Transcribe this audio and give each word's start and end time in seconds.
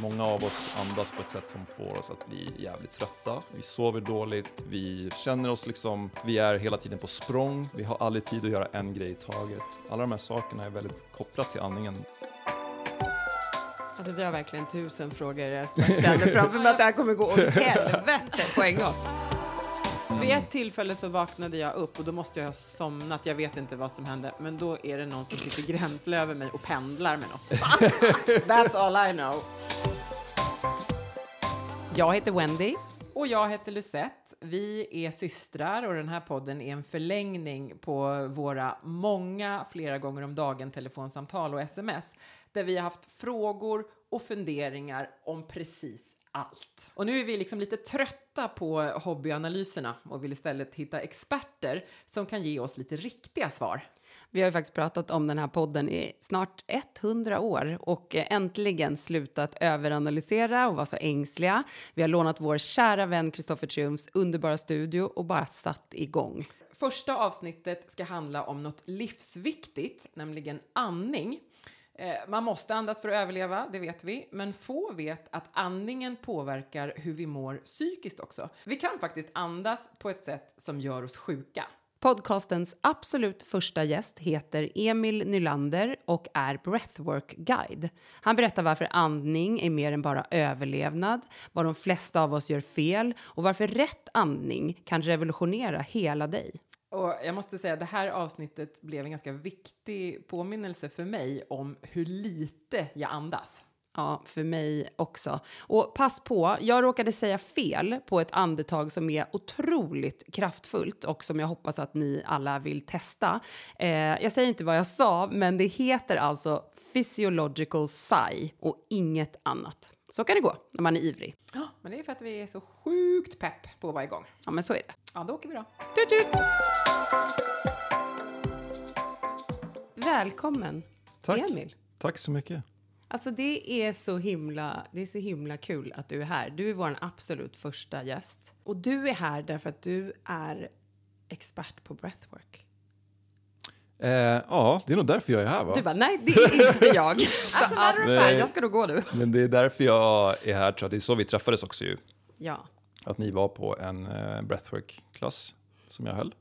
Många 0.00 0.24
av 0.24 0.44
oss 0.44 0.74
andas 0.80 1.12
på 1.12 1.22
ett 1.22 1.30
sätt 1.30 1.48
som 1.48 1.66
får 1.66 1.98
oss 1.98 2.10
att 2.10 2.26
bli 2.26 2.52
jävligt 2.58 2.92
trötta. 2.92 3.42
Vi 3.56 3.62
sover 3.62 4.00
dåligt, 4.00 4.64
vi 4.68 5.10
känner 5.24 5.50
oss 5.50 5.66
liksom, 5.66 6.10
vi 6.24 6.38
är 6.38 6.58
hela 6.58 6.76
tiden 6.76 6.98
på 6.98 7.06
språng, 7.06 7.68
vi 7.74 7.84
har 7.84 7.96
aldrig 8.00 8.24
tid 8.24 8.44
att 8.44 8.50
göra 8.50 8.68
en 8.72 8.94
grej 8.94 9.10
i 9.10 9.14
taget. 9.14 9.62
Alla 9.90 10.00
de 10.00 10.10
här 10.10 10.18
sakerna 10.18 10.64
är 10.64 10.70
väldigt 10.70 11.02
kopplat 11.16 11.52
till 11.52 11.60
andningen. 11.60 12.04
Alltså 13.96 14.12
vi 14.12 14.24
har 14.24 14.32
verkligen 14.32 14.66
tusen 14.66 15.10
frågor. 15.10 15.44
Jag 15.44 15.66
känner 16.02 16.26
framför 16.26 16.58
mig 16.58 16.70
att 16.70 16.78
det 16.78 16.84
här 16.84 16.92
kommer 16.92 17.14
gå 17.14 17.24
åt 17.24 17.38
helvete 17.38 18.42
på 18.54 18.62
en 18.62 18.76
gång. 18.76 18.94
Vid 20.20 20.30
ett 20.30 20.50
tillfälle 20.50 20.96
så 20.96 21.08
vaknade 21.08 21.56
jag 21.56 21.74
upp 21.74 21.98
och 21.98 22.04
då 22.04 22.12
måste 22.12 22.40
jag 22.40 22.46
ha 22.46 22.52
somnat. 22.52 23.26
Jag 23.26 23.34
vet 23.34 23.56
inte 23.56 23.76
vad 23.76 23.92
som 23.92 24.04
hände, 24.04 24.32
men 24.38 24.58
då 24.58 24.78
är 24.82 24.98
det 24.98 25.06
någon 25.06 25.24
som 25.24 25.38
sitter 25.38 25.72
gränsle 25.72 26.20
över 26.20 26.34
mig 26.34 26.48
och 26.52 26.62
pendlar 26.62 27.16
med 27.16 27.28
något. 27.28 27.60
That's 28.46 28.76
all 28.76 29.10
I 29.10 29.12
know. 29.12 29.34
Jag 31.96 32.14
heter 32.14 32.32
Wendy. 32.32 32.74
Och 33.14 33.26
jag 33.26 33.50
heter 33.50 33.72
Lucette. 33.72 34.36
Vi 34.40 34.88
är 34.90 35.10
systrar 35.10 35.82
och 35.82 35.94
den 35.94 36.08
här 36.08 36.20
podden 36.20 36.60
är 36.60 36.72
en 36.72 36.84
förlängning 36.84 37.78
på 37.78 38.26
våra 38.26 38.76
många, 38.82 39.66
flera 39.70 39.98
gånger 39.98 40.22
om 40.22 40.34
dagen 40.34 40.70
telefonsamtal 40.70 41.54
och 41.54 41.60
sms 41.60 42.16
där 42.52 42.64
vi 42.64 42.76
har 42.76 42.82
haft 42.82 43.08
frågor 43.16 43.84
och 44.10 44.22
funderingar 44.22 45.10
om 45.24 45.46
precis 45.48 46.16
allt. 46.32 46.90
Och 46.94 47.06
nu 47.06 47.20
är 47.20 47.24
vi 47.24 47.36
liksom 47.36 47.60
lite 47.60 47.76
trötta 47.76 48.48
på 48.48 48.82
hobbyanalyserna 48.82 49.94
och 50.04 50.24
vill 50.24 50.32
istället 50.32 50.74
hitta 50.74 51.00
experter 51.00 51.84
som 52.06 52.26
kan 52.26 52.42
ge 52.42 52.60
oss 52.60 52.78
lite 52.78 52.96
riktiga 52.96 53.50
svar. 53.50 53.82
Vi 54.30 54.40
har 54.40 54.48
ju 54.48 54.52
faktiskt 54.52 54.74
pratat 54.74 55.10
om 55.10 55.26
den 55.26 55.38
här 55.38 55.48
podden 55.48 55.88
i 55.88 56.12
snart 56.20 56.64
100 57.00 57.40
år 57.40 57.78
och 57.80 58.14
äntligen 58.14 58.96
slutat 58.96 59.56
överanalysera 59.60 60.68
och 60.68 60.74
vara 60.74 60.86
så 60.86 60.96
ängsliga. 60.96 61.62
Vi 61.94 62.02
har 62.02 62.08
lånat 62.08 62.40
vår 62.40 62.58
kära 62.58 63.06
vän 63.06 63.30
Kristoffer 63.30 63.66
Triumfs 63.66 64.08
underbara 64.14 64.58
studio 64.58 65.02
och 65.02 65.24
bara 65.24 65.46
satt 65.46 65.88
igång. 65.90 66.44
Första 66.80 67.16
avsnittet 67.16 67.90
ska 67.90 68.04
handla 68.04 68.44
om 68.44 68.62
något 68.62 68.82
livsviktigt, 68.84 70.06
nämligen 70.14 70.60
andning. 70.72 71.40
Eh, 72.00 72.14
man 72.28 72.44
måste 72.44 72.74
andas 72.74 73.00
för 73.00 73.08
att 73.08 73.14
överleva, 73.14 73.68
det 73.72 73.78
vet 73.78 74.04
vi, 74.04 74.28
men 74.30 74.52
få 74.52 74.92
vet 74.92 75.28
att 75.30 75.44
andningen 75.52 76.16
påverkar 76.16 76.92
hur 76.96 77.12
vi 77.12 77.26
mår 77.26 77.54
psykiskt 77.54 78.20
också. 78.20 78.48
Vi 78.64 78.76
kan 78.76 78.98
faktiskt 79.00 79.28
andas 79.32 79.90
på 79.98 80.10
ett 80.10 80.24
sätt 80.24 80.54
som 80.56 80.80
gör 80.80 81.02
oss 81.04 81.16
sjuka. 81.16 81.66
Podcastens 82.00 82.76
absolut 82.80 83.42
första 83.42 83.84
gäst 83.84 84.18
heter 84.18 84.68
Emil 84.74 85.26
Nylander 85.26 85.96
och 86.04 86.28
är 86.34 86.56
breathwork-guide. 86.56 87.88
Han 88.12 88.36
berättar 88.36 88.62
varför 88.62 88.88
andning 88.90 89.60
är 89.60 89.70
mer 89.70 89.92
än 89.92 90.02
bara 90.02 90.24
överlevnad, 90.30 91.20
vad 91.52 91.64
de 91.64 91.74
flesta 91.74 92.22
av 92.22 92.34
oss 92.34 92.50
gör 92.50 92.60
fel 92.60 93.14
och 93.20 93.42
varför 93.42 93.66
rätt 93.66 94.08
andning 94.14 94.82
kan 94.84 95.02
revolutionera 95.02 95.78
hela 95.78 96.26
dig. 96.26 96.52
Och 96.90 97.14
jag 97.24 97.34
måste 97.34 97.58
säga, 97.58 97.76
det 97.76 97.84
här 97.84 98.08
avsnittet 98.08 98.80
blev 98.82 99.04
en 99.04 99.10
ganska 99.10 99.32
viktig 99.32 100.28
påminnelse 100.28 100.88
för 100.88 101.04
mig 101.04 101.44
om 101.50 101.76
hur 101.82 102.04
lite 102.04 102.86
jag 102.94 103.10
andas. 103.10 103.64
Ja, 103.96 104.22
för 104.24 104.44
mig 104.44 104.88
också. 104.96 105.40
Och 105.60 105.94
pass 105.94 106.20
på, 106.20 106.56
jag 106.60 106.84
råkade 106.84 107.12
säga 107.12 107.38
fel 107.38 108.00
på 108.06 108.20
ett 108.20 108.32
andetag 108.32 108.92
som 108.92 109.10
är 109.10 109.26
otroligt 109.32 110.24
kraftfullt 110.32 111.04
och 111.04 111.24
som 111.24 111.40
jag 111.40 111.46
hoppas 111.46 111.78
att 111.78 111.94
ni 111.94 112.22
alla 112.26 112.58
vill 112.58 112.86
testa. 112.86 113.40
Eh, 113.78 114.22
jag 114.22 114.32
säger 114.32 114.48
inte 114.48 114.64
vad 114.64 114.76
jag 114.76 114.86
sa, 114.86 115.28
men 115.32 115.58
det 115.58 115.66
heter 115.66 116.16
alltså 116.16 116.64
physiological 116.92 117.88
sigh 117.88 118.52
och 118.60 118.86
inget 118.90 119.40
annat. 119.42 119.92
Så 120.12 120.24
kan 120.24 120.34
det 120.34 120.40
gå 120.40 120.56
när 120.72 120.82
man 120.82 120.96
är 120.96 121.00
ivrig. 121.00 121.36
Ja, 121.54 121.68
men 121.82 121.92
det 121.92 121.98
är 121.98 122.02
för 122.02 122.12
att 122.12 122.22
vi 122.22 122.40
är 122.42 122.46
så 122.46 122.60
sjukt 122.60 123.38
pepp 123.38 123.80
på 123.80 123.92
varje 123.92 124.08
gång. 124.08 124.24
Ja, 124.44 124.50
men 124.50 124.64
så 124.64 124.72
är 124.72 124.82
det. 124.86 124.94
Ja, 125.14 125.24
då 125.24 125.34
åker 125.34 125.48
vi 125.48 125.54
då. 125.54 125.64
Tut, 125.94 126.08
tut. 126.08 126.28
Välkommen, 129.94 130.82
Tack. 131.22 131.50
Emil. 131.50 131.74
Tack 131.98 132.18
så 132.18 132.30
mycket. 132.30 132.64
Alltså 133.08 133.30
det 133.30 133.70
är 133.82 133.92
så 133.92 134.18
himla, 134.18 134.86
det 134.92 135.00
är 135.00 135.06
så 135.06 135.18
himla 135.18 135.56
kul 135.56 135.92
att 135.96 136.08
du 136.08 136.20
är 136.20 136.26
här. 136.26 136.50
Du 136.50 136.70
är 136.70 136.74
vår 136.74 136.96
absolut 137.00 137.56
första 137.56 138.04
gäst. 138.04 138.54
Och 138.64 138.76
du 138.76 139.08
är 139.08 139.14
här 139.14 139.42
därför 139.42 139.68
att 139.68 139.82
du 139.82 140.12
är 140.24 140.70
expert 141.28 141.84
på 141.84 141.94
breathwork. 141.94 142.66
Eh, 144.02 144.10
ja, 144.48 144.82
det 144.86 144.92
är 144.92 144.96
nog 144.96 145.06
därför 145.06 145.32
jag 145.32 145.42
är 145.42 145.46
här 145.46 145.64
va? 145.64 145.74
Du 145.74 145.82
bara, 145.82 145.94
nej 145.94 146.18
det 146.22 146.32
är 146.32 146.74
inte 146.74 146.86
jag. 146.86 147.20
så 147.20 147.56
Alltså, 147.76 148.12
att, 148.12 148.38
jag 148.38 148.48
ska 148.48 148.60
då 148.60 148.68
gå 148.68 148.86
nu. 148.86 149.02
Men 149.14 149.32
det 149.32 149.40
är 149.40 149.48
därför 149.48 149.84
jag 149.84 150.46
är 150.46 150.54
här 150.54 150.72
tror 150.72 150.84
jag. 150.86 150.90
Det 150.90 150.96
är 150.96 151.00
så 151.00 151.14
vi 151.14 151.24
träffades 151.24 151.62
också 151.62 151.84
ju. 151.84 151.96
Ja. 152.38 152.58
Att 153.04 153.18
ni 153.18 153.30
var 153.30 153.48
på 153.48 153.78
en 153.78 154.06
eh, 154.06 154.42
breathwork-klass 154.42 155.54
som 155.88 156.06
jag 156.06 156.14
höll. 156.14 156.34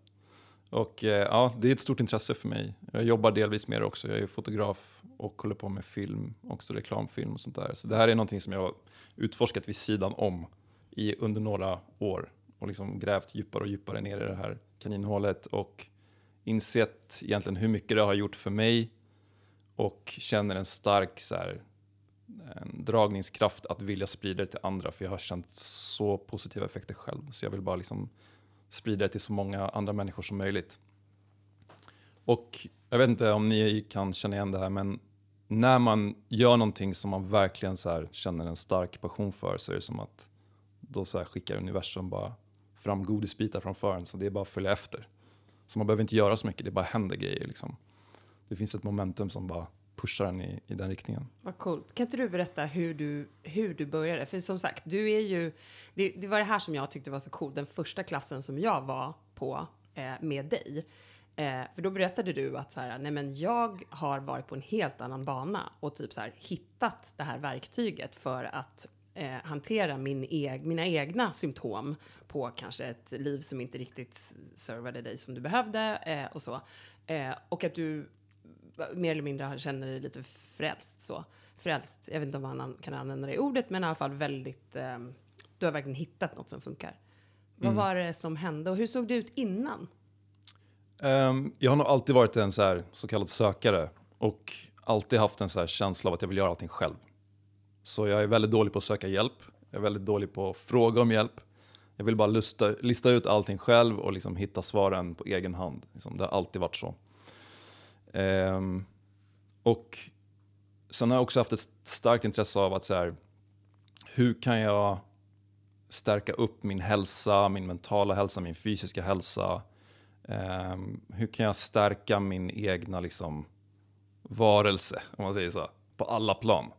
Och 0.70 1.04
eh, 1.04 1.28
ja, 1.28 1.54
det 1.60 1.68
är 1.68 1.72
ett 1.72 1.80
stort 1.80 2.00
intresse 2.00 2.34
för 2.34 2.48
mig. 2.48 2.74
Jag 2.94 3.04
jobbar 3.04 3.32
delvis 3.32 3.68
med 3.68 3.82
det 3.82 3.86
också. 3.86 4.08
Jag 4.08 4.18
är 4.18 4.28
fotograf 4.28 5.02
och 5.18 5.42
håller 5.42 5.56
på 5.56 5.70
med 5.70 5.86
film, 5.86 6.34
också 6.48 6.74
reklamfilm 6.74 7.34
och 7.34 7.40
sånt 7.40 7.56
där. 7.56 7.72
Så 7.74 7.88
det 7.88 7.96
här 7.96 8.08
är 8.08 8.16
någonting 8.16 8.42
som 8.42 8.54
jag 8.54 8.62
har 8.62 8.74
utforskat 9.16 9.70
vid 9.70 9.76
sidan 9.76 10.14
om 10.18 10.46
i, 10.92 11.16
under 11.16 11.42
några 11.42 11.80
år 12.00 12.32
och 12.60 12.68
liksom 12.68 13.00
grävt 13.00 13.36
djupare 13.36 13.64
och 13.64 13.70
djupare 13.70 14.02
ner 14.02 14.18
i 14.18 14.26
det 14.26 14.36
här 14.36 14.58
kaninhålet 14.80 15.46
och 15.46 15.88
insett 16.50 17.20
egentligen 17.22 17.56
hur 17.56 17.68
mycket 17.68 17.98
det 17.98 18.02
har 18.02 18.14
gjort 18.14 18.36
för 18.36 18.50
mig 18.52 18.92
och 19.76 20.14
känner 20.18 20.56
en 20.56 20.66
stark 20.66 21.20
så 21.20 21.36
här, 21.36 21.62
en 22.56 22.86
dragningskraft 22.86 23.66
att 23.66 23.82
vilja 23.82 24.08
sprida 24.08 24.44
det 24.44 24.52
till 24.52 24.60
andra 24.64 24.92
för 24.92 25.06
jag 25.06 25.12
har 25.12 25.18
känt 25.18 25.52
så 25.54 26.18
positiva 26.18 26.66
effekter 26.66 26.94
själv 26.94 27.32
så 27.32 27.46
jag 27.46 27.52
vill 27.52 27.62
bara 27.62 27.76
liksom 27.76 28.10
sprida 28.70 29.06
det 29.06 29.10
till 29.10 29.22
så 29.22 29.34
många 29.34 29.68
andra 29.68 29.94
människor 29.94 30.24
som 30.24 30.38
möjligt. 30.38 30.80
Och 32.26 32.68
jag 32.90 32.98
vet 32.98 33.10
inte 33.10 33.32
om 33.32 33.50
ni 33.50 33.86
kan 33.90 34.14
känna 34.14 34.36
igen 34.36 34.52
det 34.52 34.60
här 34.60 34.70
men 34.70 35.00
när 35.48 35.80
man 35.80 36.16
gör 36.28 36.58
någonting 36.58 36.96
som 36.96 37.12
man 37.12 37.30
verkligen 37.30 37.78
så 37.78 37.90
här 37.90 38.10
känner 38.12 38.46
en 38.46 38.56
stark 38.56 39.02
passion 39.02 39.32
för 39.32 39.58
så 39.58 39.72
är 39.72 39.76
det 39.76 39.82
som 39.82 40.00
att 40.00 40.30
då 40.80 41.06
så 41.06 41.18
här 41.18 41.26
skickar 41.26 41.56
universum 41.56 42.10
bara 42.10 42.34
fram 42.76 43.04
godisbitar 43.04 43.60
framför 43.60 43.96
en 43.96 44.06
så 44.06 44.18
det 44.18 44.26
är 44.26 44.30
bara 44.30 44.42
att 44.42 44.48
följa 44.48 44.72
efter. 44.72 45.08
Så 45.70 45.80
man 45.80 45.88
behöver 45.88 46.02
inte 46.02 46.16
göra 46.16 46.38
så 46.38 46.48
mycket, 46.48 46.66
det 46.66 46.72
bara 46.72 46.86
händer 46.86 47.16
grejer 47.16 47.48
liksom. 47.48 47.76
Det 48.48 48.56
finns 48.56 48.76
ett 48.76 48.84
momentum 48.84 49.30
som 49.30 49.48
bara 49.48 49.68
pushar 49.96 50.26
en 50.26 50.42
i, 50.42 50.60
i 50.68 50.76
den 50.76 50.90
riktningen. 50.90 51.28
Vad 51.42 51.58
coolt. 51.58 51.94
Kan 51.94 52.06
inte 52.06 52.18
du 52.18 52.30
berätta 52.30 52.66
hur 52.66 52.94
du, 52.94 53.30
hur 53.44 53.74
du 53.74 53.86
började? 53.86 54.26
För 54.26 54.40
som 54.40 54.60
sagt, 54.60 54.84
du 54.86 55.12
är 55.12 55.20
ju... 55.20 55.52
Det, 55.94 56.10
det 56.10 56.28
var 56.28 56.40
det 56.40 56.44
här 56.46 56.60
som 56.60 56.76
jag 56.76 56.92
tyckte 56.92 57.12
var 57.12 57.20
så 57.20 57.30
coolt. 57.30 57.56
Den 57.56 57.66
första 57.66 58.04
klassen 58.04 58.44
som 58.44 58.60
jag 58.60 58.82
var 58.82 59.14
på 59.36 59.68
eh, 59.94 60.12
med 60.22 60.46
dig. 60.46 60.86
Eh, 61.36 61.62
för 61.76 61.82
då 61.82 61.92
berättade 61.92 62.34
du 62.34 62.58
att 62.58 62.72
så 62.72 62.80
här, 62.80 62.98
nej 63.00 63.12
men 63.12 63.36
jag 63.36 63.84
har 63.90 64.20
varit 64.20 64.48
på 64.48 64.56
en 64.56 64.62
helt 64.62 65.02
annan 65.02 65.24
bana 65.24 65.74
och 65.80 65.96
typ 65.96 66.14
så 66.14 66.22
här 66.22 66.34
hittat 66.36 67.14
det 67.16 67.24
här 67.24 67.38
verktyget 67.38 68.16
för 68.16 68.44
att 68.44 68.88
eh, 69.20 69.36
hantera 69.44 69.98
min 69.98 70.28
eg, 70.30 70.66
mina 70.66 70.86
egna 70.88 71.34
symptom 71.34 71.96
på 72.28 72.52
kanske 72.56 72.86
ett 72.86 73.12
liv 73.12 73.40
som 73.40 73.62
inte 73.62 73.78
riktigt 73.78 74.36
servade 74.56 75.02
dig 75.02 75.18
som 75.18 75.34
du 75.34 75.42
behövde 75.42 75.80
eh, 76.06 76.36
och 76.36 76.42
så. 76.42 76.62
Eh, 77.06 77.34
och 77.50 77.64
att 77.64 77.76
du 77.76 78.10
mer 78.94 79.12
eller 79.12 79.22
mindre 79.22 79.60
känner 79.60 79.88
dig 79.88 80.00
lite 80.00 80.24
frälst 80.24 81.02
så. 81.02 81.26
Frälst, 81.58 82.10
jag 82.12 82.20
vet 82.20 82.26
inte 82.28 82.38
om 82.38 82.42
man 82.44 82.62
an- 82.62 82.78
kan 82.82 82.94
använda 82.94 83.28
det 83.28 83.40
ordet, 83.40 83.70
men 83.70 83.84
i 83.84 83.86
alla 83.86 83.96
fall 83.96 84.12
väldigt, 84.12 84.76
eh, 84.76 84.98
du 85.58 85.66
har 85.66 85.74
verkligen 85.74 85.96
hittat 85.96 86.36
något 86.38 86.50
som 86.50 86.62
funkar. 86.62 86.96
Vad 87.56 87.74
var 87.74 87.96
det 87.96 88.14
som 88.14 88.36
hände 88.36 88.72
och 88.72 88.78
hur 88.78 88.88
såg 88.88 89.08
det 89.08 89.16
ut 89.16 89.32
innan? 89.36 89.88
Ehm, 91.02 91.54
jag 91.60 91.72
har 91.72 91.76
nog 91.76 91.88
alltid 91.88 92.16
varit 92.16 92.38
en 92.38 92.52
så, 92.52 92.62
här, 92.62 92.84
så 92.94 93.08
kallad 93.08 93.30
sökare 93.30 93.90
och 94.18 94.54
alltid 94.84 95.20
haft 95.20 95.42
en 95.42 95.50
så 95.50 95.60
här 95.60 95.68
känsla 95.68 96.10
av 96.10 96.14
att 96.14 96.22
jag 96.22 96.30
vill 96.30 96.38
göra 96.38 96.50
allting 96.50 96.68
själv. 96.68 96.96
Så 97.90 98.08
jag 98.08 98.24
är 98.24 98.28
väldigt 98.28 98.52
dålig 98.52 98.74
på 98.74 98.78
att 98.78 98.84
söka 98.84 99.08
hjälp. 99.08 99.34
Jag 99.70 99.80
är 99.80 99.84
väldigt 99.84 100.06
dålig 100.06 100.34
på 100.34 100.50
att 100.50 100.58
fråga 100.58 101.02
om 101.02 101.12
hjälp. 101.12 101.42
Jag 101.96 102.06
vill 102.06 102.16
bara 102.16 102.28
lista, 102.28 102.70
lista 102.70 103.10
ut 103.10 103.26
allting 103.26 103.58
själv 103.58 104.00
och 104.00 104.14
liksom 104.14 104.36
hitta 104.36 104.62
svaren 104.62 105.16
på 105.16 105.26
egen 105.26 105.56
hand. 105.56 105.86
Liksom, 105.94 106.18
det 106.18 106.24
har 106.24 106.32
alltid 106.32 106.62
varit 106.62 106.76
så. 106.76 106.96
Ehm, 108.14 108.86
och 109.64 109.98
sen 110.90 111.12
har 111.12 111.18
jag 111.18 111.24
också 111.24 111.40
haft 111.40 111.54
ett 111.54 111.70
starkt 111.84 112.26
intresse 112.26 112.60
av 112.60 112.74
att 112.74 112.84
så 112.84 112.94
här, 112.94 113.16
hur 114.06 114.42
kan 114.42 114.60
jag 114.60 114.98
stärka 115.90 116.34
upp 116.34 116.64
min 116.64 116.80
hälsa, 116.80 117.50
min 117.50 117.68
mentala 117.68 118.14
hälsa, 118.14 118.42
min 118.42 118.56
fysiska 118.56 119.02
hälsa. 119.02 119.62
Ehm, 120.24 121.02
hur 121.14 121.28
kan 121.28 121.46
jag 121.46 121.56
stärka 121.56 122.20
min 122.20 122.50
egna 122.50 123.00
liksom, 123.00 123.46
varelse, 124.22 125.02
om 125.18 125.24
man 125.24 125.34
säger 125.34 125.52
så, 125.52 125.70
på 125.98 126.06
alla 126.06 126.34
plan. 126.34 126.72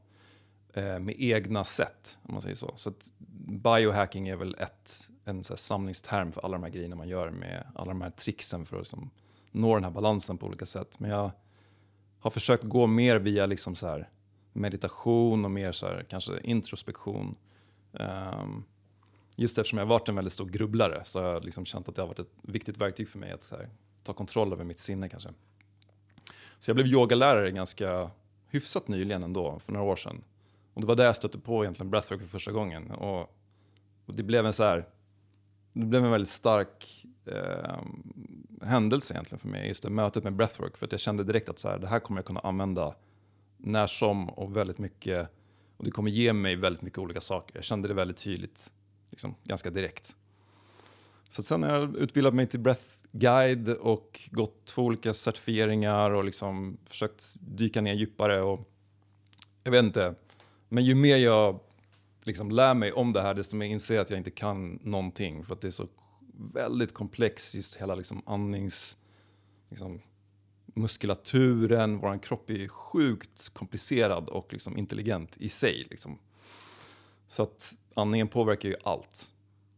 Eh, 0.75 0.99
med 0.99 1.14
egna 1.19 1.64
sätt, 1.64 2.19
om 2.22 2.34
man 2.34 2.43
säger 2.43 2.56
så. 2.56 2.72
Så 2.76 2.88
att 2.88 3.11
biohacking 3.46 4.28
är 4.28 4.37
väl 4.37 4.56
ett, 4.58 5.11
en 5.25 5.44
så 5.44 5.52
här 5.52 5.58
samlingsterm 5.58 6.32
för 6.32 6.40
alla 6.40 6.56
de 6.56 6.62
här 6.62 6.70
grejerna 6.70 6.96
man 6.96 7.08
gör 7.08 7.31
med 7.31 7.67
alla 7.75 7.88
de 7.88 8.00
här 8.00 8.11
tricksen 8.11 8.67
för 8.67 8.76
att 8.76 8.81
liksom, 8.81 9.11
nå 9.50 9.75
den 9.75 9.84
här 9.84 9.90
balansen 9.90 10.38
på 10.38 10.46
olika 10.46 10.67
sätt. 10.67 11.00
Men 11.00 11.11
jag 11.11 11.31
har 12.20 12.31
försökt 12.31 12.64
gå 12.64 12.87
mer 12.87 13.17
via 13.17 13.46
liksom 13.46 13.76
så 13.76 13.87
här, 13.87 14.08
meditation 14.52 15.44
och 15.44 15.50
mer 15.50 15.72
så 15.72 15.87
här, 15.87 16.06
kanske 16.08 16.40
introspektion. 16.43 17.37
Um, 17.93 18.64
just 19.37 19.58
eftersom 19.58 19.78
jag 19.78 19.87
har 19.87 19.90
varit 19.90 20.08
en 20.08 20.14
väldigt 20.14 20.32
stor 20.32 20.46
grubblare 20.46 21.02
så 21.05 21.20
har 21.20 21.26
jag 21.26 21.44
liksom 21.44 21.64
känt 21.64 21.88
att 21.88 21.94
det 21.94 22.02
har 22.02 22.06
varit 22.06 22.19
ett 22.19 22.34
viktigt 22.43 22.76
verktyg 22.76 23.08
för 23.08 23.19
mig 23.19 23.32
att 23.32 23.50
här, 23.50 23.69
ta 24.05 24.12
kontroll 24.12 24.52
över 24.52 24.64
mitt 24.64 24.78
sinne 24.78 25.08
kanske. 25.08 25.28
Så 26.58 26.70
jag 26.70 26.76
blev 26.76 26.87
yogalärare 26.87 27.50
ganska 27.50 28.11
hyfsat 28.49 28.88
nyligen 28.88 29.22
ändå, 29.22 29.58
för 29.58 29.72
några 29.72 29.87
år 29.87 29.96
sedan. 29.96 30.25
Och 30.75 30.81
det 30.81 30.87
var 30.87 30.96
där 30.96 31.05
jag 31.05 31.17
stötte 31.17 31.38
på 31.38 31.64
egentligen 31.64 31.90
breathwork 31.90 32.20
för 32.20 32.28
första 32.28 32.52
gången. 32.52 32.90
Och, 32.90 33.20
och 34.06 34.14
det 34.14 34.22
blev 34.22 34.46
en 34.46 34.52
så 34.52 34.64
här, 34.64 34.88
det 35.72 35.87
blev 35.87 36.05
en 36.05 36.11
väldigt 36.11 36.31
stark 36.31 37.06
eh, 37.26 37.82
händelse 38.62 39.14
egentligen 39.14 39.38
för 39.38 39.49
mig, 39.49 39.69
just 39.69 39.82
det 39.82 39.90
mötet 39.90 40.25
med 40.25 40.32
breathwork. 40.32 40.76
För 40.76 40.87
att 40.87 40.93
jag 40.93 41.00
kände 41.00 41.25
direkt 41.25 41.49
att 41.49 41.58
så 41.58 41.69
här, 41.69 41.78
det 41.78 41.87
här 41.87 42.00
kommer 42.00 42.19
jag 42.19 42.26
kunna 42.26 42.40
använda 42.40 42.94
när 43.56 43.87
som 43.87 44.28
och 44.28 44.56
väldigt 44.56 44.78
mycket. 44.78 45.28
Och 45.76 45.84
det 45.84 45.90
kommer 45.90 46.11
ge 46.11 46.32
mig 46.32 46.56
väldigt 46.56 46.82
mycket 46.82 46.99
olika 46.99 47.20
saker. 47.20 47.55
Jag 47.55 47.64
kände 47.64 47.88
det 47.88 47.94
väldigt 47.94 48.17
tydligt, 48.17 48.72
liksom, 49.11 49.34
ganska 49.44 49.70
direkt. 49.70 50.17
Så 51.28 51.43
sen 51.43 51.62
har 51.62 51.70
jag 51.70 51.96
utbildat 51.96 52.34
mig 52.34 52.46
till 52.46 52.61
breath 52.61 52.84
guide 53.12 53.69
och 53.69 54.28
gått 54.31 54.64
två 54.64 54.82
olika 54.82 55.14
certifieringar 55.14 56.11
och 56.11 56.25
liksom 56.25 56.78
försökt 56.84 57.34
dyka 57.40 57.81
ner 57.81 57.94
djupare. 57.94 58.43
Och 58.43 58.70
jag 59.64 59.70
vet 59.70 59.84
inte, 59.84 60.14
men 60.72 60.84
ju 60.84 60.94
mer 60.94 61.17
jag 61.17 61.61
liksom 62.22 62.50
lär 62.50 62.75
mig 62.75 62.93
om 62.93 63.12
det 63.12 63.20
här, 63.20 63.34
desto 63.34 63.56
mer 63.56 63.67
inser 63.67 63.94
jag 63.94 64.02
att 64.02 64.11
jag 64.11 64.19
inte 64.19 64.31
kan 64.31 64.78
någonting. 64.82 65.44
För 65.44 65.55
att 65.55 65.61
det 65.61 65.67
är 65.67 65.72
så 65.72 65.87
väldigt 66.52 66.94
komplext, 66.94 67.55
just 67.55 67.76
hela 67.76 67.94
liksom 67.94 68.22
andnings... 68.26 68.96
Liksom, 69.69 70.00
muskulaturen, 70.75 71.99
vår 71.99 72.22
kropp 72.22 72.50
är 72.50 72.69
sjukt 72.69 73.49
komplicerad 73.49 74.28
och 74.28 74.52
liksom 74.52 74.78
intelligent 74.78 75.37
i 75.37 75.49
sig. 75.49 75.87
Liksom. 75.90 76.19
Så 77.28 77.43
att 77.43 77.76
andningen 77.94 78.28
påverkar 78.28 78.69
ju 78.69 78.76
allt. 78.84 79.31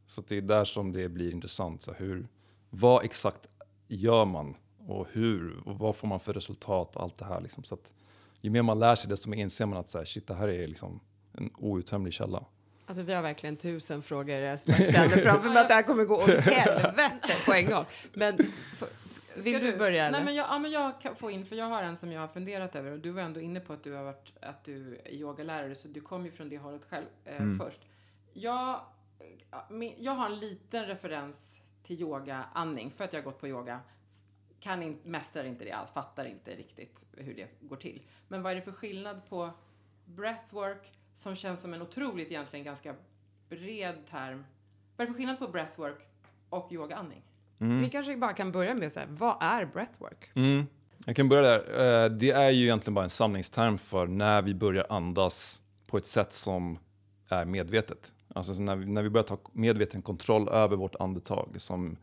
Så 0.07 0.23
det 0.29 0.37
är 0.37 0.41
där 0.41 0.65
som 0.65 0.93
det 0.93 1.09
blir 1.09 1.33
intressant. 1.33 1.83
Så 1.83 1.93
hur, 1.93 2.29
vad 2.71 3.05
exakt 3.05 3.47
gör 3.89 4.25
man 4.25 4.57
och 4.79 5.07
hur 5.13 5.69
och 5.69 5.79
vad 5.79 5.97
får 5.97 6.09
man 6.09 6.21
för 6.21 6.33
resultat 6.33 6.97
allt 6.97 7.17
det 7.17 7.25
här. 7.25 7.41
Liksom. 7.41 7.65
Så 7.65 7.75
att 7.75 7.93
ju 8.43 8.51
mer 8.51 8.63
man 8.63 8.79
lär 8.79 8.95
sig 8.95 9.11
desto 9.11 9.31
mer 9.31 9.37
inser 9.37 9.67
man 9.67 9.79
att 9.79 9.89
så 9.89 9.99
här, 9.99 10.05
shit, 10.05 10.27
det 10.27 10.35
här 10.35 10.49
är 10.49 10.69
liksom 10.69 11.01
en 11.33 11.51
outtömlig 11.59 12.13
källa. 12.13 12.45
Alltså 12.87 13.03
vi 13.03 13.15
har 13.15 13.23
verkligen 13.23 13.57
tusen 13.57 14.03
frågor. 14.03 14.35
Jag 14.35 14.61
känner 14.67 15.17
framför 15.23 15.49
mig 15.49 15.63
att 15.63 15.69
det 15.69 15.75
här 15.75 15.83
kommer 15.83 16.05
gå 16.05 16.17
åt 16.17 16.29
helvete 16.29 17.35
på 17.47 17.53
en 17.53 17.67
gång. 17.67 17.85
Men 18.15 18.39
vill 19.35 19.61
du, 19.61 19.77
börja? 19.77 20.11
Nej, 20.11 20.25
men 20.25 20.35
jag, 20.35 20.47
ja, 20.49 20.59
men 20.59 20.71
jag 20.71 21.01
kan 21.01 21.17
få 21.17 21.31
in, 21.31 21.47
för 21.47 21.57
jag 21.57 21.65
har 21.65 21.83
en 21.83 21.97
som 21.97 22.13
jag 22.13 22.21
har 22.21 22.29
funderat 22.29 22.77
över. 22.77 22.91
Och 22.91 22.99
du 22.99 23.11
var 23.11 23.23
ändå 23.23 23.41
inne 23.41 23.61
på 23.61 23.73
att 23.73 23.85
du 23.85 23.93
har 23.93 24.05
varit, 24.05 24.33
att 24.41 24.65
du 24.65 25.01
är 25.05 25.13
yogalärare, 25.13 25.75
så 25.75 25.89
du 25.89 26.01
kom 26.01 26.25
ju 26.25 26.31
från 26.31 26.49
det 26.49 26.59
hållet 26.59 26.85
själv 26.91 27.07
eh, 27.25 27.37
mm. 27.37 27.59
först. 27.59 27.81
Jag, 28.33 28.81
jag 29.99 30.13
har 30.13 30.27
en 30.27 30.39
liten 30.39 30.87
referens 30.87 31.57
till 31.83 32.01
yoga, 32.01 32.45
andning, 32.53 32.91
för 32.91 33.05
att 33.05 33.13
jag 33.13 33.21
har 33.21 33.25
gått 33.25 33.41
på 33.41 33.49
yoga. 33.49 33.81
Kan 34.63 34.83
in, 34.83 34.99
mästrar 35.05 35.45
inte 35.45 35.65
det 35.65 35.73
alls, 35.73 35.91
fattar 35.91 36.25
inte 36.25 36.51
riktigt 36.51 37.05
hur 37.17 37.35
det 37.35 37.49
går 37.61 37.77
till. 37.77 38.03
Men 38.29 38.43
vad 38.43 38.53
är 38.53 38.57
det 38.57 38.63
för 38.63 38.73
skillnad 38.73 39.21
på 39.29 39.51
breathwork, 40.05 40.93
som 41.15 41.37
känns 41.37 41.61
som 41.61 41.75
en 41.75 41.83
otroligt 41.83 42.29
egentligen 42.29 42.65
ganska 42.65 42.95
bred 43.49 43.95
term. 44.11 44.45
Vad 44.97 45.05
är 45.05 45.07
det 45.07 45.13
för 45.13 45.19
skillnad 45.19 45.39
på 45.39 45.49
breathwork 45.49 46.09
och 46.49 46.73
yogaandning? 46.73 47.23
Mm. 47.59 47.81
Vi 47.81 47.91
kanske 47.91 48.17
bara 48.17 48.33
kan 48.33 48.53
börja 48.53 48.75
med 48.75 48.87
att 48.87 48.93
säga, 48.93 49.07
vad 49.09 49.37
är 49.41 49.65
breathwork? 49.65 50.31
Mm. 50.35 50.67
Jag 51.07 51.17
kan 51.17 51.29
börja 51.29 51.43
där. 51.43 52.05
Eh, 52.05 52.11
det 52.11 52.31
är 52.31 52.51
ju 52.51 52.63
egentligen 52.63 52.95
bara 52.95 53.05
en 53.05 53.11
samlingsterm 53.11 53.79
för 53.79 54.07
när 54.07 54.43
vi 54.43 54.55
börjar 54.55 54.87
andas 54.89 55.63
på 55.87 55.97
ett 55.97 56.07
sätt 56.07 56.33
som 56.33 56.79
är 57.29 57.45
medvetet. 57.45 58.13
Alltså 58.35 58.53
när 58.53 58.77
vi, 58.77 58.87
när 58.87 59.03
vi 59.03 59.11
börjar 59.11 59.27
ta 59.27 59.39
medveten 59.53 60.03
kontroll 60.03 60.49
över 60.49 60.77
vårt 60.77 60.95
andetag 60.95 61.55
som 61.59 61.97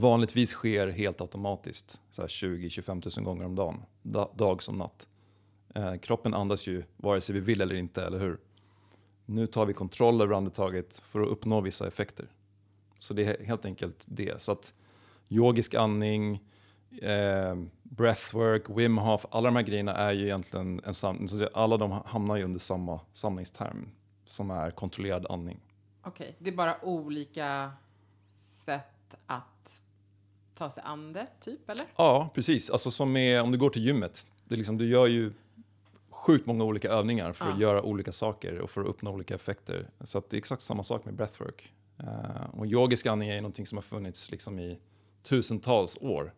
vanligtvis 0.00 0.50
sker 0.50 0.88
helt 0.88 1.20
automatiskt, 1.20 2.00
20-25 2.12 3.18
000 3.18 3.24
gånger 3.24 3.44
om 3.44 3.54
dagen, 3.54 3.82
dag 4.36 4.62
som 4.62 4.78
natt. 4.78 5.08
Eh, 5.74 5.96
kroppen 5.96 6.34
andas 6.34 6.66
ju 6.66 6.82
vare 6.96 7.20
sig 7.20 7.34
vi 7.34 7.40
vill 7.40 7.60
eller 7.60 7.74
inte, 7.74 8.04
eller 8.04 8.18
hur? 8.18 8.38
Nu 9.26 9.46
tar 9.46 9.66
vi 9.66 9.72
kontroll 9.72 10.20
över 10.20 10.34
andetaget 10.34 10.96
för 11.04 11.20
att 11.20 11.28
uppnå 11.28 11.60
vissa 11.60 11.86
effekter. 11.86 12.26
Så 12.98 13.14
det 13.14 13.24
är 13.24 13.44
helt 13.44 13.64
enkelt 13.64 14.04
det. 14.08 14.42
Så 14.42 14.52
att 14.52 14.74
yogisk 15.28 15.74
andning, 15.74 16.44
eh, 17.02 17.56
breathwork, 17.82 18.62
Wim 18.68 18.98
Hof, 18.98 19.26
alla 19.30 19.48
de 19.48 19.56
här 19.56 19.62
grejerna 19.62 19.94
är 19.94 20.12
ju 20.12 20.24
egentligen 20.24 20.80
en 20.84 20.94
samling. 20.94 21.28
Så 21.28 21.48
alla 21.54 21.76
de 21.76 21.90
hamnar 22.06 22.36
ju 22.36 22.44
under 22.44 22.60
samma 22.60 23.00
samlingsterm 23.12 23.90
som 24.26 24.50
är 24.50 24.70
kontrollerad 24.70 25.26
andning. 25.30 25.60
Okej, 26.02 26.24
okay. 26.24 26.34
det 26.38 26.50
är 26.50 26.54
bara 26.56 26.84
olika 26.84 27.72
sätt 28.64 29.14
att 29.26 29.55
ta 30.56 30.70
sig 30.70 30.82
an 30.86 31.12
det, 31.12 31.26
typ, 31.40 31.70
eller? 31.70 31.86
Ja, 31.96 32.30
precis. 32.34 32.70
Alltså 32.70 32.90
som 32.90 33.12
med, 33.12 33.42
om 33.42 33.52
du 33.52 33.58
går 33.58 33.70
till 33.70 33.86
gymmet, 33.86 34.26
det 34.44 34.54
är 34.54 34.56
liksom, 34.56 34.78
du 34.78 34.88
gör 34.88 35.06
ju 35.06 35.32
sjukt 36.10 36.46
många 36.46 36.64
olika 36.64 36.88
övningar 36.88 37.32
för 37.32 37.46
ja. 37.46 37.52
att 37.52 37.60
göra 37.60 37.82
olika 37.82 38.12
saker 38.12 38.58
och 38.60 38.70
för 38.70 38.80
att 38.80 38.86
uppnå 38.86 39.10
olika 39.10 39.34
effekter. 39.34 39.90
Så 40.00 40.22
det 40.30 40.36
är 40.36 40.38
exakt 40.38 40.62
samma 40.62 40.82
sak 40.82 41.04
med 41.04 41.14
breathwork. 41.14 41.72
Uh, 42.00 42.60
och 42.60 42.66
yogisk 42.66 43.06
andning 43.06 43.28
är 43.28 43.36
någonting 43.36 43.66
som 43.66 43.78
har 43.78 43.82
funnits 43.82 44.30
liksom 44.30 44.58
i 44.58 44.78
tusentals 45.22 45.98
år. 46.00 46.34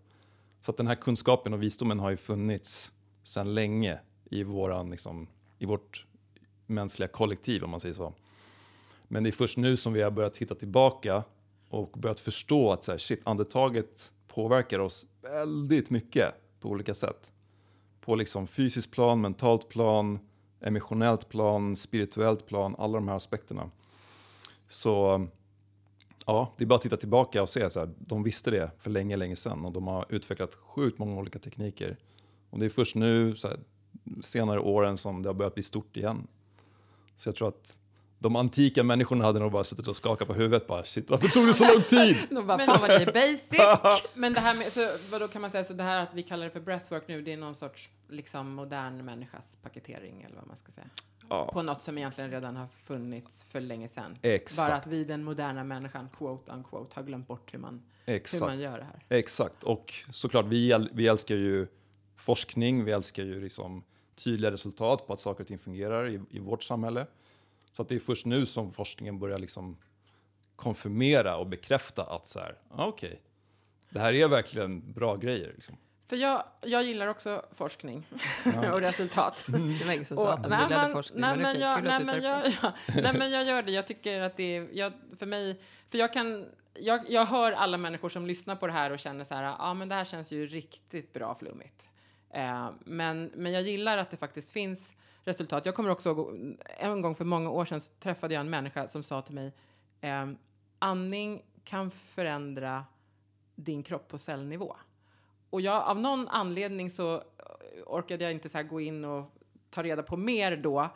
Så 0.61 0.71
att 0.71 0.77
den 0.77 0.87
här 0.87 0.95
kunskapen 0.95 1.55
och 1.55 1.63
visdomen 1.63 1.99
har 1.99 2.11
ju 2.11 2.17
funnits 2.17 2.93
sedan 3.25 3.55
länge 3.55 3.99
i, 4.25 4.43
våran, 4.43 4.91
liksom, 4.91 5.29
i 5.59 5.67
vårt 5.67 6.07
mänskliga 6.67 7.09
kollektiv 7.09 7.65
om 7.65 7.71
man 7.71 7.81
säger 7.81 7.95
så. 7.95 8.15
Men 9.09 9.23
det 9.23 9.31
är 9.31 9.33
först 9.33 9.57
nu 9.57 9.77
som 9.77 9.93
vi 9.93 10.03
har 10.03 10.11
börjat 10.11 10.35
titta 10.35 10.55
tillbaka 10.55 11.25
och 11.69 11.91
börjat 11.91 12.21
förstå 12.21 12.73
att 12.73 12.85
så 12.85 12.91
här, 12.91 12.99
shit, 12.99 13.21
andetaget 13.25 14.13
påverkar 14.29 14.79
oss 14.79 15.07
väldigt 15.23 15.91
mycket 15.91 16.35
på 16.61 16.69
olika 16.69 16.95
sätt 16.95 17.33
på 18.01 18.15
liksom 18.15 18.47
fysiskt 18.47 18.91
plan, 18.91 19.21
mentalt 19.21 19.69
plan, 19.69 20.19
emotionellt 20.61 21.29
plan, 21.29 21.77
spirituellt 21.77 22.47
plan, 22.47 22.75
alla 22.79 22.95
de 22.95 23.09
här 23.09 23.17
aspekterna. 23.17 23.71
Så 24.69 25.27
ja, 26.27 26.55
det 26.57 26.65
är 26.65 26.67
bara 26.67 26.75
att 26.75 26.83
titta 26.83 26.97
tillbaka 26.97 27.43
och 27.43 27.49
se 27.49 27.71
så 27.71 27.81
här, 27.81 27.91
de 27.99 28.23
visste 28.23 28.51
det 28.51 28.71
för 28.79 28.91
länge, 28.91 29.17
länge 29.17 29.37
sedan 29.37 29.65
och 29.65 29.73
de 29.73 29.87
har 29.87 30.07
utvecklat 30.09 30.55
sjukt 30.55 30.99
många 30.99 31.17
olika 31.17 31.39
tekniker. 31.39 31.97
Och 32.51 32.59
det 32.59 32.65
är 32.65 32.71
först 32.71 32.95
nu, 32.95 33.37
så 33.37 33.49
här, 33.49 33.59
senare 34.21 34.61
åren, 34.61 34.97
som 34.97 35.23
det 35.23 35.29
har 35.29 35.35
börjat 35.35 35.55
bli 35.55 35.63
stort 35.63 35.97
igen. 35.97 36.27
Så 37.17 37.29
jag 37.29 37.37
tror 37.37 37.49
att 37.49 37.77
de 38.19 38.37
antika 38.37 38.83
människorna 38.83 39.25
hade 39.25 39.39
nog 39.39 39.53
bara 39.53 39.65
suttit 39.65 39.89
och 39.89 39.97
skakat 39.97 40.29
på 40.29 40.35
huvudet 40.35 40.67
bara 40.67 40.85
shit 40.85 41.11
varför 41.11 41.29
tog 41.29 41.47
det 41.47 41.55
så 41.55 41.73
lång 41.73 41.83
tid? 41.83 42.17
de 42.31 42.47
bara 42.47 42.59
fan 42.59 42.81
vad 42.81 42.91
ni 42.91 42.97
är 42.97 43.13
basic. 43.13 44.11
men 44.15 44.35
det 44.35 44.41
här 44.41 44.55
med, 44.55 44.73
så 44.73 44.89
vad 45.11 45.21
då 45.21 45.29
kan 45.29 45.43
man 45.43 45.51
säga, 45.51 45.65
så 45.65 45.73
det 45.73 45.83
här 45.83 46.03
att 46.03 46.15
vi 46.15 46.23
kallar 46.23 46.45
det 46.45 46.51
för 46.51 46.61
breathwork 46.61 47.09
nu, 47.09 47.23
det 47.23 47.33
är 47.33 47.37
någon 47.37 47.55
sorts 47.55 47.91
liksom 48.09 48.55
modern 48.55 49.05
människas 49.05 49.59
paketering 49.63 50.23
eller 50.23 50.37
vad 50.37 50.47
man 50.47 50.57
ska 50.57 50.73
säga. 50.73 50.87
Ja. 51.29 51.51
På 51.53 51.63
något 51.63 51.81
som 51.81 51.99
egentligen 51.99 52.31
redan 52.31 52.57
har 52.57 52.67
funnits 52.85 53.45
för 53.45 53.61
länge 53.61 53.89
sedan. 53.89 54.19
Exakt. 54.23 54.69
Bara 54.69 54.77
att 54.77 54.87
vi 54.87 55.05
den 55.05 55.25
moderna 55.25 55.65
människan, 55.65 56.09
quote 56.19 56.53
unquote, 56.53 56.97
har 56.97 57.03
glömt 57.03 57.29
bort 57.29 57.55
hur 57.55 57.59
man, 57.59 57.83
hur 58.07 58.41
man 58.41 58.61
gör 58.61 58.79
det 58.79 58.85
här. 58.85 59.19
Exakt, 59.19 59.63
och 59.63 59.95
såklart 60.13 60.47
vi, 60.47 60.89
vi 60.93 61.07
älskar 61.07 61.35
ju 61.35 61.67
forskning, 62.17 62.85
vi 62.85 62.93
älskar 62.93 63.23
ju 63.23 63.41
liksom 63.41 63.85
tydliga 64.15 64.51
resultat 64.51 65.07
på 65.07 65.13
att 65.13 65.21
saker 65.21 65.45
och 65.45 65.49
ting 65.49 65.59
fungerar 65.59 66.09
i, 66.09 66.21
i 66.31 66.39
vårt 66.39 66.63
samhälle. 66.63 67.07
Så 67.71 67.83
att 67.83 67.89
det 67.89 67.95
är 67.95 67.99
först 67.99 68.27
nu 68.27 68.47
som 68.47 68.73
forskningen 68.73 69.19
börjar 69.19 69.39
liksom 69.39 69.77
konfirmera 70.57 71.37
och 71.37 71.47
bekräfta 71.47 72.03
att 72.03 72.27
så 72.27 72.39
här, 72.41 72.59
ah, 72.71 72.87
okej, 72.87 73.09
okay, 73.09 73.19
det 73.91 74.01
här 74.01 74.13
är 74.15 74.29
verkligen 74.29 74.93
bra 74.93 75.17
grejer. 75.17 75.53
Liksom. 75.55 75.77
För 76.09 76.17
jag, 76.17 76.45
jag 76.63 76.85
gillar 76.85 77.07
också 77.07 77.43
forskning 77.53 78.07
ja. 78.45 78.73
och 78.75 78.81
resultat. 78.81 79.45
Det 79.47 79.85
var 79.85 79.93
ingen 79.93 80.05
som 80.05 80.17
sa 80.17 80.33
att 80.33 80.43
de 80.43 80.61
gillade 80.63 80.93
forskning, 80.93 81.21
nej, 81.21 81.37
men, 81.37 81.61
jag, 81.61 81.85
nej, 81.85 82.05
men 82.05 82.23
jag, 82.23 82.47
ja, 82.63 82.73
nej, 83.03 83.13
men 83.19 83.31
jag 83.31 83.45
gör 83.45 83.63
det. 83.63 83.73
Jag 83.73 83.87
tycker 83.87 84.21
att 84.21 84.37
det 84.37 84.57
är, 84.57 84.69
jag, 84.73 84.93
för 85.19 85.27
mig, 85.27 85.61
för 85.89 85.99
jag 85.99 86.13
kan, 86.13 86.47
jag, 86.75 87.11
jag 87.11 87.27
hör 87.27 87.53
alla 87.53 87.77
människor 87.77 88.09
som 88.09 88.27
lyssnar 88.27 88.57
på 88.57 88.67
det 88.67 88.73
här 88.73 88.91
och 88.91 88.99
känner 88.99 89.25
så 89.25 89.35
här, 89.35 89.43
ja 89.43 89.57
ah, 89.59 89.75
men 89.75 89.89
det 89.89 89.95
här 89.95 90.05
känns 90.05 90.33
ju 90.33 90.47
riktigt 90.47 91.13
bra 91.13 91.35
flummigt. 91.35 91.89
Eh, 92.31 92.71
men, 92.81 93.31
men 93.35 93.53
jag 93.53 93.63
gillar 93.63 93.99
att 93.99 94.11
det 94.11 94.17
faktiskt 94.17 94.53
finns 94.53 94.93
resultat. 95.29 95.67
Jag 95.67 95.75
kommer 95.75 95.91
också 95.91 96.11
ihåg, 96.11 96.57
en 96.79 97.03
gång 97.03 97.15
för 97.15 97.25
många 97.25 97.51
år 97.51 97.65
sedan 97.65 97.81
träffade 98.01 98.35
jag 98.35 98.41
en 98.41 98.51
människa 98.51 98.89
som 98.89 99.03
sa 99.03 99.23
till 99.23 99.35
mig, 99.35 99.53
eh, 100.01 100.27
andning 100.79 101.43
kan 101.65 101.91
förändra 101.91 102.85
din 103.55 103.83
kropp 103.83 104.09
på 104.09 104.19
cellnivå. 104.19 104.77
Och 105.51 105.61
jag, 105.61 105.83
av 105.83 106.01
någon 106.01 106.29
anledning 106.29 106.91
så 106.91 107.23
orkade 107.87 108.25
jag 108.25 108.33
inte 108.33 108.49
så 108.49 108.63
gå 108.63 108.81
in 108.81 109.05
och 109.05 109.33
ta 109.71 109.83
reda 109.83 110.03
på 110.03 110.17
mer 110.17 110.57
då. 110.57 110.89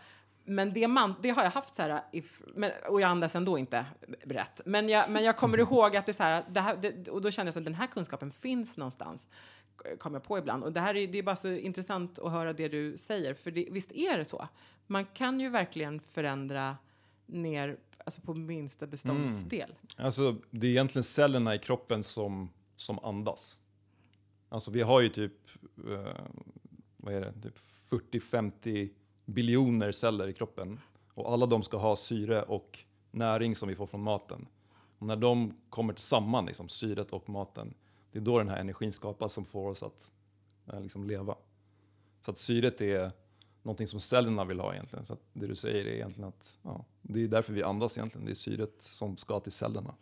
Men 0.45 0.73
det, 0.73 0.89
man, 0.89 1.15
det 1.23 1.31
har 1.31 1.43
jag 1.43 1.51
haft 1.51 1.75
så 1.75 1.83
här, 1.83 2.03
if, 2.12 2.43
men, 2.47 2.71
och 2.89 3.01
jag 3.01 3.09
andas 3.09 3.37
ändå 3.37 3.59
inte 3.59 3.87
rätt. 4.23 4.61
Men 4.65 4.89
jag, 4.89 5.11
men 5.11 5.25
jag 5.25 5.37
kommer 5.37 5.59
ihåg 5.59 5.97
att 5.97 6.07
det 6.07 6.12
är 6.12 6.15
så 6.15 6.23
här, 6.23 6.45
det 6.49 6.61
här 6.61 6.77
det, 6.77 7.09
och 7.09 7.23
då 7.23 7.31
kände 7.31 7.53
jag 7.53 7.59
att 7.59 7.65
den 7.65 7.75
här 7.75 7.87
kunskapen 7.87 8.33
finns 8.33 8.77
någonstans 8.77 9.27
kom 9.99 10.15
jag 10.15 10.23
på 10.23 10.39
ibland. 10.39 10.65
Och 10.65 10.73
det 10.73 10.81
här 10.81 10.97
är, 10.97 11.07
det 11.07 11.19
är 11.19 11.23
bara 11.23 11.37
så 11.37 11.53
intressant 11.53 12.19
att 12.19 12.33
höra 12.33 12.53
det 12.53 12.69
du 12.69 12.99
säger, 12.99 13.35
för 13.35 13.51
det, 13.51 13.69
visst 13.71 13.93
är 13.93 14.19
det 14.19 14.25
så? 14.25 14.49
Man 14.87 15.05
kan 15.05 15.41
ju 15.41 15.49
verkligen 15.49 16.01
förändra 16.01 16.77
ner 17.27 17.77
alltså 18.05 18.21
på 18.21 18.35
minsta 18.35 18.87
beståndsdel. 18.87 19.71
Mm. 19.71 20.07
Alltså, 20.07 20.37
det 20.51 20.67
är 20.67 20.71
egentligen 20.71 21.05
cellerna 21.05 21.55
i 21.55 21.59
kroppen 21.59 22.03
som, 22.03 22.51
som 22.77 22.99
andas. 22.99 23.59
Alltså 24.49 24.71
vi 24.71 24.83
har 24.83 25.01
ju 25.01 25.09
typ, 25.09 25.33
eh, 25.77 26.25
vad 26.97 27.15
är 27.15 27.21
det, 27.21 27.33
typ 27.43 27.59
40-50 27.91 28.91
biljoner 29.25 29.93
celler 29.93 30.29
i 30.29 30.33
kroppen. 30.33 30.81
Och 31.15 31.33
alla 31.33 31.47
de 31.47 31.62
ska 31.62 31.77
ha 31.77 31.97
syre 31.97 32.43
och 32.43 32.79
näring 33.11 33.57
som 33.57 33.69
vi 33.69 33.75
får 33.75 33.87
från 33.87 34.03
maten. 34.03 34.47
Och 34.99 35.07
när 35.07 35.17
de 35.17 35.55
kommer 35.71 35.95
samman, 35.95 36.47
liksom, 36.47 36.69
syret 36.69 37.11
och 37.11 37.29
maten, 37.29 37.75
det 38.12 38.19
är 38.19 38.23
då 38.23 38.38
den 38.38 38.49
här 38.49 38.57
energin 38.57 38.92
skapas 38.92 39.33
som 39.33 39.45
får 39.45 39.71
oss 39.71 39.83
att 39.83 40.11
eh, 40.73 40.81
liksom 40.81 41.04
leva. 41.04 41.37
Så 42.21 42.31
att 42.31 42.38
syret 42.38 42.81
är 42.81 43.12
någonting 43.62 43.88
som 43.88 44.00
cellerna 44.00 44.45
vill 44.45 44.61
ha 44.61 44.73
egentligen. 44.73 45.04
Så 45.04 45.12
att 45.12 45.21
det 45.33 45.47
du 45.47 45.54
säger 45.54 45.85
är 45.85 45.95
egentligen 45.95 46.28
att 46.28 46.59
ja, 46.62 46.85
det 47.02 47.23
är 47.23 47.28
därför 47.28 47.52
vi 47.52 47.62
andas 47.62 47.99
egentligen. 47.99 48.25
Det 48.25 48.33
är 48.33 48.35
syret 48.35 48.75
som 48.78 49.16
ska 49.16 49.40
till 49.40 49.52
cellerna. 49.52 49.95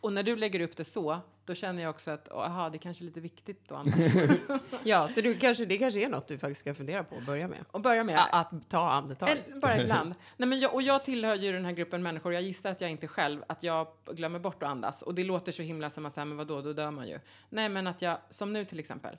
Och 0.00 0.12
när 0.12 0.22
du 0.22 0.36
lägger 0.36 0.60
upp 0.60 0.76
det 0.76 0.84
så, 0.84 1.18
då 1.44 1.54
känner 1.54 1.82
jag 1.82 1.90
också 1.90 2.10
att 2.10 2.32
aha, 2.32 2.70
det 2.70 2.78
kanske 2.78 3.04
är 3.04 3.06
lite 3.06 3.20
viktigt 3.20 3.72
att 3.72 3.78
andas. 3.78 4.12
Ja, 4.84 5.08
så 5.08 5.20
du 5.20 5.34
kanske, 5.38 5.64
det 5.64 5.78
kanske 5.78 6.00
är 6.00 6.08
något 6.08 6.26
du 6.28 6.38
faktiskt 6.38 6.60
ska 6.60 6.74
fundera 6.74 7.04
på 7.04 7.16
att 7.16 7.26
börja 7.26 7.48
med. 7.48 7.58
och 7.70 7.80
börja 7.80 8.04
med. 8.04 8.18
A- 8.18 8.28
Att 8.32 8.68
ta 8.70 8.90
andetag. 8.90 9.28
Bara 9.62 9.82
ibland. 9.82 10.14
Nej, 10.36 10.48
men 10.48 10.60
jag, 10.60 10.74
och 10.74 10.82
jag 10.82 11.04
tillhör 11.04 11.34
ju 11.34 11.52
den 11.52 11.64
här 11.64 11.72
gruppen 11.72 12.02
människor, 12.02 12.32
jag 12.34 12.42
gissar 12.42 12.70
att 12.70 12.80
jag 12.80 12.90
inte 12.90 13.08
själv, 13.08 13.44
att 13.48 13.62
jag 13.62 13.86
glömmer 14.12 14.38
bort 14.38 14.62
att 14.62 14.68
andas. 14.68 15.02
Och 15.02 15.14
det 15.14 15.24
låter 15.24 15.52
så 15.52 15.62
himla 15.62 15.90
som 15.90 16.06
att, 16.06 16.14
så 16.14 16.20
här, 16.20 16.24
men 16.26 16.36
vadå, 16.36 16.60
då 16.62 16.72
dör 16.72 16.90
man 16.90 17.08
ju. 17.08 17.18
Nej, 17.50 17.68
men 17.68 17.86
att 17.86 18.02
jag, 18.02 18.18
som 18.30 18.52
nu 18.52 18.64
till 18.64 18.78
exempel, 18.80 19.16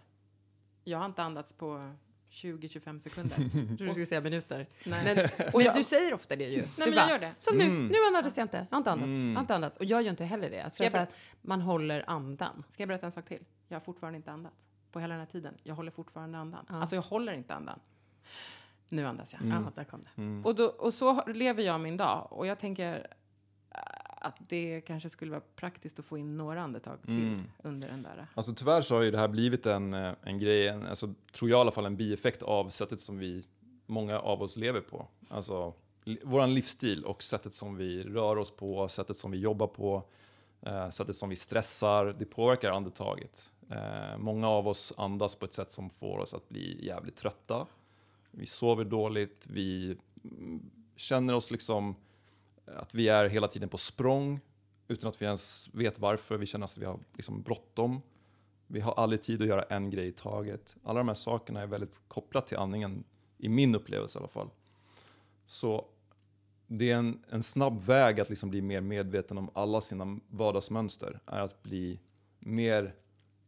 jag 0.84 0.98
har 0.98 1.06
inte 1.06 1.24
andats 1.24 1.54
på 1.54 1.96
20-25 2.32 3.00
sekunder. 3.00 3.36
Jag 3.40 3.52
trodde 3.68 3.86
du 3.86 3.92
skulle 3.92 4.06
säga 4.06 4.22
minuter. 4.22 4.68
Nej. 4.86 5.16
Men, 5.16 5.26
Och 5.48 5.54
men 5.54 5.66
jag- 5.66 5.76
du 5.76 5.84
säger 5.84 6.14
ofta 6.14 6.36
det 6.36 6.44
ju. 6.50 6.58
Nej, 6.58 6.68
du 6.78 6.86
men 6.86 6.94
jag 6.94 7.10
gör 7.10 7.20
det. 7.20 7.34
Som 7.38 7.58
nu, 7.58 7.64
Mm. 7.64 7.88
nu 7.88 7.96
andades 8.08 8.38
jag 8.38 8.44
inte. 8.44 8.58
Jag 8.70 8.76
har 8.76 8.78
inte 8.78 8.92
andats. 8.92 9.06
Mm. 9.06 9.34
Jag 9.34 9.44
inte 9.44 9.56
andats. 9.56 9.78
Och 9.78 9.86
jag 9.86 10.02
gör 10.04 10.10
inte 10.10 10.26
heller 10.26 10.50
det. 10.50 10.56
Jag 10.58 10.74
tror 10.74 10.86
jag 10.86 10.92
för 10.92 11.00
att 11.00 11.14
man 11.42 11.62
håller 11.62 12.04
andan. 12.10 12.64
Ska 12.70 12.82
jag 12.84 12.88
berätta 12.88 13.06
en 13.06 13.12
sak 13.12 13.26
till? 13.26 13.44
Jag 13.68 13.76
har 13.76 13.82
fortfarande 13.82 14.18
inte 14.18 14.32
andats. 14.32 14.56
På 14.92 15.00
hela 15.00 15.14
den 15.14 15.20
här 15.20 15.28
tiden. 15.32 15.54
Jag 15.64 15.76
håller 15.76 15.92
fortfarande 15.92 16.38
andan. 16.38 16.66
Ja. 16.70 16.76
Alltså 16.82 16.96
jag 16.96 17.04
håller 17.04 17.34
inte 17.34 17.54
andan. 17.54 17.80
Nu 18.90 19.06
andas 19.08 19.34
jag. 19.34 19.42
Ja, 19.52 19.72
där 19.76 19.84
kom 19.84 20.04
det. 20.04 20.22
Mm. 20.22 20.46
Och, 20.46 20.56
då, 20.56 20.66
och 20.66 20.94
så 20.94 21.26
lever 21.26 21.64
jag 21.64 21.82
min 21.82 21.98
dag. 21.98 22.28
Och 22.32 22.48
jag 22.48 22.60
tänker 22.60 23.08
att 24.22 24.36
det 24.50 24.82
kanske 24.82 25.10
skulle 25.10 25.32
vara 25.32 25.44
praktiskt 25.56 26.00
att 26.00 26.06
få 26.06 26.18
in 26.18 26.38
några 26.38 26.62
andetag 26.62 26.98
till 27.06 27.14
Mm. 27.28 27.44
under 27.64 27.88
den 27.88 28.04
där. 28.04 28.28
Alltså 28.34 28.54
tyvärr 28.54 28.82
så 28.82 28.96
har 28.96 29.02
ju 29.02 29.12
det 29.12 29.18
här 29.18 29.28
blivit 29.28 29.66
en, 29.66 29.94
eh, 29.94 30.14
en 30.24 30.40
grej, 30.40 30.68
en, 30.68 30.86
alltså, 30.88 31.14
tror 31.32 31.50
jag 31.50 31.58
i 31.58 31.62
alla 31.62 31.72
fall 31.72 31.86
en 31.86 31.98
bieffekt 31.98 32.42
av 32.44 32.70
sättet 32.70 33.00
som 33.02 33.18
vi, 33.18 33.44
många 33.86 34.20
av 34.20 34.42
oss 34.42 34.56
lever 34.58 34.82
på. 34.82 35.08
Alltså 35.30 35.74
li, 36.04 36.20
våran 36.24 36.54
livsstil 36.54 37.06
och 37.06 37.24
sättet 37.24 37.54
som 37.54 37.76
vi 37.78 38.04
rör 38.04 38.36
oss 38.38 38.52
på, 38.52 38.88
sättet 38.88 39.18
som 39.18 39.32
vi 39.32 39.38
jobbar 39.38 39.68
på, 39.68 40.04
eh, 40.62 40.90
sättet 40.90 41.16
som 41.16 41.30
vi 41.30 41.36
stressar, 41.36 42.16
det 42.20 42.26
påverkar 42.26 42.72
andetaget. 42.72 43.52
Eh, 43.70 44.18
många 44.18 44.48
av 44.50 44.68
oss 44.68 44.94
andas 44.98 45.36
på 45.36 45.46
ett 45.46 45.54
sätt 45.54 45.72
som 45.72 45.90
får 45.90 46.18
oss 46.20 46.34
att 46.34 46.50
bli 46.50 46.86
jävligt 46.86 47.16
trötta. 47.16 47.68
Vi 48.32 48.46
sover 48.46 48.86
dåligt, 48.86 49.48
vi 49.50 49.98
mm, 50.24 50.70
känner 50.96 51.34
oss 51.36 51.52
liksom 51.52 51.96
att 52.76 52.96
vi 52.96 53.08
är 53.08 53.26
hela 53.26 53.48
tiden 53.48 53.70
på 53.70 53.78
språng 53.78 54.40
utan 54.88 55.10
att 55.10 55.22
vi 55.22 55.26
ens 55.26 55.70
vet 55.74 56.00
varför. 56.00 56.38
Vi 56.38 56.46
känner 56.46 56.66
att 56.66 56.78
vi 56.78 56.86
har 56.86 57.00
liksom 57.16 57.42
bråttom. 57.42 58.02
Vi 58.68 58.80
har 58.80 58.94
aldrig 58.94 59.22
tid 59.22 59.42
att 59.42 59.48
göra 59.48 59.64
en 59.64 59.90
grej 59.90 60.08
i 60.08 60.12
taget. 60.12 60.76
Alla 60.84 60.98
de 60.98 61.08
här 61.08 61.16
sakerna 61.16 61.62
är 61.62 61.68
väldigt 61.68 62.02
kopplat 62.08 62.48
till 62.48 62.58
andningen, 62.58 63.04
i 63.38 63.50
min 63.50 63.76
upplevelse 63.76 64.18
i 64.18 64.20
alla 64.20 64.28
fall. 64.28 64.50
Så 65.46 65.86
det 66.68 66.92
är 66.92 66.96
en, 66.96 67.24
en 67.30 67.44
snabb 67.44 67.82
väg 67.82 68.20
att 68.20 68.30
liksom 68.30 68.50
bli 68.50 68.62
mer 68.62 68.82
medveten 68.82 69.38
om 69.38 69.50
alla 69.54 69.82
sina 69.82 70.20
vardagsmönster, 70.30 71.20
är 71.26 71.40
att 71.40 71.64
bli 71.64 72.00
mer 72.40 72.96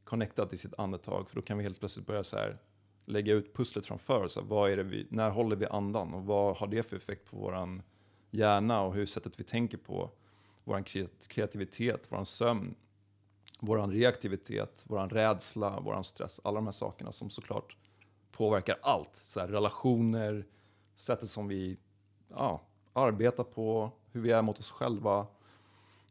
connectad 0.04 0.50
till 0.50 0.60
sitt 0.60 0.74
andetag. 0.78 1.30
För 1.30 1.36
då 1.36 1.42
kan 1.42 1.58
vi 1.58 1.64
helt 1.64 1.80
plötsligt 1.80 2.08
börja 2.08 2.24
så 2.24 2.38
här, 2.38 2.58
lägga 3.06 3.34
ut 3.34 3.54
pusslet 3.54 3.86
framför 3.86 4.24
oss. 4.24 4.38
Vad 4.42 4.72
är 4.72 4.78
det 4.78 4.84
vi, 4.84 5.08
när 5.10 5.30
håller 5.30 5.56
vi 5.56 5.66
andan 5.66 6.14
och 6.14 6.26
vad 6.26 6.58
har 6.58 6.68
det 6.68 6.84
för 6.84 6.98
effekt 6.98 7.32
på 7.32 7.38
våran 7.38 7.82
hjärna 8.32 8.82
och 8.82 8.94
hur 8.94 9.06
sättet 9.06 9.40
vi 9.40 9.44
tänker 9.44 9.78
på 9.78 10.10
vår 10.64 10.84
kreativitet, 11.28 12.06
vår 12.10 12.24
sömn, 12.24 12.76
vår 13.60 13.88
reaktivitet, 13.88 14.82
vår 14.84 15.08
rädsla, 15.08 15.80
vår 15.80 16.04
stress. 16.04 16.40
Alla 16.44 16.56
de 16.56 16.66
här 16.66 16.72
sakerna 16.72 17.12
som 17.12 17.30
såklart 17.30 17.78
påverkar 18.32 18.78
allt. 18.82 19.16
Så 19.16 19.40
här, 19.40 19.48
relationer, 19.48 20.46
sättet 20.96 21.30
som 21.30 21.48
vi 21.48 21.78
ja, 22.30 22.62
arbetar 22.94 23.44
på, 23.44 23.92
hur 24.12 24.22
vi 24.22 24.32
är 24.32 24.42
mot 24.42 24.60
oss 24.60 24.72
själva. 24.72 25.28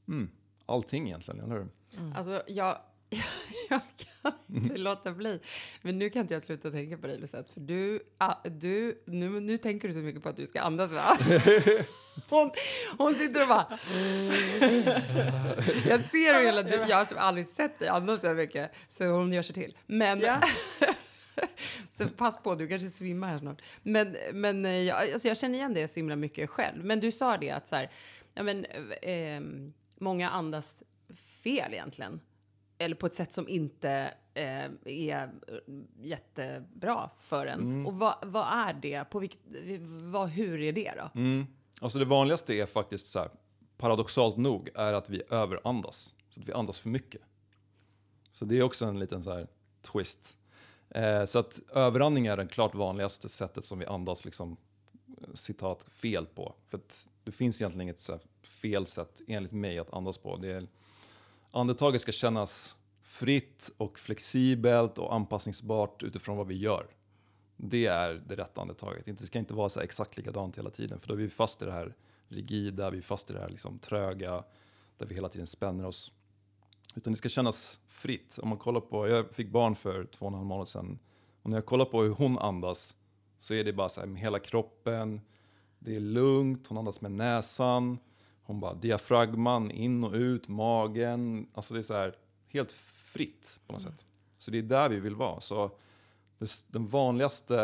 Mm, 0.08 0.30
allting 0.66 1.06
egentligen, 1.06 1.40
eller 1.40 1.54
hur? 1.54 1.68
Mm. 1.98 2.12
Alltså, 2.16 2.42
jag, 2.46 2.78
jag 3.70 3.80
kan 4.22 4.32
inte 4.48 4.76
låta 4.76 5.12
bli. 5.12 5.40
Men 5.82 5.98
nu 5.98 6.10
kan 6.10 6.22
inte 6.22 6.34
jag 6.34 6.42
sluta 6.42 6.70
tänka 6.70 6.98
på 6.98 7.06
dig, 7.06 7.18
Lucette. 7.18 7.52
För 7.52 7.60
du, 7.60 8.00
ah, 8.18 8.34
du 8.44 9.02
nu, 9.04 9.40
nu 9.40 9.58
tänker 9.58 9.88
du 9.88 9.94
så 9.94 10.00
mycket 10.00 10.22
på 10.22 10.28
att 10.28 10.36
du 10.36 10.46
ska 10.46 10.60
andas, 10.60 10.92
va? 10.92 11.18
Hon, 12.28 12.50
hon 12.98 13.14
sitter 13.14 13.42
och 13.42 13.48
bara... 13.48 13.66
Jag 15.88 16.04
ser 16.04 16.34
hur 16.34 16.44
hela 16.44 16.62
tiden. 16.62 16.88
Jag 16.88 16.96
har 16.96 17.04
typ 17.04 17.18
aldrig 17.20 17.46
sett 17.46 17.78
dig 17.78 17.88
andas 17.88 18.20
så 18.20 18.26
här 18.26 18.34
mycket. 18.34 18.72
Så 18.88 19.06
hon 19.06 19.32
gör 19.32 19.42
sig 19.42 19.54
till. 19.54 19.76
Men... 19.86 20.20
Ja. 20.20 20.40
så 21.90 22.08
pass 22.08 22.42
på, 22.42 22.54
du 22.54 22.68
kanske 22.68 22.90
svimmar 22.90 23.28
här 23.28 23.38
snart. 23.38 23.62
Men, 23.82 24.16
men 24.32 24.66
eh, 24.66 24.72
jag, 24.72 25.12
alltså 25.12 25.28
jag 25.28 25.36
känner 25.36 25.54
igen 25.54 25.74
det 25.74 25.88
så 25.88 26.00
himla 26.00 26.16
mycket 26.16 26.50
själv. 26.50 26.84
Men 26.84 27.00
du 27.00 27.12
sa 27.12 27.36
det 27.36 27.50
att 27.50 27.68
så 27.68 27.76
här, 27.76 27.90
ja, 28.34 28.42
men, 28.42 28.64
eh, 28.64 28.80
ehm, 29.02 29.72
många 29.98 30.30
andas 30.30 30.82
fel 31.42 31.72
egentligen. 31.72 32.20
Eller 32.80 32.94
på 32.94 33.06
ett 33.06 33.14
sätt 33.14 33.32
som 33.32 33.48
inte 33.48 34.14
eh, 34.34 34.64
är 34.84 35.30
eh, 35.48 35.58
jättebra 36.00 37.10
för 37.20 37.46
en. 37.46 37.86
Och 37.86 37.94
vad, 37.94 38.14
vad 38.22 38.46
är 38.46 38.72
det? 38.72 39.04
På 39.10 39.18
vilket, 39.18 39.40
vad, 39.90 40.28
hur 40.28 40.62
är 40.62 40.72
det 40.72 40.92
då? 40.96 41.20
Mm. 41.20 41.46
Alltså 41.80 41.98
det 41.98 42.04
vanligaste 42.04 42.54
är 42.54 42.66
faktiskt 42.66 43.06
så 43.06 43.18
här, 43.18 43.30
paradoxalt 43.76 44.36
nog, 44.36 44.68
är 44.74 44.92
att 44.92 45.10
vi 45.10 45.22
överandas. 45.30 46.14
Så 46.28 46.40
att 46.40 46.48
vi 46.48 46.52
andas 46.52 46.78
för 46.78 46.88
mycket. 46.88 47.22
Så 48.32 48.44
det 48.44 48.58
är 48.58 48.62
också 48.62 48.86
en 48.86 48.98
liten 48.98 49.22
så 49.22 49.32
här 49.32 49.46
twist. 49.82 50.36
Eh, 50.88 51.24
så 51.24 51.38
att 51.38 51.60
överandning 51.72 52.26
är 52.26 52.36
det 52.36 52.46
klart 52.46 52.74
vanligaste 52.74 53.28
sättet 53.28 53.64
som 53.64 53.78
vi 53.78 53.86
andas 53.86 54.24
liksom, 54.24 54.56
citat, 55.34 55.86
fel 55.90 56.26
på. 56.26 56.54
För 56.68 56.78
att 56.78 57.06
det 57.24 57.32
finns 57.32 57.60
egentligen 57.60 57.82
inget 57.82 58.00
så 58.00 58.18
fel 58.42 58.86
sätt, 58.86 59.20
enligt 59.26 59.52
mig, 59.52 59.78
att 59.78 59.92
andas 59.92 60.18
på. 60.18 60.36
Det 60.36 60.52
är, 60.52 60.66
andetaget 61.52 62.02
ska 62.02 62.12
kännas 62.12 62.76
fritt 63.02 63.70
och 63.76 63.98
flexibelt 63.98 64.98
och 64.98 65.14
anpassningsbart 65.14 66.02
utifrån 66.02 66.36
vad 66.36 66.46
vi 66.46 66.56
gör. 66.56 66.86
Det 67.56 67.86
är 67.86 68.22
det 68.28 68.36
rätta 68.36 68.60
andetaget. 68.60 69.18
Det 69.18 69.26
ska 69.26 69.38
inte 69.38 69.54
vara 69.54 69.68
så 69.68 69.80
exakt 69.80 70.16
likadant 70.16 70.58
hela 70.58 70.70
tiden, 70.70 71.00
för 71.00 71.08
då 71.08 71.14
är 71.14 71.18
vi 71.18 71.28
fast 71.28 71.62
i 71.62 71.64
det 71.64 71.72
här 71.72 71.94
rigida, 72.28 72.90
vi 72.90 72.98
är 72.98 73.02
fast 73.02 73.30
i 73.30 73.32
det 73.32 73.40
här 73.40 73.48
liksom 73.48 73.78
tröga, 73.78 74.44
där 74.98 75.06
vi 75.06 75.14
hela 75.14 75.28
tiden 75.28 75.46
spänner 75.46 75.86
oss. 75.86 76.12
Utan 76.94 77.12
det 77.12 77.16
ska 77.16 77.28
kännas 77.28 77.80
fritt. 77.88 78.38
Om 78.38 78.48
man 78.48 78.58
kollar 78.58 78.80
på, 78.80 79.08
jag 79.08 79.34
fick 79.34 79.48
barn 79.48 79.74
för 79.74 80.04
två 80.04 80.26
och 80.26 80.32
en 80.32 80.34
halv 80.34 80.46
månad 80.46 80.68
sedan, 80.68 80.98
och 81.42 81.50
när 81.50 81.56
jag 81.56 81.66
kollar 81.66 81.84
på 81.84 82.02
hur 82.02 82.10
hon 82.10 82.38
andas, 82.38 82.96
så 83.38 83.54
är 83.54 83.64
det 83.64 83.72
bara 83.72 83.88
så 83.88 84.00
här 84.00 84.06
med 84.06 84.20
hela 84.20 84.38
kroppen, 84.38 85.20
det 85.78 85.96
är 85.96 86.00
lugnt, 86.00 86.66
hon 86.66 86.78
andas 86.78 87.00
med 87.00 87.12
näsan, 87.12 87.98
hon 88.50 88.60
bara 88.60 88.74
diafragman 88.74 89.70
in 89.70 90.04
och 90.04 90.12
ut, 90.12 90.48
magen, 90.48 91.46
alltså 91.54 91.74
det 91.74 91.80
är 91.80 91.82
så 91.82 91.94
här 91.94 92.14
helt 92.48 92.72
fritt 93.12 93.60
på 93.66 93.72
något 93.72 93.82
sätt. 93.82 94.06
Så 94.38 94.50
det 94.50 94.58
är 94.58 94.62
där 94.62 94.88
vi 94.88 95.00
vill 95.00 95.14
vara. 95.14 95.40
Så 95.40 95.70
det, 96.38 96.64
den 96.66 96.86
vanligaste 96.88 97.58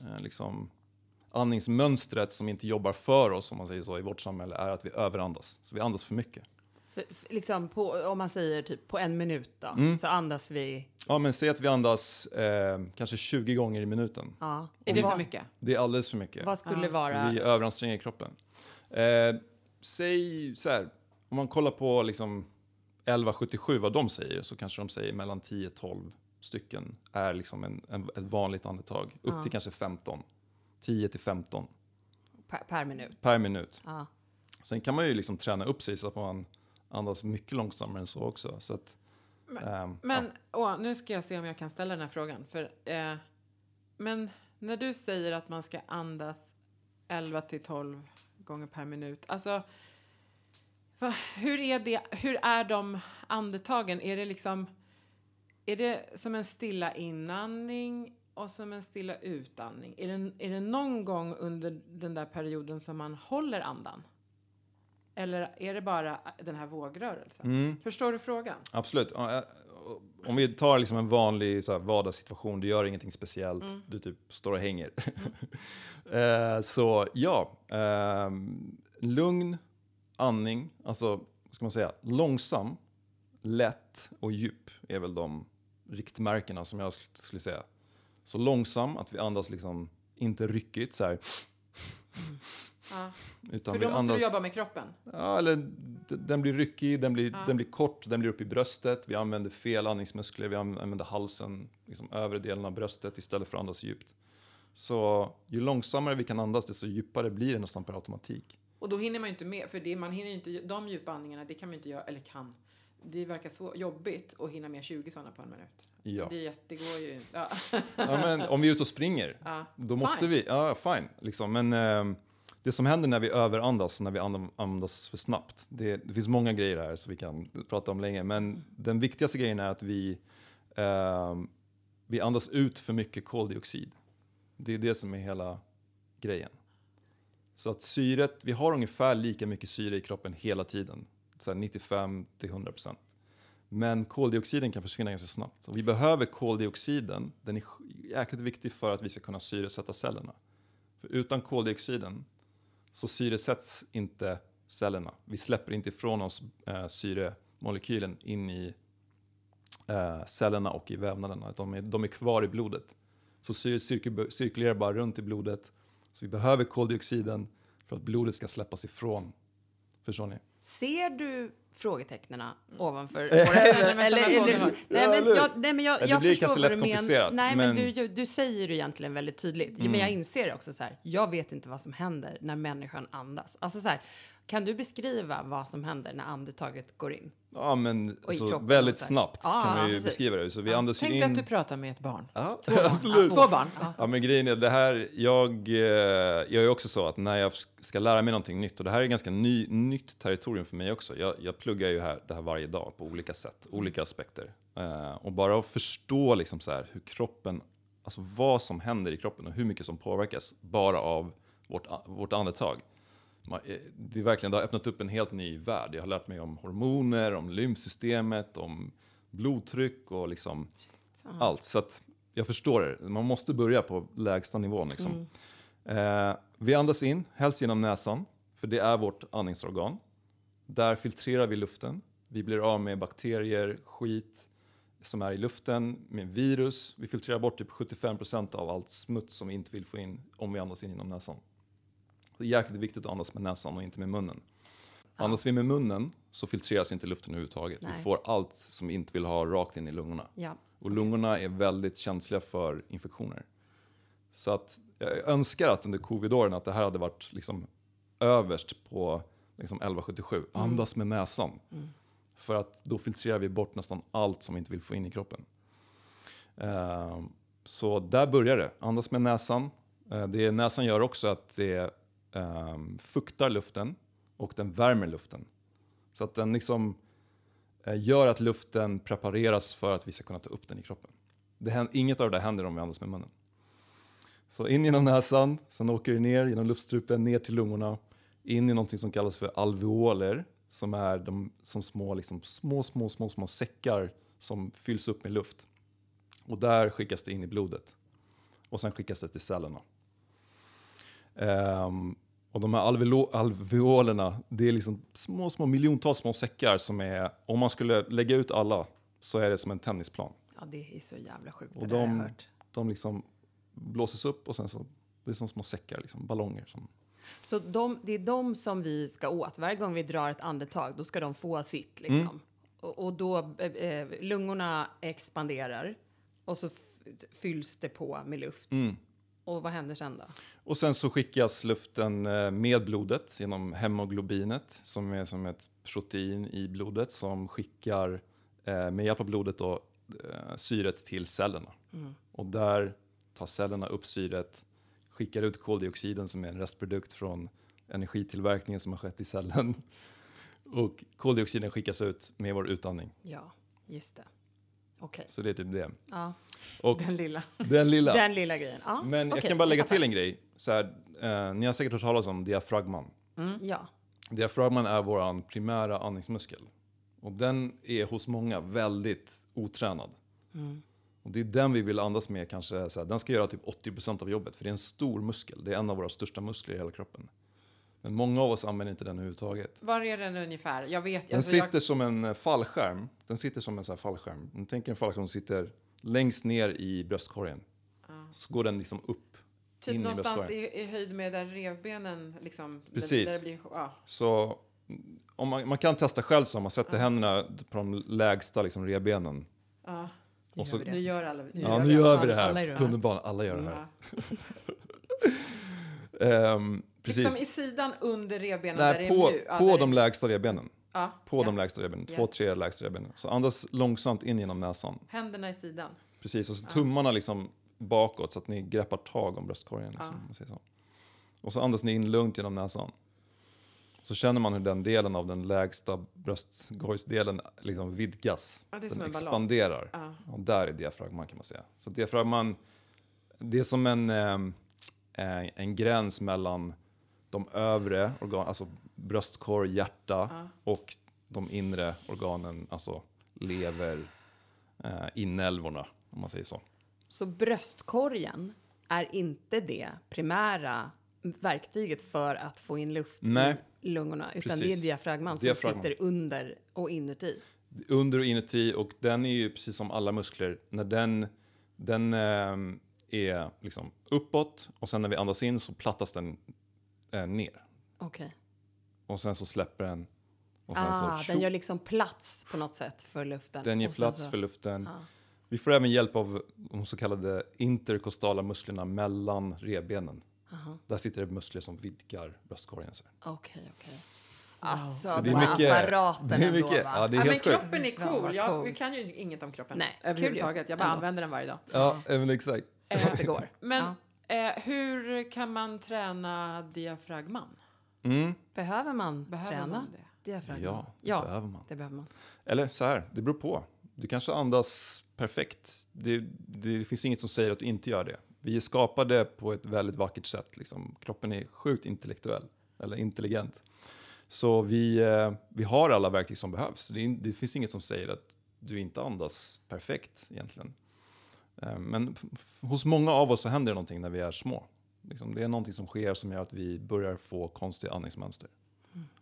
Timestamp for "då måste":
93.80-93.98, 119.76-120.18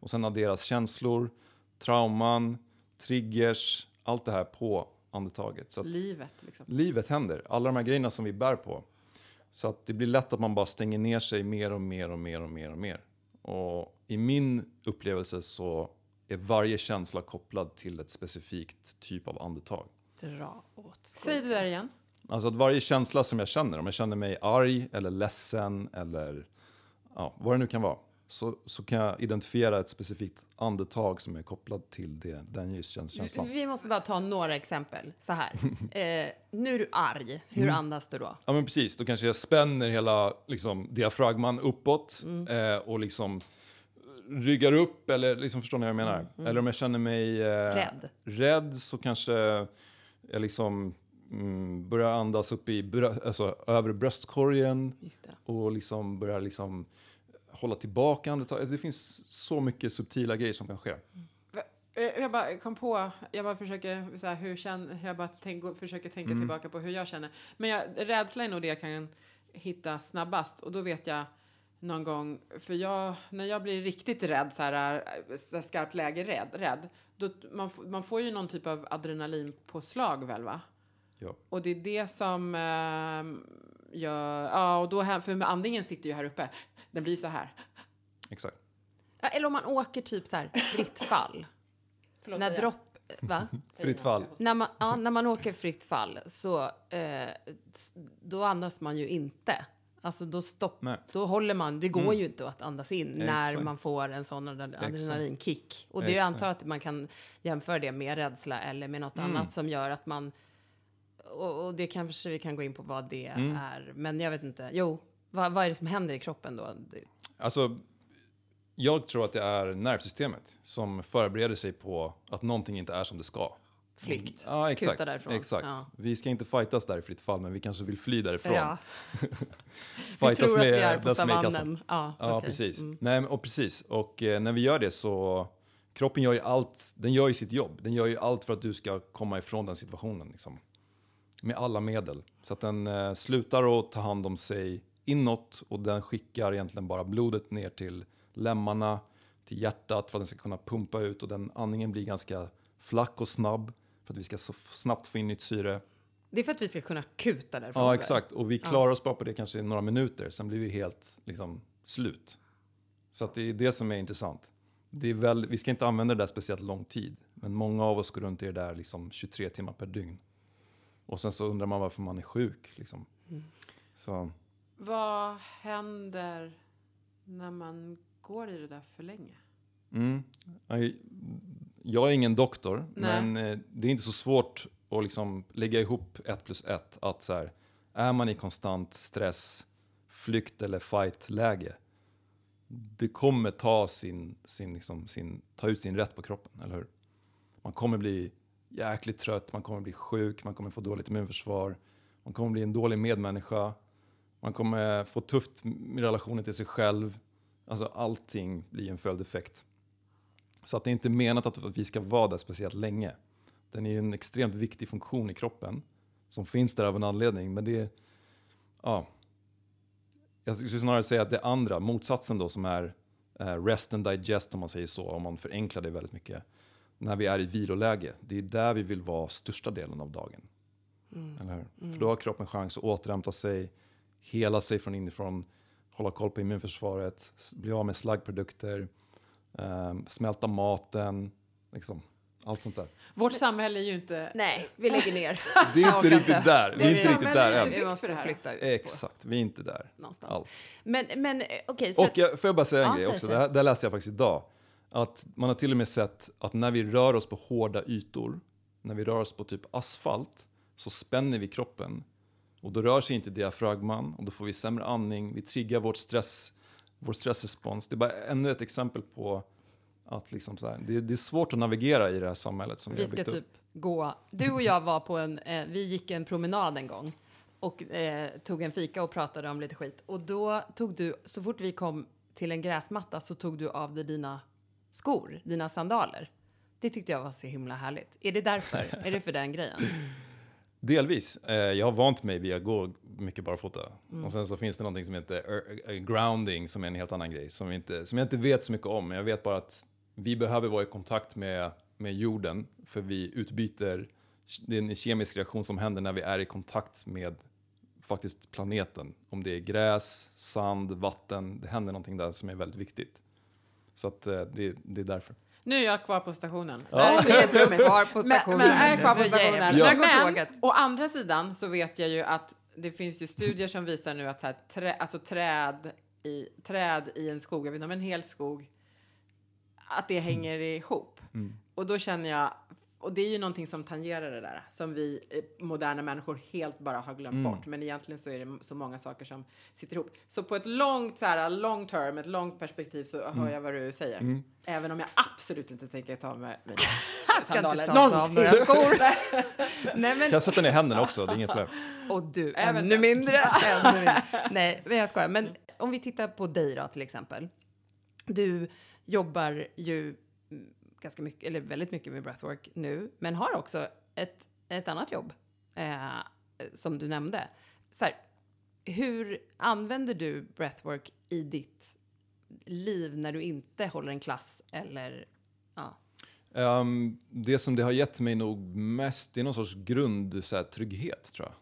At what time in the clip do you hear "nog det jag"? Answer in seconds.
68.48-68.80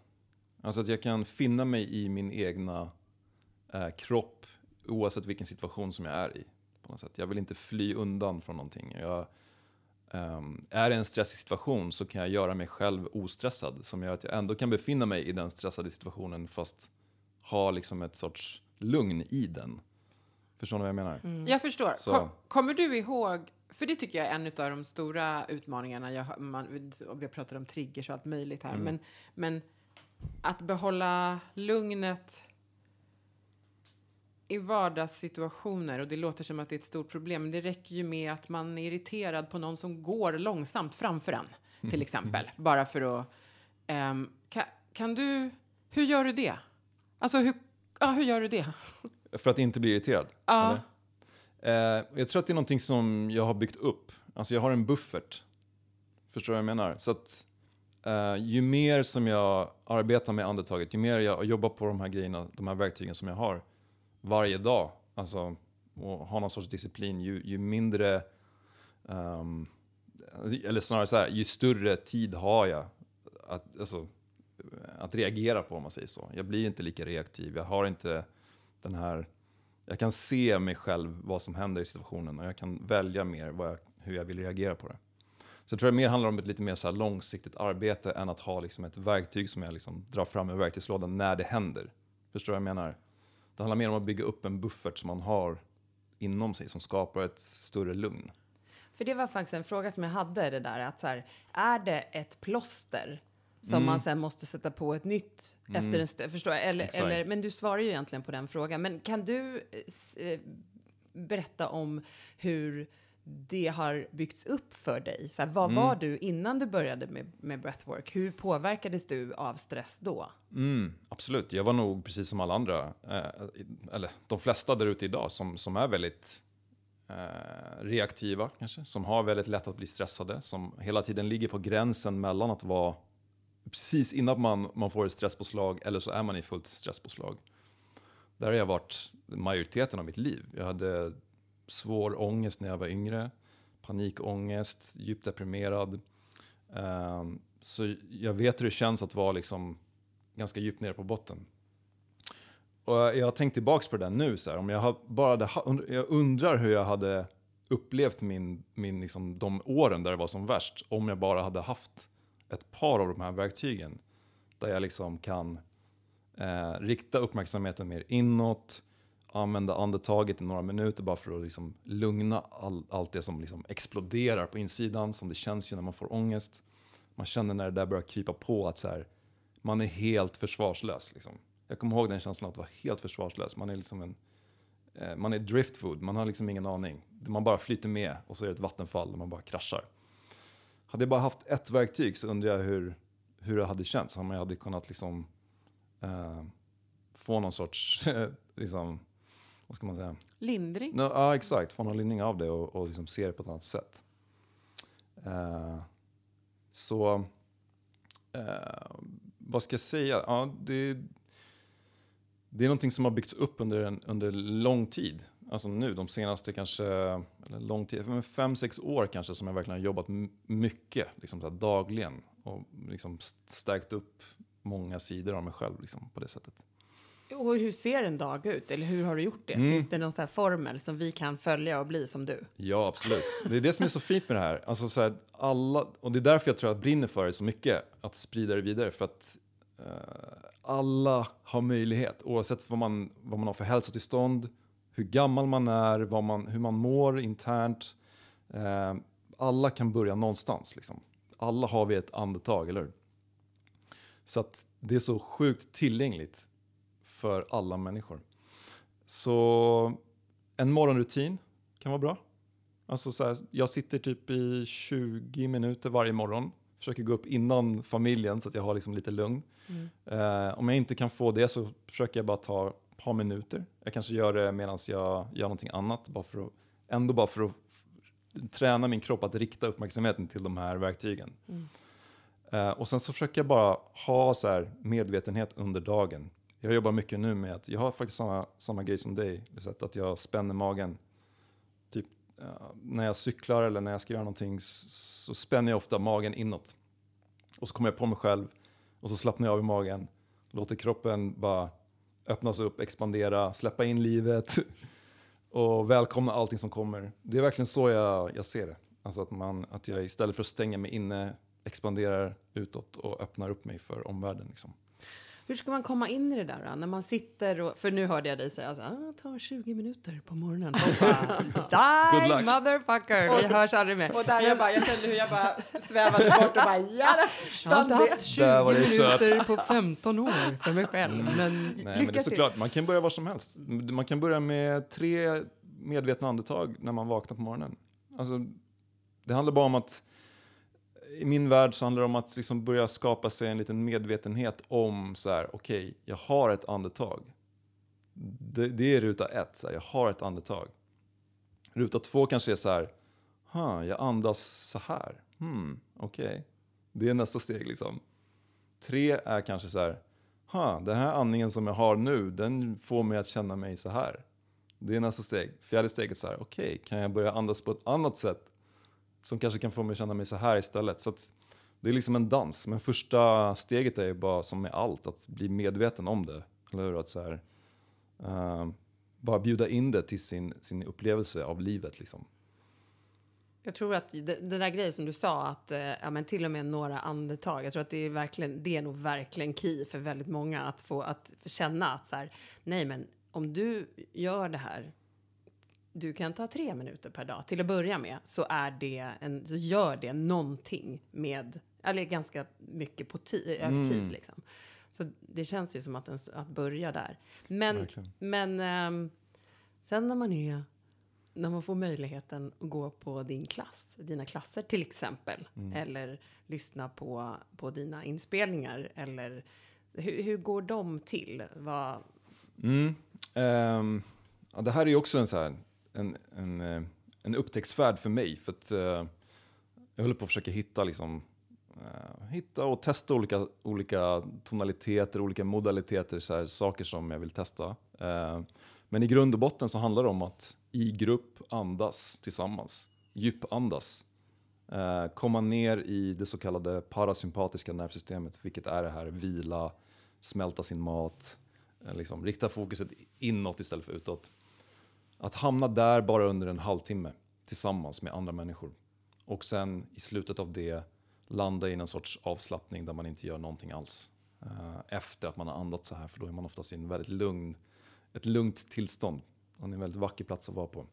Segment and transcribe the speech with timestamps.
[0.67, 2.91] Alltså att jag kan finna mig i min egna
[3.73, 4.47] eh, kropp
[4.87, 6.45] oavsett vilken situation som jag är i.
[6.87, 7.13] På något sätt.
[7.15, 8.97] Jag vill inte fly undan från någonting.
[9.01, 9.27] Jag,
[10.11, 14.15] ehm, är det en stressig situation så kan jag göra mig själv ostressad som gör
[14.15, 16.91] att jag ändå kan befinna mig i den stressade situationen fast
[17.43, 19.81] ha liksom ett sorts lugn i den.
[20.59, 21.21] Förstår ni vad jag menar?
[21.25, 21.47] Mm.
[21.47, 21.93] Jag förstår.
[21.99, 26.13] Så- Kom, kommer du ihåg, för det tycker jag är en av de stora utmaningarna,
[26.13, 26.67] jag, man,
[27.09, 28.85] och vi har pratat om triggers och allt möjligt här, Mm.
[28.85, 28.99] men,
[29.35, 29.63] men
[30.43, 32.43] att behålla lugnet
[34.49, 37.95] i vardagssituationer, och det låter som att det är ett stort problem, men det räcker
[37.95, 41.47] ju med att man är irriterad på någon som går långsamt framför en,
[41.91, 43.27] till exempel, bara för att...
[43.87, 45.51] ehm, kan, kan du,
[45.91, 46.55] hur gör du det?
[47.19, 47.55] Alltså, hur,
[48.01, 48.67] ja, hur gör du det?
[49.33, 50.27] För att inte bli irriterad?
[50.47, 50.79] Ja.
[51.63, 51.73] Eh,
[52.15, 54.13] jag tror att det är någonting som jag har byggt upp.
[54.35, 55.43] Alltså jag har en buffert.
[56.33, 56.97] Förstår du vad jag menar?
[56.99, 57.47] Så att
[58.03, 62.09] eh, ju mer som jag arbetar med andetaget, ju mer jag jobbar på de här
[62.09, 63.63] grejerna, de här verktygen som jag har
[64.27, 65.57] varje dag, alltså
[65.95, 68.23] och ha någon sorts disciplin, ju, ju mindre,
[69.03, 69.69] um,
[70.65, 72.87] eller snarare så här, ju större tid har jag
[73.49, 74.07] att, alltså,
[74.99, 76.31] att reagera på om man säger så.
[76.35, 78.25] Jag blir inte lika reaktiv, jag har inte
[78.83, 79.27] den här
[79.89, 83.51] jag kan se mig själv, vad som händer i situationen och jag kan välja mer
[83.51, 84.97] vad jag, hur jag vill reagera på det.
[85.65, 88.29] Så jag tror det mer handlar om ett lite mer så här långsiktigt arbete än
[88.29, 91.91] att ha liksom ett verktyg som jag liksom drar fram ur verktygslådan när det händer.
[92.33, 92.97] Förstår du vad jag menar?
[93.57, 95.59] Det handlar mer om att bygga upp en buffert som man har
[96.19, 98.31] inom sig som skapar ett större lugn.
[98.95, 101.79] För det var faktiskt en fråga som jag hade, det där att så här, är
[101.79, 103.23] det ett plåster
[103.61, 103.87] som Mm.
[103.87, 106.33] man sen måste sätta på ett nytt efter en stund?
[106.33, 106.65] Förstår jag?
[106.65, 108.83] Eller, eller, men du svarar ju egentligen på den frågan.
[108.83, 109.57] Men kan du
[110.17, 110.41] eh, eh,
[111.13, 112.05] berätta om
[112.39, 112.87] hur
[113.29, 115.29] det har byggts upp för dig?
[115.33, 115.83] Så här, vad Mm.
[115.83, 118.17] var du innan du började med, med breathwork?
[118.17, 120.31] Hur påverkades du av stress då?
[120.53, 123.25] Mm, absolut, jag var nog precis som alla andra, eh,
[123.93, 126.43] eller de flesta där ute idag som, som är väldigt
[127.09, 127.15] eh,
[127.85, 132.21] reaktiva kanske, som har väldigt lätt att bli stressade, som hela tiden ligger på gränsen
[132.21, 132.95] mellan att vara
[133.71, 137.37] precis innan man, man får ett stresspåslag eller så är man i fullt stresspåslag.
[138.39, 140.47] Där har jag varit majoriteten av mitt liv.
[140.57, 141.13] Jag hade
[141.67, 143.31] svår ångest när jag var yngre,
[143.83, 146.01] panikångest, djupt deprimerad.
[146.75, 149.79] Ehm, så jag vet hur det känns att vara liksom
[150.35, 151.47] ganska djupt nere på botten.
[152.85, 155.95] Och jag har tänkt tillbaks på det där nu, så här, om jag, bara hade,
[155.95, 157.27] jag undrar hur jag hade
[157.69, 161.61] upplevt min, min, liksom, de åren där det var som värst, om jag bara hade
[161.61, 162.09] haft
[162.49, 163.99] ett par av de här verktygen.
[164.59, 165.59] Där jag liksom kan
[166.37, 168.83] eh, rikta uppmärksamheten mer inåt,
[169.37, 173.65] använda andetaget i några minuter bara för att liksom lugna all, allt det som liksom
[173.69, 176.63] exploderar på insidan, som det känns ju när man får ångest.
[177.15, 179.07] Man känner när det där börjar krypa på att så här,
[179.63, 181.15] man är helt försvarslös.
[181.15, 181.33] Liksom.
[181.69, 183.57] Jag kommer ihåg den känslan att vara helt försvarslös.
[183.57, 184.15] Man är liksom en,
[184.95, 187.03] eh, man är driftwood, man har liksom ingen aning.
[187.27, 189.85] Man bara flyter med och så är det ett vattenfall där man bara kraschar.
[190.87, 192.95] Hade jag bara haft ett verktyg så undrar jag hur,
[193.39, 194.17] hur det hade känts.
[194.17, 195.27] Om jag hade kunnat liksom,
[196.01, 196.45] eh,
[197.15, 198.05] få någon sorts,
[198.55, 199.01] liksom,
[199.67, 200.17] vad ska man säga?
[200.39, 200.93] Lindring?
[200.97, 201.73] No, ja, exakt.
[201.73, 204.01] Få någon lindring av det och, och liksom se det på ett annat sätt.
[205.25, 205.79] Eh,
[206.71, 207.25] så,
[208.33, 208.97] eh,
[209.39, 210.25] vad ska jag säga?
[210.27, 210.95] Ja, det,
[212.51, 215.25] det är någonting som har byggts upp under, en, under lång tid.
[215.51, 216.85] Alltså nu, de senaste kanske,
[217.47, 220.07] eller lång tid, fem, sex år kanske som jag verkligen har jobbat
[220.47, 222.23] mycket, liksom så dagligen.
[222.43, 224.23] Och liksom st- stärkt upp
[224.63, 226.55] många sidor av mig själv liksom, på det sättet.
[227.35, 228.71] Och hur ser en dag ut?
[228.71, 229.55] Eller hur har du gjort det?
[229.55, 229.73] Mm.
[229.73, 232.45] Finns det någon så här formel som vi kan följa och bli som du?
[232.57, 233.23] Ja, absolut.
[233.49, 234.65] Det är det som är så fint med det här.
[234.67, 237.45] Alltså så här alla, och det är därför jag tror jag brinner för det så
[237.45, 238.91] mycket, att sprida det vidare.
[238.91, 239.39] För att
[239.79, 239.85] eh,
[240.63, 244.49] alla har möjlighet, oavsett vad man, vad man har för hälsotillstånd,
[244.91, 247.97] hur gammal man är, vad man, hur man mår internt.
[248.55, 248.95] Eh,
[249.39, 250.77] alla kan börja någonstans.
[250.77, 251.01] Liksom.
[251.37, 252.93] Alla har vi ett andetag, eller hur?
[254.25, 256.47] Så att det är så sjukt tillgängligt
[257.17, 258.21] för alla människor.
[259.07, 259.93] Så
[260.57, 261.39] en morgonrutin
[261.79, 262.17] kan vara bra.
[262.87, 266.53] Alltså så här, jag sitter typ i 20 minuter varje morgon.
[266.79, 269.43] Försöker gå upp innan familjen så att jag har liksom lite lugn.
[270.05, 273.65] Eh, om jag inte kan få det så försöker jag bara ta ett par minuter.
[273.85, 276.09] Jag kanske gör det medan jag gör någonting annat.
[276.09, 276.53] Bara för att,
[276.89, 277.53] ändå bara för att
[278.51, 281.33] träna min kropp att rikta uppmärksamheten till de här verktygen.
[282.51, 283.77] Eh, och sen så försöker jag bara
[284.07, 286.31] ha så här medvetenhet under dagen.
[286.61, 289.45] Jag jobbar mycket nu med att jag har faktiskt samma, samma grej som dig.
[289.81, 290.99] Att, jag spänner magen.
[291.91, 292.07] Typ
[292.83, 296.35] när jag cyklar eller när jag ska göra någonting så, så spänner jag ofta magen
[296.35, 296.77] inåt.
[297.59, 298.49] Och så kommer jag på mig själv
[299.01, 300.09] och så slappnar jag av i magen.
[300.51, 301.71] Låter kroppen bara
[302.27, 304.57] öppnas upp, expandera, släppa in livet
[305.51, 307.13] och välkomna allting som kommer.
[307.23, 308.77] Det är verkligen så jag, jag ser det.
[309.03, 313.51] Alltså att, man, att jag istället för att stänga mig inne expanderar utåt och öppnar
[313.51, 314.47] upp mig för omvärlden.
[314.47, 314.73] Liksom.
[315.49, 316.75] Hur ska man komma in i det där då?
[316.75, 319.75] När man sitter och, för nu hörde jag dig säga så här, ah, tar 20
[319.75, 320.73] minuter på morgonen.
[321.01, 321.41] Bara,
[322.29, 324.17] Die motherfucker, vi hörs aldrig mer.
[324.17, 327.07] Och där jag bara, jag kände hur jag bara svävade bort och bara, ja,
[327.65, 329.21] Jag har inte haft 20 Där var det kört.
[329.21, 331.25] minuter på 15 år för mig själv.
[331.37, 332.23] Men Nej, men lycka det är till.
[332.23, 333.59] såklart, man kan börja var som helst.
[333.93, 335.43] Man kan börja med tre
[335.81, 337.77] medvetna andetag när man vaknar på morgonen.
[338.19, 338.41] Alltså,
[339.25, 340.03] det handlar bara om att,
[341.19, 344.63] i min värld så handlar det om att liksom börja skapa sig en liten medvetenhet
[344.69, 347.23] om så här, okej, jag har ett andetag.
[348.39, 350.69] Det, det är ruta ett, så här, jag har ett andetag.
[351.73, 352.93] Ruta två kanske är så här,
[353.53, 356.47] huh, jag andas så här, hmm, okej.
[356.93, 358.01] Det är nästa steg liksom.
[358.81, 359.99] Tre är kanske så här,
[360.47, 363.91] ha, den här andningen som jag har nu, den får mig att känna mig så
[363.91, 364.25] här.
[364.79, 365.53] Det är nästa steg.
[365.61, 368.51] Fjärde steget så här, okej, kan jag börja andas på ett annat sätt
[369.27, 371.01] som kanske kan få mig att känna mig så här istället.
[371.01, 371.35] Så att
[371.81, 372.67] det är liksom en dans.
[372.67, 376.43] Men första steget är ju bara som med allt, att bli medveten om det.
[376.73, 377.01] Eller hur?
[377.01, 377.41] Att så här,
[378.23, 378.71] uh,
[379.21, 382.25] bara bjuda in det till sin, sin upplevelse av livet liksom.
[383.63, 386.51] Jag tror att den där grejen som du sa, att eh, ja, men till och
[386.51, 389.99] med några andetag, jag tror att det är, verkligen, det är nog verkligen key för
[389.99, 392.33] väldigt många att få att känna att så här,
[392.65, 394.93] nej men om du gör det här,
[395.99, 399.47] du kan ta tre minuter per dag till att börja med, så är det en,
[399.47, 404.09] så gör det någonting med, eller ganska mycket på ti, över tid Mm.
[404.11, 404.35] liksom.
[404.91, 407.19] Så det känns ju som att, en, att börja där.
[407.49, 408.11] Men, Verkligen.
[408.19, 409.11] men ehm,
[409.83, 410.65] sen när man är
[411.35, 416.89] när man får möjligheten att gå på din klass, dina klasser till exempel, eller lyssna
[416.89, 419.45] på, på dina inspelningar, eller
[419.93, 421.43] hur, hur går de till?
[421.57, 422.03] Vad,
[422.63, 422.95] Mm.
[423.35, 424.03] Ehm,
[424.55, 425.57] ja, det här är ju också en, så här,
[425.97, 426.83] en, en, eh,
[427.23, 428.37] en upptäcktsfärd för mig.
[428.37, 429.07] För att, eh,
[429.95, 431.23] jag håller på att försöka hitta, liksom,
[431.77, 437.31] eh, hitta och testa olika, olika tonaliteter, olika modaliteter, så här, saker som jag vill
[437.31, 437.77] testa.
[437.99, 438.41] Eh,
[438.89, 444.05] men i grund och botten så handlar det om att i grupp andas tillsammans, djupandas.
[444.69, 449.73] Eh, komma ner i det så kallade parasympatiska nervsystemet, vilket är det här vila,
[450.21, 451.39] smälta sin mat,
[451.87, 452.89] eh, liksom, rikta fokuset
[453.19, 454.31] inåt istället för utåt.
[455.19, 457.13] Att hamna där bara under en halvtimme
[457.47, 458.75] tillsammans med andra människor.
[459.25, 460.85] Och sen i slutet av det
[461.29, 464.11] landa i någon sorts avslappning där man inte gör någonting alls.
[464.43, 466.89] Eh, efter att man har andats så här, för då är man oftast i en
[466.89, 467.57] väldigt lugn,
[468.13, 469.23] ett lugnt tillstånd.
[469.59, 470.87] Och det är en väldigt vacker plats att vara på.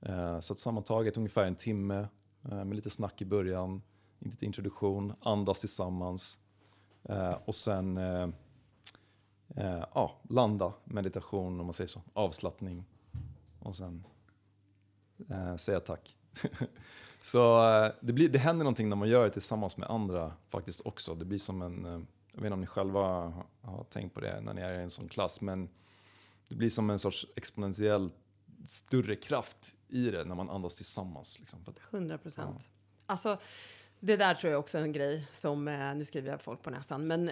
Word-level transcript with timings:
Eh, 0.00 0.40
Så 0.40 0.52
att 0.52 0.58
sammantaget 0.58 1.16
ungefär 1.16 1.44
en 1.44 1.56
timme 1.56 2.08
eh, 2.42 2.64
med 2.64 2.74
lite 2.74 2.90
snack 2.90 3.22
i 3.22 3.24
början, 3.24 3.82
lite 4.18 4.46
introduktion, 4.46 5.12
andas 5.20 5.60
tillsammans 5.60 6.38
eh, 7.02 7.34
och 7.44 7.54
sen 7.54 7.96
eh, 7.96 8.28
eh, 9.56 9.84
ja, 9.94 10.20
landa, 10.28 10.72
meditation 10.84 11.60
om 11.60 11.66
man 11.66 11.72
säger 11.72 11.88
så, 11.88 12.00
avslappning 12.12 12.84
och 13.62 13.76
sen 13.76 14.06
eh, 15.30 15.56
säga 15.56 15.80
tack. 15.80 16.16
så 17.22 17.70
eh, 17.70 17.92
det, 18.00 18.12
blir, 18.12 18.28
det 18.28 18.38
händer 18.38 18.64
någonting 18.64 18.88
när 18.88 18.96
man 18.96 19.08
gör 19.08 19.24
det 19.24 19.30
tillsammans 19.30 19.76
med 19.76 19.90
andra 19.90 20.32
faktiskt 20.50 20.80
också. 20.84 21.14
Det 21.14 21.24
blir 21.24 21.38
som 21.38 21.62
en, 21.62 21.84
eh, 21.84 22.00
jag 22.34 22.40
vet 22.40 22.44
inte 22.44 22.52
om 22.52 22.60
ni 22.60 22.66
själva 22.66 23.32
har, 23.60 23.84
tänkt 23.84 24.14
på 24.14 24.20
det 24.20 24.40
när 24.40 24.54
ni 24.54 24.60
är 24.60 24.80
i 24.80 24.82
en 24.82 24.90
sån 24.90 25.08
klass, 25.08 25.40
men 25.40 25.68
det 26.48 26.54
blir 26.54 26.70
som 26.70 26.90
en 26.90 26.98
sorts 26.98 27.26
exponentiell 27.36 28.10
större 28.66 29.16
kraft 29.16 29.74
i 29.88 30.10
det 30.10 30.24
när 30.24 30.34
man 30.34 30.50
andas 30.50 30.74
tillsammans. 30.74 31.38
Liksom. 31.38 31.64
För 31.64 31.72
att, 31.72 31.78
100 31.90 32.18
procent. 32.18 32.68
Alltså, 33.06 33.38
det 34.00 34.16
där 34.16 34.34
tror 34.34 34.52
jag 34.52 34.60
också 34.60 34.78
är 34.78 34.82
en 34.82 34.92
grej 34.92 35.28
som, 35.32 35.68
eh, 35.68 35.94
nu 35.94 36.04
skriver 36.04 36.30
jag 36.30 36.40
folk 36.40 36.62
på 36.62 36.70
näsan, 36.70 37.06
men 37.06 37.30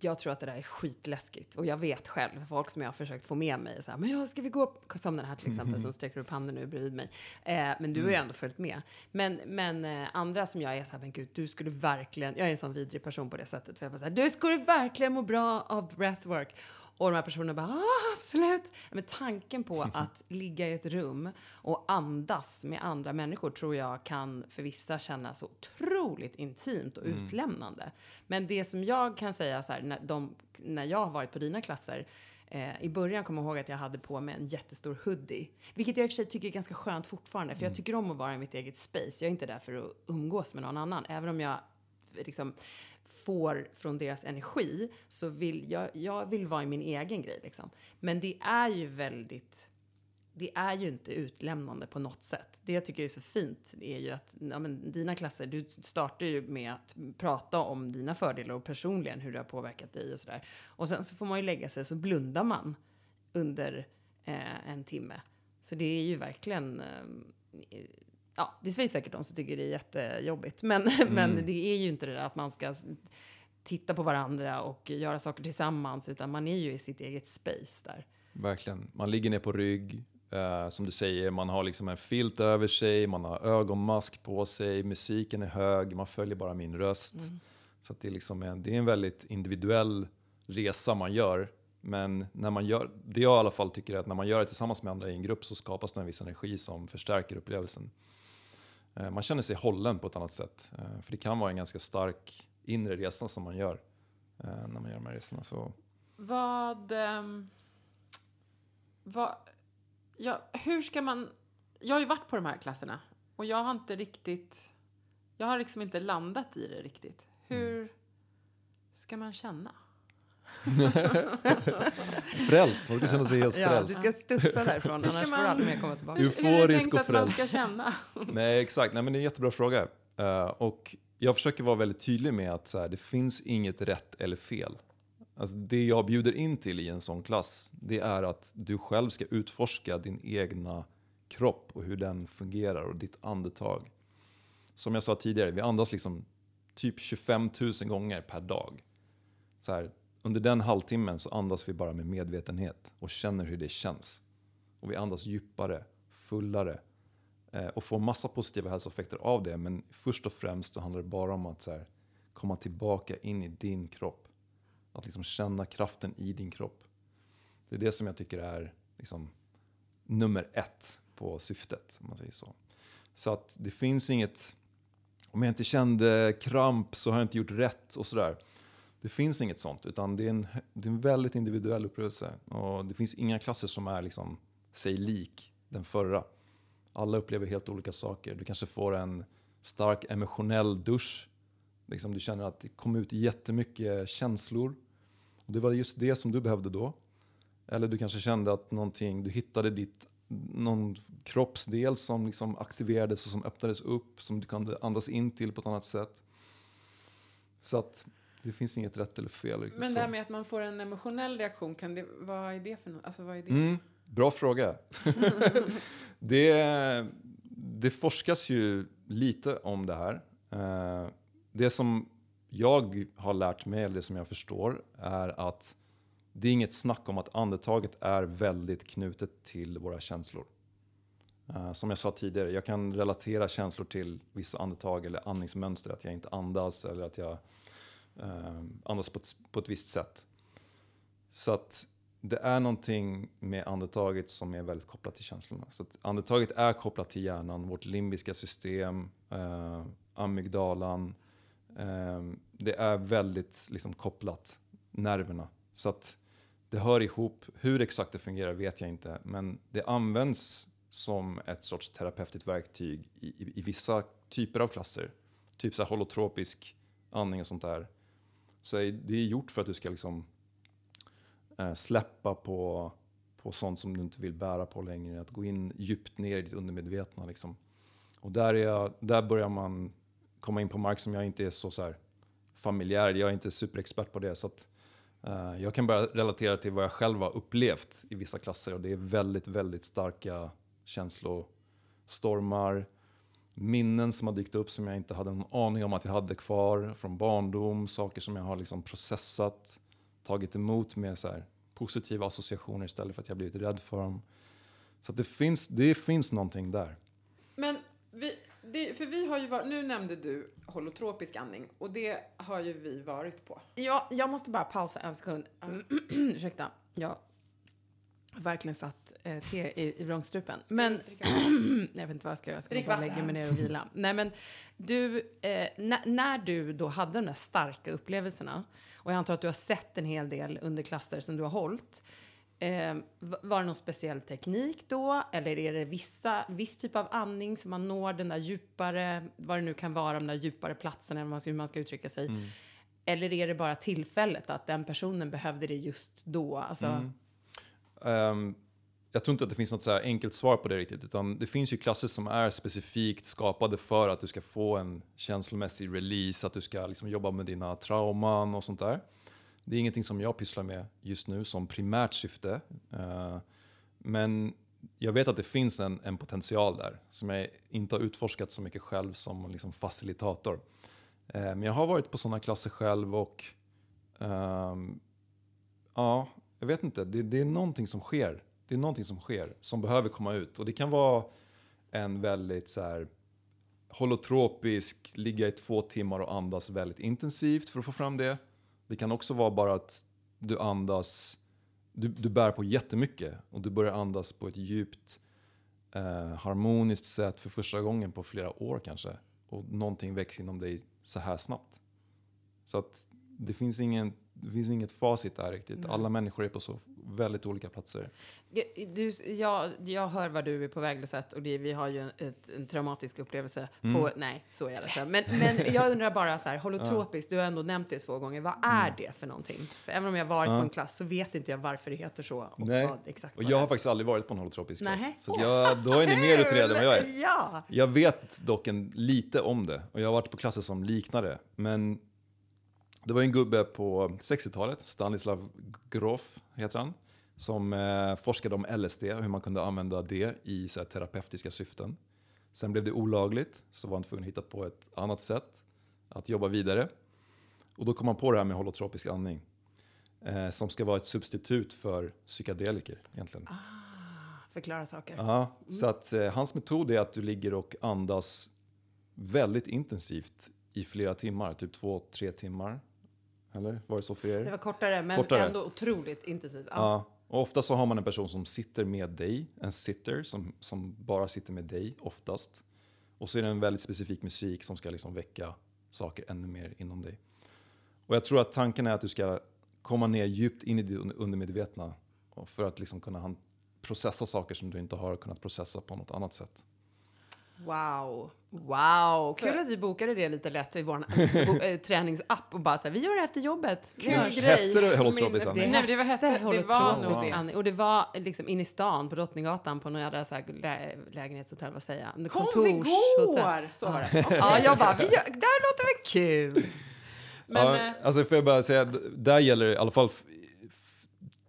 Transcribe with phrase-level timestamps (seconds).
[0.00, 1.54] jag tror att det där är skitläskigt.
[1.54, 4.10] Och jag vet själv, folk som jag har försökt få med mig, så här, men
[4.10, 6.92] ja, ska vi gå, som den här till exempel som sträcker upp handen nu bredvid
[6.92, 7.10] mig.
[7.42, 8.82] Eh, men du har ju ändå följt med.
[9.12, 12.46] Men, men eh, andra som jag är så här, men gud, du skulle verkligen, jag
[12.46, 14.56] är en sån vidrig person på det sättet, för jag bara så här, du skulle
[14.56, 16.54] verkligen må bra av breathwork.
[16.96, 18.72] Och de här personerna bara, ah, absolut.
[18.90, 24.04] Men tanken på att ligga i ett rum och andas med andra människor tror jag
[24.04, 27.92] kan för vissa kännas så otroligt intimt och utlämnande.
[28.26, 31.38] Men det som jag kan säga så här, när, de, när jag har varit på
[31.38, 32.06] dina klasser,
[32.54, 35.50] Eh, I början kommer jag ihåg att jag hade på mig en jättestor hoodie.
[35.74, 37.54] Vilket jag i och för sig tycker är ganska skönt fortfarande.
[37.54, 39.24] För jag tycker om att vara i mitt eget space.
[39.24, 41.06] Jag är inte där för att umgås med någon annan.
[41.08, 41.58] Även om jag
[42.12, 42.54] liksom
[43.08, 47.70] får från deras energi så vill jag, jag vill vara i min egen grej liksom.
[48.00, 49.68] Men det är ju väldigt
[50.36, 52.60] det är ju inte utlämnande på något sätt.
[52.64, 56.26] Det jag tycker är så fint är ju att ja, men, dina klasser, du startar
[56.26, 60.20] ju med att prata om dina fördelar och personligen hur det har påverkat dig och
[60.20, 60.44] sådär.
[60.64, 62.76] Och sen så får man ju lägga sig så blundar man
[63.32, 63.86] under
[64.24, 65.20] eh, en timme.
[65.62, 67.80] Så det är ju verkligen eh,
[68.36, 71.88] Ja, det finns säkert de som tycker det är jättejobbigt, men, men det är ju
[71.88, 72.74] inte det där att man ska
[73.64, 77.82] titta på varandra och göra saker tillsammans, utan man är ju i sitt eget space
[77.84, 78.06] där.
[78.32, 78.90] Verkligen.
[78.92, 82.66] Man ligger ner på rygg, eh, som du säger, man har liksom en filt över
[82.66, 87.14] sig, man har ögonmask på sig, musiken är hög, man följer bara min röst.
[87.80, 90.08] Så att det, är liksom en, det är en väldigt individuell
[90.46, 91.48] resa man gör.
[91.80, 94.40] Men när man gör, det jag i alla fall tycker är att när man gör
[94.40, 97.36] det tillsammans med andra i en grupp så skapas det en viss energi som förstärker
[97.36, 97.90] upplevelsen.
[98.96, 100.72] Eh, Man känner sig hållen på ett annat sätt.
[100.78, 103.80] Eh, För det kan vara en ganska stark inre resa som man gör.
[104.38, 105.42] eh, när man gör de här resorna.
[105.44, 105.72] Så
[106.16, 106.92] Vad...
[106.92, 107.50] ehm,
[109.04, 109.36] vad
[110.16, 111.30] ja, hur ska man...
[111.80, 113.00] Jag har ju varit på de här klasserna
[113.36, 114.70] och jag har inte riktigt...
[115.36, 117.26] Jag har liksom inte landat i det riktigt.
[117.48, 117.92] Hur
[118.94, 119.72] ska man känna?
[122.48, 123.98] frälst, folk känner sig helt Ja, du frälst.
[124.00, 126.20] ska studsa därifrån, Hur ska annars får man- du aldrig mer komma tillbaka.
[126.22, 127.34] Hur, hur är det Euforisk tänkt och att man frälst.
[127.52, 127.94] ska känna?
[128.32, 128.94] Nej, exakt.
[128.94, 129.88] Nej, men det är en jättebra fråga.
[130.16, 134.14] Eh, och jag försöker vara väldigt tydlig med att så här, det finns inget rätt
[134.20, 134.78] eller fel.
[135.36, 139.10] Alltså, det jag bjuder in till i en sån klass, det är att du själv
[139.10, 140.84] ska utforska din egna
[141.28, 143.90] kropp och hur den fungerar och ditt andetag.
[144.74, 146.24] Som jag sa tidigare, vi andas liksom
[146.74, 148.82] typ 25 000 gånger per dag.
[149.58, 149.90] Så här,
[150.24, 154.22] under den halvtimmen så andas vi bara med medvetenhet och känner hur det känns.
[154.80, 156.78] Och vi andas djupare, fullare,
[157.54, 159.56] Eh, och får massa positiva hälsoeffekter av det.
[159.56, 161.86] Men först och främst så handlar det bara om att så här,
[162.32, 164.28] komma tillbaka in i din kropp.
[164.92, 166.84] Att liksom känna kraften i din kropp.
[167.68, 169.30] Det är det som jag tycker är liksom,
[170.04, 171.98] nummer ett på syftet.
[172.00, 172.54] Om man säger så.
[173.14, 174.56] så att det finns inget,
[175.30, 178.36] om jag inte kände kramp så har jag inte gjort rätt och sådär.
[179.04, 182.34] Det finns inget sånt, utan det är en, det är en väldigt individuell upplevelse.
[182.44, 184.36] Och det finns inga klasser som är liksom,
[184.72, 186.24] sig lik den förra.
[186.92, 188.34] Alla upplever helt olika saker.
[188.34, 189.24] Du kanske får en
[189.62, 191.28] stark emotionell dusch.
[191.86, 194.74] Liksom du känner att det kom ut jättemycket känslor.
[195.46, 196.92] Och det var just det som du behövde då.
[197.66, 200.06] Eller du kanske kände att någonting, du hittade ditt,
[200.54, 205.52] någon kroppsdel som liksom aktiverades och som öppnades upp, som du kunde andas in till
[205.52, 206.22] på ett annat sätt.
[207.62, 208.04] Så att
[208.44, 209.60] det finns inget rätt eller fel.
[209.76, 209.94] Men så.
[209.94, 212.90] det här med att man får en emotionell reaktion, kan det, vad är det för
[212.90, 213.04] något?
[213.04, 213.48] Alltså, vad är det?
[213.50, 214.76] Mm, bra fråga.
[216.18, 217.06] det,
[217.56, 220.22] det forskas ju lite om det här.
[220.50, 221.08] Eh,
[221.52, 222.08] Det som
[222.48, 225.76] jag har lärt mig, eller det som jag förstår, är att
[226.32, 230.44] det är inget snack om att andetaget är väldigt knutet till våra känslor.
[231.48, 236.04] Eh, Som jag sa tidigare, jag kan relatera känslor till vissa andetag eller andningsmönster, att
[236.04, 237.38] jag inte andas eller att jag
[238.20, 240.26] eh, andas på ett, på ett visst sätt.
[241.30, 241.86] Så att
[242.20, 245.66] det är någonting med andetaget som är väldigt kopplat till känslorna.
[245.70, 249.84] Så att andetaget är kopplat till hjärnan, vårt limbiska system, eh,
[250.14, 251.14] amygdalan.
[251.78, 254.58] Eh, det är väldigt liksom, kopplat,
[254.90, 255.48] nerverna.
[255.72, 256.16] Så att
[256.70, 257.44] det hör ihop.
[257.54, 263.10] Hur exakt det fungerar vet jag inte, men det används som ett sorts terapeutiskt verktyg
[263.20, 265.10] i, i, i vissa typer av klasser.
[265.56, 266.76] Typ så här holotropisk
[267.10, 267.86] andning och sånt där.
[268.64, 270.24] Så är- det är gjort för att du ska liksom
[271.58, 272.92] eh, släppa på,
[273.42, 275.20] på sånt som du inte vill bära på längre.
[275.20, 277.26] Att gå in djupt ner i ditt undermedvetna.
[277.26, 277.56] Liksom.
[278.20, 279.92] Och där, är jag, där börjar man
[280.40, 281.96] komma in på mark som jag inte är så, så här,
[282.54, 283.14] familjär.
[283.14, 284.34] Jag är inte superexpert på det.
[284.36, 284.66] Så att,
[285.22, 288.74] eh, jag kan bara relatera till vad jag själv har upplevt i vissa klasser.
[288.74, 290.50] Och det är väldigt, väldigt starka
[290.84, 292.86] känslostormar.
[293.54, 296.34] Minnen som har dykt upp som jag inte hade någon aning om att jag hade
[296.34, 297.88] kvar från barndom.
[297.88, 299.80] Saker som jag har liksom processat
[300.24, 301.44] tagit emot med så här
[301.74, 304.22] positiva associationer istället för att jag blivit rädd för dem.
[305.00, 306.96] Så att det, finns, det finns någonting där.
[307.56, 307.76] Men
[308.10, 312.60] vi, det, för vi har ju varit, nu nämnde du holotropisk andning och det har
[312.60, 313.60] ju vi varit på.
[313.74, 315.44] Ja, jag måste bara pausa en sekund.
[316.10, 316.70] Ursäkta.
[316.94, 317.18] Jag har
[318.40, 320.60] verkligen satt eh, te i, i vrångstrupen.
[320.68, 320.92] Men
[321.94, 322.56] jag vet inte vad jag ska göra.
[322.56, 323.88] Jag ska Drick bara lägga mig ner och vila.
[323.92, 324.30] Nej, men
[324.76, 325.68] du, eh,
[326.06, 328.64] när, du då hade de där starka upplevelserna
[328.96, 331.50] och jag antar att du har sett en hel del under klasser som du har
[331.50, 332.02] hållit.
[332.58, 335.22] Eh, var det någon speciell teknik då?
[335.32, 339.58] Eller är det vissa, viss typ av andning som man når den där djupare, vad
[339.58, 341.80] det nu kan vara, de där djupare platserna, eller vad man ska- hur man ska
[341.80, 342.28] uttrycka sig?
[343.04, 346.58] Eller är det bara tillfället att den personen behövde det just då?
[346.58, 346.86] Alltså,
[348.04, 348.54] Ehm,
[349.14, 351.04] jag tror inte att det finns något så här enkelt svar på det riktigt.
[351.04, 355.02] Utan det finns ju klasser som är specifikt skapade för att du ska få en
[355.16, 359.00] känslomässig release, att du ska liksom jobba med dina trauman och sånt där.
[359.64, 362.60] Det är ingenting som jag pysslar med just nu som primärt syfte.
[362.92, 363.38] Eh,
[363.98, 364.54] men
[364.98, 368.62] jag vet att det finns en, en potential där som jag inte har utforskat så
[368.62, 370.60] mycket själv som liksom facilitator.
[371.28, 373.44] Eh, men jag har varit på sådana klasser själv och
[374.18, 375.00] ehm,
[375.94, 377.04] ja, jag vet inte.
[377.04, 378.42] Det, det är någonting som sker.
[378.68, 380.58] Det är någonting som sker som behöver komma ut.
[380.58, 381.24] Och det kan vara
[381.90, 383.08] en väldigt så här
[383.88, 388.38] holotropisk, ligga i två timmar och andas väldigt intensivt för att få fram det.
[388.86, 390.04] Det kan också vara bara att
[390.38, 391.38] du andas,
[391.92, 395.20] du, du bär på jättemycket och du börjar andas på ett djupt
[395.92, 399.16] eh, harmoniskt sätt för första gången på flera år kanske.
[399.48, 401.82] Och någonting väcks inom dig så här snabbt.
[402.64, 403.06] Så att
[403.38, 404.12] det finns ingen,
[404.44, 405.86] det finns inget facit där riktigt.
[405.88, 408.10] Alla människor är på så väldigt olika platser.
[408.94, 411.98] Du, jag, jag hör vad du är på väg Lisette, och det, vi har ju
[412.00, 413.94] en, ett, en traumatisk upplevelse Mm.
[413.96, 415.04] på, nej så är det.
[415.04, 418.40] Men, men jag undrar bara så här, holotropiskt, du har ändå nämnt det två gånger,
[418.40, 418.94] vad är Mm.
[418.96, 419.56] det för någonting?
[419.56, 422.22] För även om jag varit på en klass så vet inte jag varför det heter
[422.22, 422.86] så och Nej.
[422.86, 425.00] vad exakt Och jag har faktiskt aldrig varit på en holotropisk klass.
[425.00, 425.16] Nej.
[425.18, 427.22] Så att jag, då är ni mer utredda än vad jag är.
[427.22, 427.62] Ja!
[427.68, 431.22] Jag vet dock en, lite om det och jag har varit på klasser som liknar
[431.22, 431.38] det.
[431.56, 431.98] Men
[433.04, 435.50] det var en gubbe på 60-talet, Stanislav
[435.90, 436.94] Grof heter han,
[437.36, 441.50] som eh, forskade om LSD och hur man kunde använda det i så här, terapeutiska
[441.50, 441.96] syften.
[442.52, 445.64] Sen blev det olagligt, så var han tvungen att hitta på ett annat sätt
[446.08, 446.88] att jobba vidare.
[447.76, 449.40] Och då kom han på det här med holotropisk andning.
[450.20, 453.48] Eh, som ska vara ett substitut för psykedeliker egentligen.
[454.52, 455.16] Förklara saker.
[455.16, 458.50] Ja, så att eh, hans metod är att du ligger och andas
[459.14, 462.80] väldigt intensivt i flera timmar, typ två, tre timmar.
[463.54, 464.44] Eller var det så för er?
[464.44, 465.46] Det var kortare men Kortare.
[465.46, 466.66] ändå otroligt intensivt.
[466.70, 466.76] Ja.
[466.76, 470.52] Ja, och ofta så har man en person som sitter med dig, en sitter som,
[470.60, 472.64] som bara sitter med dig oftast.
[473.18, 475.54] Och så är det en väldigt specifik musik som ska liksom väcka
[475.90, 477.18] saker ännu mer inom dig.
[478.06, 479.40] Och jag tror att tanken är att du ska
[479.82, 481.94] komma ner djupt in i det un- undermedvetna
[482.46, 483.34] för att liksom kunna
[483.80, 486.64] processa saker som du inte har kunnat processa på något annat sätt.
[487.56, 489.34] Wow, wow.
[489.34, 491.04] Kul att vi bokade det lite lätt i vår
[491.62, 493.94] eh, träningsapp och bara så här, vi gör det efter jobbet.
[493.96, 494.66] Vi gör en grej.
[494.66, 495.70] Hette det Min- andning?
[495.70, 496.54] Nej, det var, hette, det var nog
[497.04, 497.30] holotropisk det.
[497.36, 497.56] andning.
[497.56, 500.96] Och det var liksom in i stan på Drottninggatan på några jädra så här lä
[501.12, 502.30] lägenhetshotell, vad säger jag?
[502.30, 503.70] Kom vi går!
[503.74, 504.24] Så var det.
[504.36, 506.04] Ja, jag bara, vi gör, det här låter väl
[506.52, 506.64] kul?
[507.46, 508.84] Men, ja, eh, alltså får jag bara säga,
[509.16, 510.10] där gäller det i alla fall,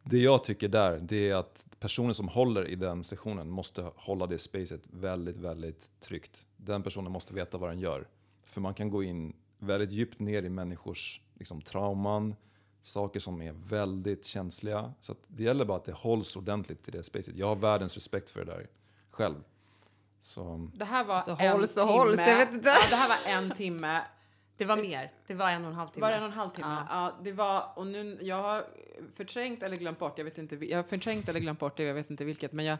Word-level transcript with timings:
det 0.07 0.17
jag 0.17 0.43
tycker 0.43 0.67
där, 0.67 0.99
det 0.99 1.29
är 1.29 1.35
att 1.35 1.65
personen 1.79 2.15
som 2.15 2.27
håller 2.27 2.67
i 2.67 2.75
den 2.75 3.03
sessionen 3.03 3.49
måste 3.49 3.91
hålla 3.95 4.27
det 4.27 4.39
spacet 4.39 4.81
väldigt, 4.91 5.37
väldigt 5.37 5.91
tryggt. 5.99 6.47
Den 6.57 6.83
personen 6.83 7.11
måste 7.11 7.33
veta 7.33 7.57
vad 7.57 7.69
den 7.69 7.79
gör. 7.79 8.07
För 8.43 8.61
man 8.61 8.73
kan 8.73 8.89
gå 8.89 9.03
in 9.03 9.33
väldigt 9.59 9.91
djupt 9.91 10.19
ner 10.19 10.43
i 10.43 10.49
människors 10.49 11.21
liksom, 11.35 11.61
trauman, 11.61 12.35
saker 12.81 13.19
som 13.19 13.41
är 13.41 13.51
väldigt 13.51 14.25
känsliga. 14.25 14.93
Så 14.99 15.11
att 15.11 15.17
det 15.27 15.43
gäller 15.43 15.65
bara 15.65 15.77
att 15.77 15.85
det 15.85 15.91
hålls 15.93 16.35
ordentligt 16.35 16.87
i 16.87 16.91
det 16.91 17.03
spacet. 17.03 17.35
Jag 17.35 17.47
har 17.47 17.55
världens 17.55 17.93
respekt 17.95 18.29
för 18.29 18.45
det 18.45 18.51
där 18.51 18.67
själv. 19.11 19.43
Så, 20.21 20.69
Det 20.73 20.85
här 20.85 21.03
var 21.03 21.19
Så 21.19 21.31
en 21.39 21.51
håll, 21.51 21.67
så 21.67 21.81
timme. 21.81 21.91
håll, 21.97 22.15
så 22.15 22.21
jag 22.21 22.37
vet 22.37 22.53
inte. 22.53 22.69
Ja, 22.69 22.75
det 22.89 22.95
här 22.95 23.09
var 23.09 23.31
en 23.31 23.51
timme. 23.51 24.01
Det 24.57 24.65
var 24.65 24.77
mer. 24.77 25.11
Det 25.27 25.33
var 25.33 25.49
en 25.49 25.65
och 25.65 25.71
en 25.71 25.75
halv 25.75 25.89
timme. 25.89 26.01
Var 26.05 26.11
det 26.11 26.17
en 26.17 26.23
och 26.23 26.29
en 26.29 26.37
halv 26.37 26.49
timme? 26.49 26.85
Ja. 26.89 27.11
Ja. 27.17 27.23
det 27.23 27.31
var, 27.31 27.69
och 27.75 27.87
nu, 27.87 28.19
jag 28.21 28.41
har 28.41 28.65
förträngt 29.15 29.63
eller 29.63 29.77
glömt 29.77 29.99
bort, 29.99 30.17
jag 30.17 30.25
vet 30.25 30.37
inte, 30.37 30.55
jag 30.55 30.77
har 30.77 30.83
förträngt 30.83 31.29
eller 31.29 31.39
glömt 31.39 31.59
bort 31.59 31.77
det, 31.77 31.83
jag 31.83 31.93
vet 31.93 32.09
inte 32.09 32.25
vilket, 32.25 32.51
men 32.51 32.65
jag 32.65 32.77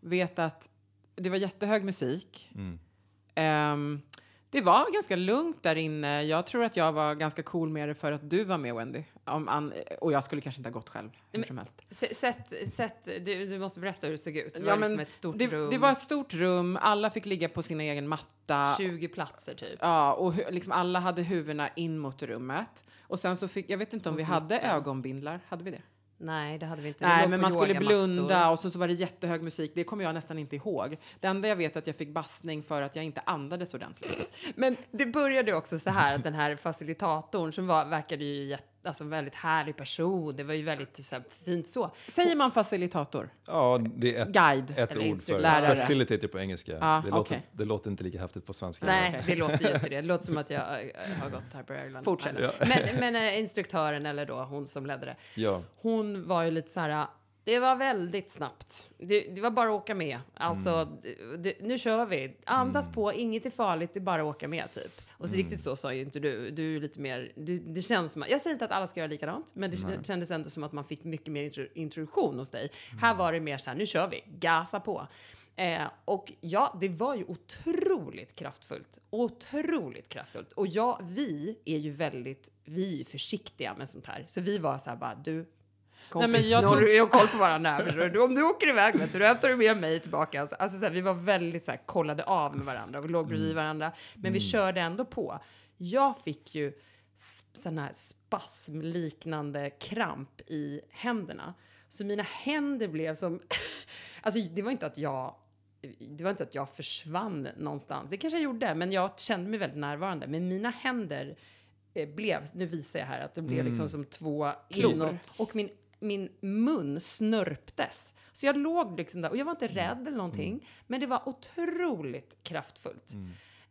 vet 0.00 0.38
att 0.38 0.68
det 1.14 1.30
var 1.30 1.36
jättehög 1.36 1.84
musik. 1.84 2.50
mm. 2.54 2.78
Ehm, 3.34 4.02
det 4.50 4.60
var 4.60 4.92
ganska 4.92 5.16
lugnt 5.16 5.62
där 5.62 5.76
inne. 5.76 6.22
Jag 6.22 6.46
tror 6.46 6.64
att 6.64 6.76
jag 6.76 6.92
var 6.92 7.14
ganska 7.14 7.42
cool 7.42 7.68
med 7.68 7.88
det 7.88 7.94
för 7.94 8.12
att 8.12 8.30
du 8.30 8.44
var 8.44 8.58
med 8.58 8.74
Wendy. 8.74 9.04
Om, 9.24 9.48
an, 9.48 9.72
och 10.00 10.12
jag 10.12 10.24
skulle 10.24 10.40
kanske 10.42 10.58
inte 10.60 10.68
ha 10.70 10.74
gått 10.74 10.88
själv, 10.88 11.10
hur 11.32 11.42
som 11.42 11.58
helst. 11.58 11.80
Sätt, 12.16 12.52
sätt, 12.74 13.04
du, 13.04 13.46
du 13.46 13.58
måste 13.58 13.80
berätta 13.80 14.06
hur 14.06 14.12
det 14.12 14.18
såg 14.18 14.36
ut. 14.36 14.54
Det 14.54 14.60
Ja, 14.60 14.70
var 14.70 14.76
men 14.76 14.90
liksom 14.90 15.00
ett 15.00 15.12
stort 15.12 15.38
Det, 15.38 15.46
rum. 15.46 15.70
det 15.70 15.78
var 15.78 15.92
ett 15.92 15.98
stort 15.98 16.34
rum, 16.34 16.78
alla 16.80 17.10
fick 17.10 17.26
ligga 17.26 17.48
på 17.48 17.62
sin 17.62 17.80
egen 17.80 18.08
matta. 18.08 18.74
20 18.78 19.08
platser 19.08 19.54
typ. 19.54 19.78
Ja, 19.80 20.12
och 20.14 20.34
liksom 20.50 20.72
alla 20.72 20.98
hade 20.98 21.22
huvudena 21.22 21.68
in 21.76 21.98
mot 21.98 22.22
rummet. 22.22 22.84
Och 23.00 23.18
sen 23.20 23.36
så 23.36 23.48
fick, 23.48 23.70
jag 23.70 23.78
vet 23.78 23.92
inte 23.92 24.08
om 24.08 24.12
Mot 24.14 24.20
vi 24.20 24.22
hade 24.24 24.54
mitten. 24.54 24.70
ögonbindlar, 24.70 25.40
hade 25.48 25.64
vi 25.64 25.70
det? 25.70 25.82
Nej, 26.18 26.58
det 26.58 26.66
hade 26.66 26.82
vi 26.82 26.88
inte. 26.88 27.04
Vi 27.04 27.10
Nej, 27.10 27.28
men 27.28 27.40
man 27.40 27.52
skulle 27.52 27.74
blunda 27.74 28.50
och 28.50 28.58
så, 28.58 28.70
så 28.70 28.78
var 28.78 28.88
det 28.88 28.94
jättehög 28.94 29.42
musik. 29.42 29.72
Det 29.74 29.84
kommer 29.84 30.04
jag 30.04 30.14
nästan 30.14 30.38
inte 30.38 30.56
ihåg. 30.56 30.96
Det 31.20 31.26
enda 31.26 31.48
jag 31.48 31.56
vet 31.56 31.76
är 31.76 31.80
att 31.80 31.86
jag 31.86 31.96
fick 31.96 32.08
bassning 32.08 32.62
för 32.62 32.82
att 32.82 32.96
jag 32.96 33.04
inte 33.04 33.20
andades 33.26 33.74
ordentligt. 33.74 34.28
Men 34.54 34.76
det 34.90 35.06
började 35.06 35.54
också 35.54 35.78
så 35.78 35.90
här 35.90 36.14
att 36.14 36.24
den 36.24 36.34
här 36.34 36.56
facilitatorn 36.56 37.52
som 37.52 37.66
var, 37.66 37.84
verkade 37.84 38.24
ju 38.24 38.44
jätte, 38.44 38.64
alltså 38.86 39.04
en 39.04 39.10
väldigt 39.10 39.34
härlig 39.34 39.76
person. 39.76 40.36
Det 40.36 40.44
var 40.44 40.54
ju 40.54 40.62
väldigt 40.62 41.04
så 41.04 41.14
här, 41.14 41.24
fint 41.44 41.68
så. 41.68 41.90
Säger 42.08 42.36
man 42.36 42.52
facilitator? 42.52 43.30
Ja, 43.46 43.80
det 43.96 44.16
är 44.16 44.22
ett, 44.22 44.28
Guide 44.28 44.74
ett 44.76 44.90
eller 44.92 45.10
ord 45.10 45.22
för. 45.22 45.38
Lärare. 45.38 45.76
facilitator 45.76 46.28
på 46.28 46.38
engelska. 46.38 46.72
Ja, 46.80 47.02
det, 47.04 47.10
låter, 47.10 47.42
det 47.52 47.64
låter 47.64 47.90
inte 47.90 48.04
lika 48.04 48.20
häftigt 48.20 48.46
på 48.46 48.52
svenska. 48.52 48.86
Nej, 48.86 49.22
det 49.26 49.36
låter 49.36 49.68
ju 49.68 49.74
inte 49.74 49.88
det. 49.88 49.96
Det 49.96 50.02
låter 50.02 50.24
som 50.24 50.38
att 50.38 50.50
jag 50.50 50.60
eh, 50.62 50.88
har 51.22 51.30
gått 51.30 51.42
här 51.54 51.62
på 51.62 51.74
Ireland. 51.74 52.04
Fortsätt. 52.04 52.34
Ja. 52.40 52.50
Men, 52.58 52.96
men 53.00 53.16
eh, 53.16 53.38
instruktören, 53.38 54.06
eller 54.06 54.26
då 54.26 54.42
hon 54.44 54.66
som 54.66 54.86
ledde 54.86 55.06
det, 55.06 55.16
Ja. 55.34 55.62
hon 55.76 56.28
var 56.28 56.42
ju 56.42 56.50
lite 56.50 56.70
så 56.70 56.80
här. 56.80 57.06
Det 57.46 57.58
var 57.58 57.76
väldigt 57.76 58.30
snabbt. 58.30 58.88
Det, 58.98 59.20
det 59.20 59.40
var 59.40 59.50
bara 59.50 59.68
att 59.68 59.74
åka 59.82 59.94
med. 59.94 60.18
Alltså, 60.34 60.70
Mm. 60.70 61.42
det, 61.42 61.54
nu 61.60 61.78
kör 61.78 62.06
vi. 62.06 62.36
Andas 62.44 62.92
på, 62.92 63.12
inget 63.12 63.46
är 63.46 63.50
farligt, 63.50 63.90
det 63.94 63.98
är 63.98 64.02
bara 64.02 64.22
att 64.22 64.26
åka 64.36 64.48
med 64.48 64.72
typ. 64.72 64.92
Och 65.10 65.28
så 65.28 65.34
Mm. 65.34 65.44
riktigt 65.44 65.60
så 65.60 65.76
sa 65.76 65.92
ju 65.92 66.00
inte 66.00 66.20
du. 66.20 66.50
Du 66.50 66.76
är 66.76 66.80
lite 66.80 67.00
mer, 67.00 67.32
du, 67.36 67.58
det 67.58 67.82
känns 67.82 68.12
som, 68.12 68.24
jag 68.28 68.40
säger 68.40 68.54
inte 68.54 68.64
att 68.64 68.70
alla 68.70 68.86
ska 68.86 69.00
göra 69.00 69.10
likadant, 69.10 69.54
men 69.54 69.70
det 69.70 69.84
Nej. 69.86 69.98
kändes 70.04 70.30
ändå 70.30 70.50
som 70.50 70.64
att 70.64 70.72
man 70.72 70.84
fick 70.84 71.04
mycket 71.04 71.32
mer 71.32 71.42
intro, 71.44 71.66
introduktion 71.74 72.38
hos 72.38 72.50
dig. 72.50 72.70
Här 73.00 73.08
Mm. 73.10 73.18
var 73.18 73.32
det 73.32 73.40
mer 73.40 73.58
så 73.58 73.70
här, 73.70 73.76
nu 73.76 73.86
kör 73.86 74.08
vi, 74.08 74.24
gasa 74.38 74.80
på. 74.80 75.06
Eh, 75.56 75.82
och 76.04 76.32
ja, 76.40 76.76
det 76.80 76.88
var 76.88 77.14
ju 77.14 77.24
otroligt 77.24 78.34
kraftfullt. 78.36 78.98
Otroligt 79.10 80.08
kraftfullt. 80.08 80.52
Och 80.52 80.66
ja, 80.66 81.00
vi 81.02 81.58
är 81.64 81.78
ju 81.78 81.90
väldigt, 81.90 82.50
vi 82.64 83.00
är 83.00 83.04
försiktiga 83.04 83.74
med 83.74 83.88
sånt 83.88 84.06
här. 84.06 84.24
Så 84.28 84.40
vi 84.40 84.58
var 84.58 84.78
så 84.78 84.90
här 84.90 84.96
bara, 84.96 85.14
du, 85.14 85.46
kompis, 86.10 86.30
men 86.32 86.48
jag 86.48 86.62
tog- 86.68 86.88
jag 86.88 87.04
har 87.06 87.10
koll 87.18 87.28
på 87.28 87.38
varandra 87.38 87.70
här, 87.70 87.84
förstår 87.84 88.08
du? 88.08 88.22
Om 88.22 88.34
du 88.34 88.42
åker 88.42 88.68
iväg, 88.68 88.94
vet 88.96 89.12
du, 89.12 89.18
då 89.18 89.24
hämtar 89.24 89.48
du 89.48 89.56
med 89.56 89.76
mig 89.76 90.00
tillbaka. 90.00 90.40
Alltså, 90.40 90.54
alltså 90.54 90.78
så 90.78 90.84
här, 90.84 90.92
vi 90.92 91.00
var 91.00 91.14
väldigt 91.14 91.64
så 91.64 91.70
här, 91.70 91.80
kollade 91.86 92.24
av 92.24 92.56
med 92.56 92.66
varandra, 92.66 93.00
vi 93.00 93.08
låg 93.08 93.26
bredvid 93.28 93.54
varandra, 93.54 93.92
men 94.14 94.32
vi 94.32 94.40
körde 94.40 94.80
ändå 94.80 95.04
på. 95.04 95.40
Jag 95.76 96.14
fick 96.24 96.54
ju 96.54 96.72
sån 97.52 97.78
här 97.78 97.90
spasmliknande 97.94 99.70
kramp 99.70 100.40
i 100.46 100.80
händerna. 100.90 101.54
Så 101.88 102.04
mina 102.04 102.22
händer 102.22 102.88
blev 102.88 103.14
som... 103.14 103.40
alltså 104.22 104.40
det 104.40 104.62
var 104.62 104.70
inte 104.70 104.86
att 104.86 104.98
jag... 104.98 105.34
Det 106.10 106.24
var 106.24 106.30
inte 106.30 106.42
att 106.42 106.54
jag 106.54 106.68
försvann 106.70 107.48
någonstans. 107.56 108.10
Det 108.10 108.16
kanske 108.16 108.36
jag 108.38 108.44
gjorde, 108.44 108.74
men 108.74 108.92
jag 108.92 109.18
kände 109.20 109.50
mig 109.50 109.58
väldigt 109.58 109.78
närvarande. 109.78 110.26
Men 110.26 110.48
mina 110.48 110.70
händer 110.70 111.36
eh, 111.94 112.08
blev, 112.08 112.42
nu 112.54 112.66
visar 112.66 112.98
jag 112.98 113.06
här, 113.06 113.20
att 113.24 113.34
de 113.34 113.40
blev 113.46 113.60
Mm. 113.60 113.70
liksom 113.72 113.88
som 113.88 114.04
två 114.04 114.50
Klor. 114.70 114.92
inåt. 114.92 115.32
Och 115.36 115.56
min, 115.56 115.70
min 115.98 116.28
mun 116.40 117.00
snörptes. 117.00 118.14
Så 118.32 118.46
jag 118.46 118.56
låg 118.56 118.98
liksom 118.98 119.22
där, 119.22 119.30
och 119.30 119.36
jag 119.36 119.44
var 119.44 119.52
inte 119.52 119.68
rädd 119.68 120.00
eller 120.06 120.16
någonting. 120.16 120.68
Men 120.86 121.00
det 121.00 121.06
var 121.06 121.28
otroligt 121.28 122.36
kraftfullt. 122.42 123.12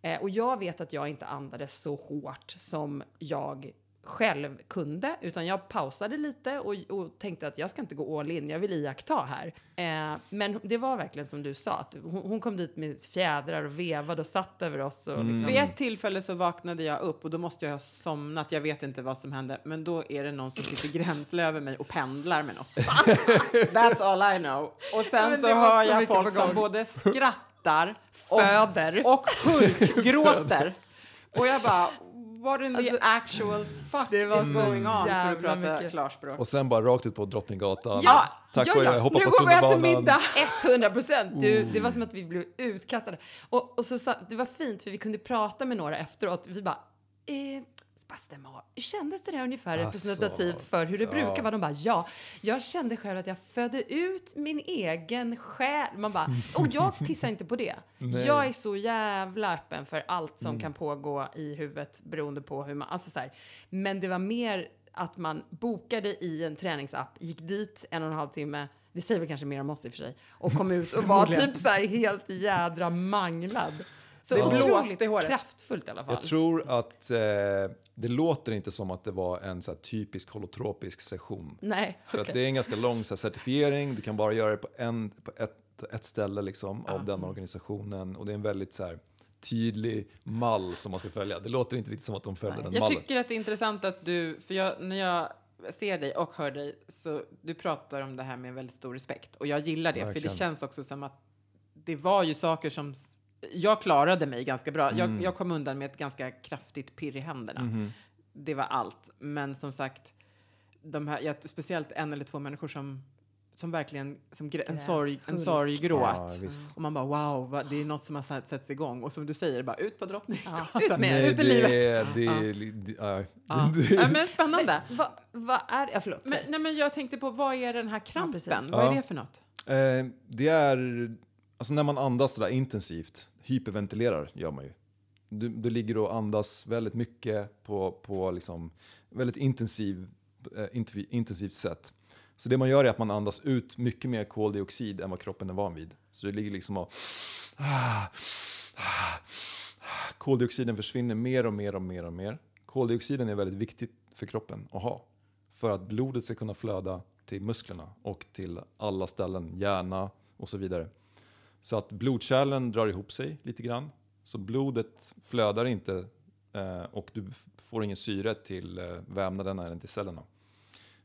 Eh, 0.01 0.21
och 0.21 0.29
jag 0.29 0.59
vet 0.59 0.81
att 0.81 0.93
jag 0.93 1.07
inte 1.07 1.25
andades 1.25 1.73
så 1.81 1.95
hårt 1.95 2.53
som 2.57 3.03
jag 3.19 3.71
själv 4.05 4.57
kunde, 4.67 5.15
utan 5.21 5.45
jag 5.45 5.69
pausade 5.69 6.17
lite 6.17 6.59
och, 6.59 6.75
och 6.89 7.19
tänkte 7.19 7.47
att 7.47 7.57
jag 7.57 7.69
ska 7.69 7.81
inte 7.81 7.95
gå 7.95 8.19
all 8.19 8.31
in, 8.31 8.49
jag 8.49 8.59
vill 8.59 8.73
iaktta 8.73 9.27
här. 9.29 9.53
Eh, 9.75 10.19
men 10.29 10.59
det 10.63 10.77
var 10.77 10.97
verkligen 10.97 11.25
som 11.25 11.43
du 11.43 11.53
sa, 11.53 11.71
att 11.71 11.95
hon, 12.03 12.21
hon 12.21 12.39
kom 12.39 12.57
dit 12.57 12.77
med 12.77 13.01
fjädrar 13.01 13.63
och 13.63 13.79
vevade 13.79 14.21
och 14.21 14.27
satt 14.27 14.61
över 14.61 14.81
oss. 14.81 15.07
Och 15.07 15.25
liksom, 15.25 15.45
Vid 15.45 15.55
ett 15.55 15.75
tillfälle 15.75 16.21
så 16.21 16.33
vaknade 16.33 16.83
jag 16.83 17.01
upp 17.01 17.25
och 17.25 17.29
då 17.29 17.37
måste 17.37 17.65
jag 17.65 17.71
ha 17.71 17.79
somnat. 17.79 18.51
Jag 18.51 18.61
vet 18.61 18.83
inte 18.83 19.01
vad 19.01 19.17
som 19.17 19.31
hände, 19.31 19.57
men 19.63 19.83
då 19.83 20.03
är 20.09 20.23
det 20.23 20.31
någon 20.31 20.51
som 20.51 20.63
sitter 20.63 20.99
gränsle 20.99 21.47
över 21.47 21.61
mig 21.61 21.77
och 21.77 21.87
pendlar 21.87 22.43
med 22.43 22.55
något. 22.55 22.75
That's 23.73 24.01
all 24.01 24.35
I 24.35 24.39
know. 24.39 24.63
Och 24.65 25.05
sen 25.11 25.37
så 25.37 25.47
hör 25.47 25.85
så 25.85 25.91
jag 25.91 26.07
folk 26.07 26.35
som 26.35 26.55
både 26.55 26.85
skrattar 26.85 27.95
och, 28.27 28.41
Föder. 28.41 29.01
och 29.05 29.25
hulkgråter. 29.45 30.73
Och 31.37 31.47
jag 31.47 31.61
bara, 31.61 31.89
What 32.45 32.61
in 32.61 32.73
the 32.75 32.79
Alltså, 32.89 32.97
actual 33.01 33.65
fuck 33.91 34.07
det 34.11 34.25
var 34.25 34.43
is 34.43 34.53
going 34.53 34.87
on 34.87 35.05
för 35.05 35.11
att 35.11 35.41
prata 35.41 35.55
mycket. 35.55 35.91
klarspråk? 35.91 36.39
Och 36.39 36.47
sen 36.47 36.69
bara 36.69 36.81
rakt 36.85 37.05
ut 37.05 37.15
på 37.15 37.25
Drottninggatan. 37.25 38.01
Ja, 38.03 38.23
Tack 38.53 38.67
ja, 38.67 38.73
ja. 38.83 38.93
jag 38.93 39.01
hoppar 39.01 39.19
Nu 39.19 39.25
på 39.25 39.31
går 39.31 39.39
vi 39.47 39.55
och 39.55 39.57
äter 39.71 39.79
middag! 39.79 40.19
100 40.71 40.89
procent! 40.89 41.41
Det 41.73 41.79
var 41.79 41.91
som 41.91 42.01
att 42.01 42.13
vi 42.13 42.25
blev 42.25 42.43
utkastade. 42.57 43.17
Och, 43.49 43.79
och 43.79 43.85
så, 43.85 43.97
det 44.29 44.35
var 44.35 44.45
fint 44.57 44.83
för 44.83 44.91
vi 44.91 44.97
kunde 44.97 45.17
prata 45.17 45.65
med 45.65 45.77
några 45.77 45.97
efteråt. 45.97 46.47
Vi 46.47 46.61
bara, 46.61 46.77
eh, 47.25 47.63
bara 48.07 48.17
stämma 48.17 48.49
av. 48.49 48.61
Kändes 48.75 49.23
det 49.23 49.31
där 49.31 49.43
ungefär 49.43 49.77
Alltså, 49.77 50.09
representativt 50.09 50.61
för 50.61 50.85
hur 50.85 50.97
det 50.97 51.03
ja. 51.03 51.11
brukar 51.11 51.41
vara? 51.41 51.51
De 51.51 51.61
bara, 51.61 51.71
ja. 51.71 52.07
Jag 52.41 52.61
kände 52.61 52.97
själv 52.97 53.19
att 53.19 53.27
jag 53.27 53.37
födde 53.53 53.93
ut 53.93 54.35
min 54.35 54.59
egen 54.59 55.37
själ. 55.37 55.97
Man 55.97 56.11
bara, 56.11 56.27
och 56.55 56.67
jag 56.71 56.97
pissar 57.07 57.27
inte 57.27 57.45
på 57.45 57.55
det. 57.55 57.75
Nej. 57.97 58.25
Jag 58.25 58.45
är 58.45 58.53
så 58.53 58.75
jävla 58.75 59.53
öppen 59.53 59.85
för 59.85 60.03
allt 60.07 60.39
som 60.39 60.59
kan 60.59 60.73
pågå 60.73 61.27
i 61.35 61.55
huvudet 61.55 62.01
beroende 62.03 62.41
på 62.41 62.63
hur 62.63 62.73
man, 62.73 62.87
alltså 62.89 63.11
så 63.11 63.19
här. 63.19 63.31
Men 63.69 63.99
det 63.99 64.07
var 64.07 64.19
mer 64.19 64.67
att 64.91 65.17
man 65.17 65.43
bokade 65.49 66.25
i 66.25 66.43
en 66.43 66.55
träningsapp, 66.55 67.17
gick 67.19 67.39
dit 67.41 67.85
en 67.91 68.03
och 68.03 68.09
en 68.09 68.15
halv 68.15 68.29
timme, 68.29 68.67
det 68.91 69.01
säger 69.01 69.19
väl 69.19 69.27
kanske 69.27 69.45
mer 69.45 69.61
om 69.61 69.69
oss 69.69 69.85
i 69.85 69.87
och 69.87 69.91
för 69.91 69.97
sig, 69.97 70.17
och 70.29 70.53
kom 70.53 70.71
ut 70.71 70.93
och 70.93 71.03
var 71.03 71.25
typ 71.25 71.57
så 71.57 71.69
här 71.69 71.87
helt 71.87 72.29
jädra 72.29 72.89
manglad. 72.89 73.73
Så 74.27 74.35
Det 74.35 74.43
otroligt 74.43 75.01
i 75.01 75.05
håret. 75.05 75.27
kraftfullt 75.27 75.87
i 75.87 75.91
alla 75.91 76.03
fall. 76.03 76.13
Jag 76.13 76.23
tror 76.23 76.69
att 76.69 77.11
eh, 77.11 77.17
det 77.95 78.07
låter 78.07 78.51
inte 78.51 78.71
som 78.71 78.91
att 78.91 79.03
det 79.03 79.11
var 79.11 79.39
en 79.39 79.61
så 79.61 79.71
här, 79.71 79.77
typisk 79.77 80.29
holotropisk 80.29 81.01
session. 81.01 81.57
Nej, 81.61 81.99
För 82.07 82.19
att 82.19 82.27
det 82.33 82.41
är 82.41 82.45
en 82.45 82.55
ganska 82.55 82.75
lång 82.75 83.03
så 83.03 83.11
här, 83.11 83.17
certifiering, 83.17 83.95
du 83.95 84.01
kan 84.01 84.17
bara 84.17 84.33
göra 84.33 84.51
det 84.51 84.57
på, 84.57 84.67
en, 84.77 85.09
på 85.09 85.31
ett, 85.37 85.83
ett 85.93 86.05
ställe 86.05 86.41
liksom, 86.41 86.85
av 86.85 87.05
den 87.05 87.23
organisationen. 87.23 88.15
Och 88.15 88.25
det 88.25 88.31
är 88.31 88.33
en 88.33 88.41
väldigt 88.41 88.73
så 88.73 88.83
här, 88.85 88.99
tydlig 89.39 90.07
mall 90.23 90.75
som 90.75 90.91
man 90.91 90.99
ska 90.99 91.09
följa. 91.09 91.39
Det 91.39 91.49
låter 91.49 91.77
inte 91.77 91.91
riktigt 91.91 92.05
som 92.05 92.15
att 92.15 92.23
de 92.23 92.35
följde 92.35 92.61
den 92.61 92.73
Jag 92.73 92.79
mallen. 92.79 92.97
tycker 92.97 93.15
att 93.17 93.27
det 93.27 93.33
är 93.33 93.35
intressant 93.35 93.85
att 93.85 94.05
du, 94.05 94.39
för 94.47 94.53
jag, 94.53 94.81
när 94.81 94.95
jag 94.95 95.29
ser 95.73 95.97
dig 95.99 96.15
och 96.15 96.35
hör 96.35 96.51
dig, 96.51 96.75
så 96.87 97.21
du 97.41 97.53
pratar 97.53 98.01
om 98.01 98.15
det 98.15 98.23
här 98.23 98.37
med 98.37 98.53
väldigt 98.53 98.75
stor 98.75 98.93
respekt. 98.93 99.35
Och 99.35 99.47
jag 99.47 99.59
gillar 99.59 99.93
det, 99.93 99.99
för 99.99 100.05
Verkligen. 100.05 100.27
det 100.31 100.37
känns 100.37 100.63
också 100.63 100.83
som 100.83 101.03
att 101.03 101.21
det 101.73 101.95
var 101.95 102.23
ju 102.23 102.33
saker 102.33 102.69
som... 102.69 102.93
Jag 103.53 103.81
klarade 103.81 104.25
mig 104.25 104.43
ganska 104.43 104.71
bra. 104.71 104.89
Mm. 104.89 104.99
Jag, 104.99 105.23
jag 105.23 105.35
kom 105.35 105.51
undan 105.51 105.77
med 105.77 105.91
ett 105.91 105.97
ganska 105.97 106.31
kraftigt 106.31 106.95
pirr 106.95 107.15
i 107.17 107.19
händerna. 107.19 107.61
Mhm. 107.63 107.91
Det 108.33 108.53
var 108.53 108.63
allt. 108.63 109.09
Men 109.19 109.55
som 109.55 109.71
sagt, 109.71 110.13
de 110.83 111.07
här, 111.07 111.19
jag, 111.21 111.35
speciellt 111.45 111.91
en 111.91 112.13
eller 112.13 112.25
två 112.25 112.39
människor 112.39 112.67
som, 112.67 113.01
som 113.55 113.71
verkligen, 113.71 114.17
som 114.31 114.49
grä, 114.49 114.61
en, 114.61 114.79
sorg, 114.79 115.19
en 115.25 115.39
sorggråt. 115.39 116.01
Ja. 116.41 116.49
Och 116.75 116.81
man 116.81 116.93
bara 116.93 117.05
wow, 117.05 117.49
vad, 117.49 117.69
det 117.69 117.81
är 117.81 117.85
något 117.85 118.03
som 118.03 118.15
har 118.15 118.23
satt- 118.23 118.47
satts 118.49 118.69
igång. 118.69 119.03
Och 119.03 119.11
som 119.11 119.25
du 119.25 119.33
säger, 119.33 119.63
bara 119.63 119.75
ut 119.75 119.99
på 119.99 120.05
drottning. 120.05 120.39
Ja, 120.45 120.67
ut 120.81 120.89
med 120.89 120.99
Nej, 120.99 121.25
ut 121.27 121.33
i 121.33 121.35
det, 121.35 121.43
livet. 121.43 122.07
Det, 122.15 122.53
det, 122.53 122.71
det, 122.71 122.95
ja. 122.99 123.23
Ja. 123.47 123.71
Det- 123.75 123.95
ja, 123.95 124.07
men 124.11 124.27
spännande. 124.27 124.81
Vad 124.89 125.07
vad 125.31 125.59
är 125.67 125.89
ja, 125.93 125.99
förlåt, 126.01 126.25
Men, 126.25 126.39
nej, 126.47 126.59
men 126.59 126.75
jag 126.75 126.93
tänkte 126.93 127.17
på, 127.17 127.29
vad 127.29 127.55
är 127.55 127.73
den 127.73 127.87
här 127.87 127.99
krampen? 127.99 128.41
vad 128.71 128.81
är 128.81 128.85
Ja. 128.85 128.91
det 128.95 129.01
för 129.07 129.15
något? 129.15 129.41
Eh, 129.67 130.05
det 130.27 130.47
är, 130.47 131.15
alltså 131.57 131.73
när 131.73 131.83
man 131.83 131.97
andas 131.97 132.33
sådär 132.33 132.47
intensivt, 132.49 133.27
hyperventilerar 133.45 134.31
gör 134.33 134.51
man 134.51 134.63
ju. 134.63 134.71
Du, 135.29 135.49
du 135.49 135.69
ligger 135.69 135.97
och 135.97 136.15
andas 136.15 136.67
väldigt 136.67 136.93
mycket 136.93 137.63
på, 137.63 137.91
på 137.91 138.31
liksom 138.31 138.71
väldigt 139.09 139.37
intensiv, 139.37 140.07
eh, 140.57 140.67
intensivt 141.09 141.53
sätt. 141.53 141.93
Så 142.37 142.49
det 142.49 142.57
man 142.57 142.69
gör 142.69 142.85
är 142.85 142.89
att 142.89 142.97
man 142.97 143.11
andas 143.11 143.39
ut 143.39 143.77
mycket 143.77 144.09
mer 144.09 144.23
koldioxid 144.23 145.01
än 145.01 145.09
vad 145.09 145.19
kroppen 145.19 145.49
är 145.49 145.53
van 145.53 145.75
vid. 145.75 145.95
Så 146.11 146.25
det 146.25 146.31
ligger 146.31 146.51
liksom 146.51 146.77
och... 146.77 146.91
Koldioxiden 150.17 150.75
försvinner 150.75 151.15
mer 151.15 151.45
och 151.45 151.53
mer 151.53 151.75
och 151.75 151.81
mer 151.81 152.05
och 152.05 152.13
mer. 152.13 152.37
Koldioxiden 152.65 153.29
är 153.29 153.35
väldigt 153.35 153.59
viktigt 153.59 153.91
för 154.13 154.25
kroppen 154.25 154.67
att 154.71 154.81
ha. 154.81 155.05
För 155.51 155.71
att 155.71 155.81
blodet 155.81 156.25
ska 156.25 156.35
kunna 156.35 156.53
flöda 156.53 157.01
till 157.25 157.41
musklerna 157.41 157.89
och 158.01 158.25
till 158.33 158.59
alla 158.77 159.07
ställen, 159.07 159.53
hjärna 159.55 160.09
och 160.37 160.49
så 160.49 160.57
vidare. 160.57 160.89
Så 161.65 161.77
att 161.77 161.91
blodkärlen 161.91 162.71
drar 162.71 162.87
ihop 162.87 163.11
sig 163.11 163.37
lite 163.43 163.63
grann. 163.63 163.91
Så 164.23 164.37
blodet 164.37 165.13
flödar 165.23 165.65
inte 165.65 166.05
eh, 166.53 166.83
och 166.83 167.11
du 167.13 167.25
får 167.57 167.83
ingen 167.83 167.95
syre 167.95 168.35
till 168.35 168.77
eh, 168.77 168.85
vävnaderna 169.07 169.65
eller 169.65 169.77
till 169.77 169.89
cellerna. 169.89 170.23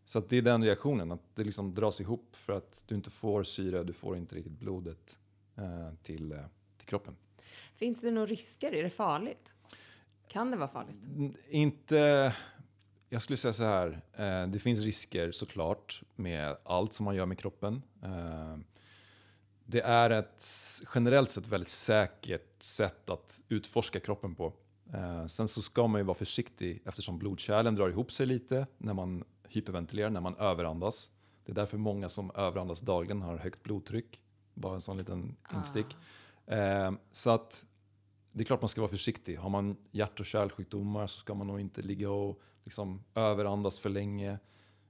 Så 0.04 0.18
att 0.18 0.28
det 0.28 0.36
är 0.38 0.42
den 0.42 0.64
reaktionen, 0.64 1.12
att 1.12 1.22
det 1.34 1.44
liksom 1.44 1.74
dras 1.74 2.00
ihop 2.00 2.36
för 2.36 2.52
att 2.52 2.84
du 2.86 2.94
inte 2.94 3.10
får 3.10 3.42
syre, 3.42 3.84
du 3.84 3.92
får 3.92 4.16
inte 4.16 4.36
riktigt 4.36 4.58
blodet 4.58 5.18
eh, 5.56 5.94
till, 6.02 6.32
eh, 6.32 6.38
till 6.76 6.86
kroppen. 6.86 7.16
Finns 7.74 8.00
det 8.00 8.10
några 8.10 8.26
risker? 8.26 8.74
Är 8.74 8.82
det 8.82 8.90
farligt? 8.90 9.54
Kan 10.28 10.50
det 10.50 10.56
vara 10.56 10.68
farligt? 10.68 10.96
Inte... 11.48 12.34
Jag 13.08 13.22
skulle 13.22 13.36
säga 13.36 13.52
så 13.52 13.64
här. 13.64 14.00
Eh, 14.12 14.48
det 14.48 14.58
finns 14.58 14.78
risker 14.78 15.32
såklart 15.32 16.02
med 16.16 16.56
allt 16.62 16.94
som 16.94 17.04
man 17.04 17.16
gör 17.16 17.26
med 17.26 17.38
kroppen. 17.38 17.82
Eh, 18.02 18.58
det 19.70 19.80
är 19.80 20.10
ett 20.10 20.44
generellt 20.94 21.30
sett 21.30 21.46
väldigt 21.46 21.70
säkert 21.70 22.62
sätt 22.62 23.10
att 23.10 23.40
utforska 23.48 24.00
kroppen 24.00 24.34
på. 24.34 24.52
Eh, 24.94 25.26
sen 25.26 25.48
så 25.48 25.62
ska 25.62 25.86
man 25.86 26.00
ju 26.00 26.04
vara 26.04 26.14
försiktig 26.14 26.82
eftersom 26.84 27.18
blodkärlen 27.18 27.74
drar 27.74 27.88
ihop 27.88 28.12
sig 28.12 28.26
lite 28.26 28.66
när 28.78 28.94
man 28.94 29.24
hyperventilerar, 29.48 30.10
när 30.10 30.20
man 30.20 30.36
överandas. 30.36 31.10
Det 31.44 31.52
är 31.52 31.54
därför 31.54 31.78
många 31.78 32.08
som 32.08 32.30
överandas 32.34 32.80
dagligen 32.80 33.22
har 33.22 33.36
högt 33.36 33.62
blodtryck. 33.62 34.20
Bara 34.54 34.74
en 34.74 34.80
sån 34.80 34.98
liten 34.98 35.36
instick. 35.54 35.96
Eh, 36.46 36.92
så 37.10 37.30
att 37.30 37.66
det 38.32 38.42
är 38.42 38.44
klart 38.44 38.62
man 38.62 38.68
ska 38.68 38.80
vara 38.80 38.90
försiktig. 38.90 39.36
Har 39.36 39.50
man 39.50 39.76
hjärt 39.90 40.20
och 40.20 40.26
kärlsjukdomar 40.26 41.06
så 41.06 41.20
ska 41.20 41.34
man 41.34 41.46
nog 41.46 41.60
inte 41.60 41.82
ligga 41.82 42.10
och 42.10 42.40
liksom 42.64 43.04
överandas 43.14 43.78
för 43.78 43.90
länge. 43.90 44.38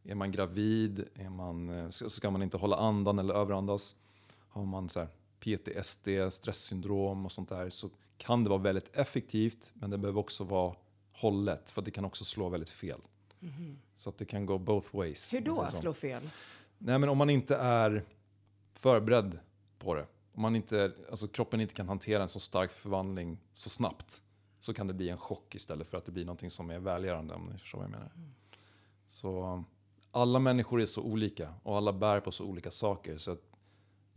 Är 0.04 0.14
man 0.14 0.32
gravid 0.32 1.08
är 1.14 1.28
man, 1.28 1.68
eh, 1.68 1.90
så 1.90 2.10
ska 2.10 2.30
man 2.30 2.42
inte 2.42 2.56
hålla 2.56 2.76
andan 2.76 3.18
eller 3.18 3.34
överandas. 3.34 3.96
Har 4.50 4.64
man 4.64 4.88
så 4.88 5.00
här 5.00 5.08
PTSD, 5.40 6.08
stresssyndrom 6.30 7.24
och 7.24 7.32
sånt 7.32 7.48
där 7.48 7.70
så 7.70 7.90
kan 8.16 8.44
det 8.44 8.50
vara 8.50 8.60
väldigt 8.60 8.96
effektivt 8.96 9.70
men 9.74 9.90
det 9.90 9.98
behöver 9.98 10.20
också 10.20 10.44
vara 10.44 10.74
hållet 11.12 11.70
för 11.70 11.82
det 11.82 11.90
kan 11.90 12.04
också 12.04 12.24
slå 12.24 12.48
väldigt 12.48 12.70
fel. 12.70 13.00
Så 13.96 14.10
att 14.10 14.18
det 14.18 14.24
kan 14.24 14.46
gå 14.46 14.58
both 14.58 14.96
ways. 14.96 15.34
Hur 15.34 15.40
då 15.40 15.66
slå 15.70 15.94
fel? 15.94 16.22
Nej, 16.78 16.98
men 16.98 17.08
om 17.08 17.18
man 17.18 17.30
inte 17.30 17.56
är 17.56 18.04
förberedd 18.72 19.38
på 19.78 19.94
det. 19.94 20.06
Om 20.34 20.42
man 20.42 20.56
inte, 20.56 20.92
alltså 21.10 21.28
kroppen 21.28 21.60
inte 21.60 21.74
kan 21.74 21.88
hantera 21.88 22.22
en 22.22 22.28
så 22.28 22.40
stark 22.40 22.72
förvandling 22.72 23.38
så 23.54 23.70
snabbt. 23.70 24.22
Så 24.60 24.74
kan 24.74 24.86
det 24.86 24.94
bli 24.94 25.08
en 25.08 25.18
chock 25.18 25.54
istället 25.54 25.86
för 25.86 25.98
att 25.98 26.04
det 26.04 26.12
blir 26.12 26.24
någonting 26.24 26.50
som 26.50 26.70
är 26.70 26.78
välgörande 26.78 27.34
om 27.34 27.46
ni 27.52 27.58
förstår 27.58 27.78
vad 27.78 27.84
jag 27.84 27.90
menar. 27.90 28.10
Så 29.08 29.64
alla 30.10 30.38
människor 30.38 30.80
är 30.80 30.86
så 30.86 31.02
olika 31.02 31.54
och 31.62 31.76
alla 31.76 31.92
bär 31.92 32.20
på 32.20 32.32
så 32.32 32.44
olika 32.44 32.70
saker. 32.70 33.18
Så 33.18 33.30
att 33.30 33.49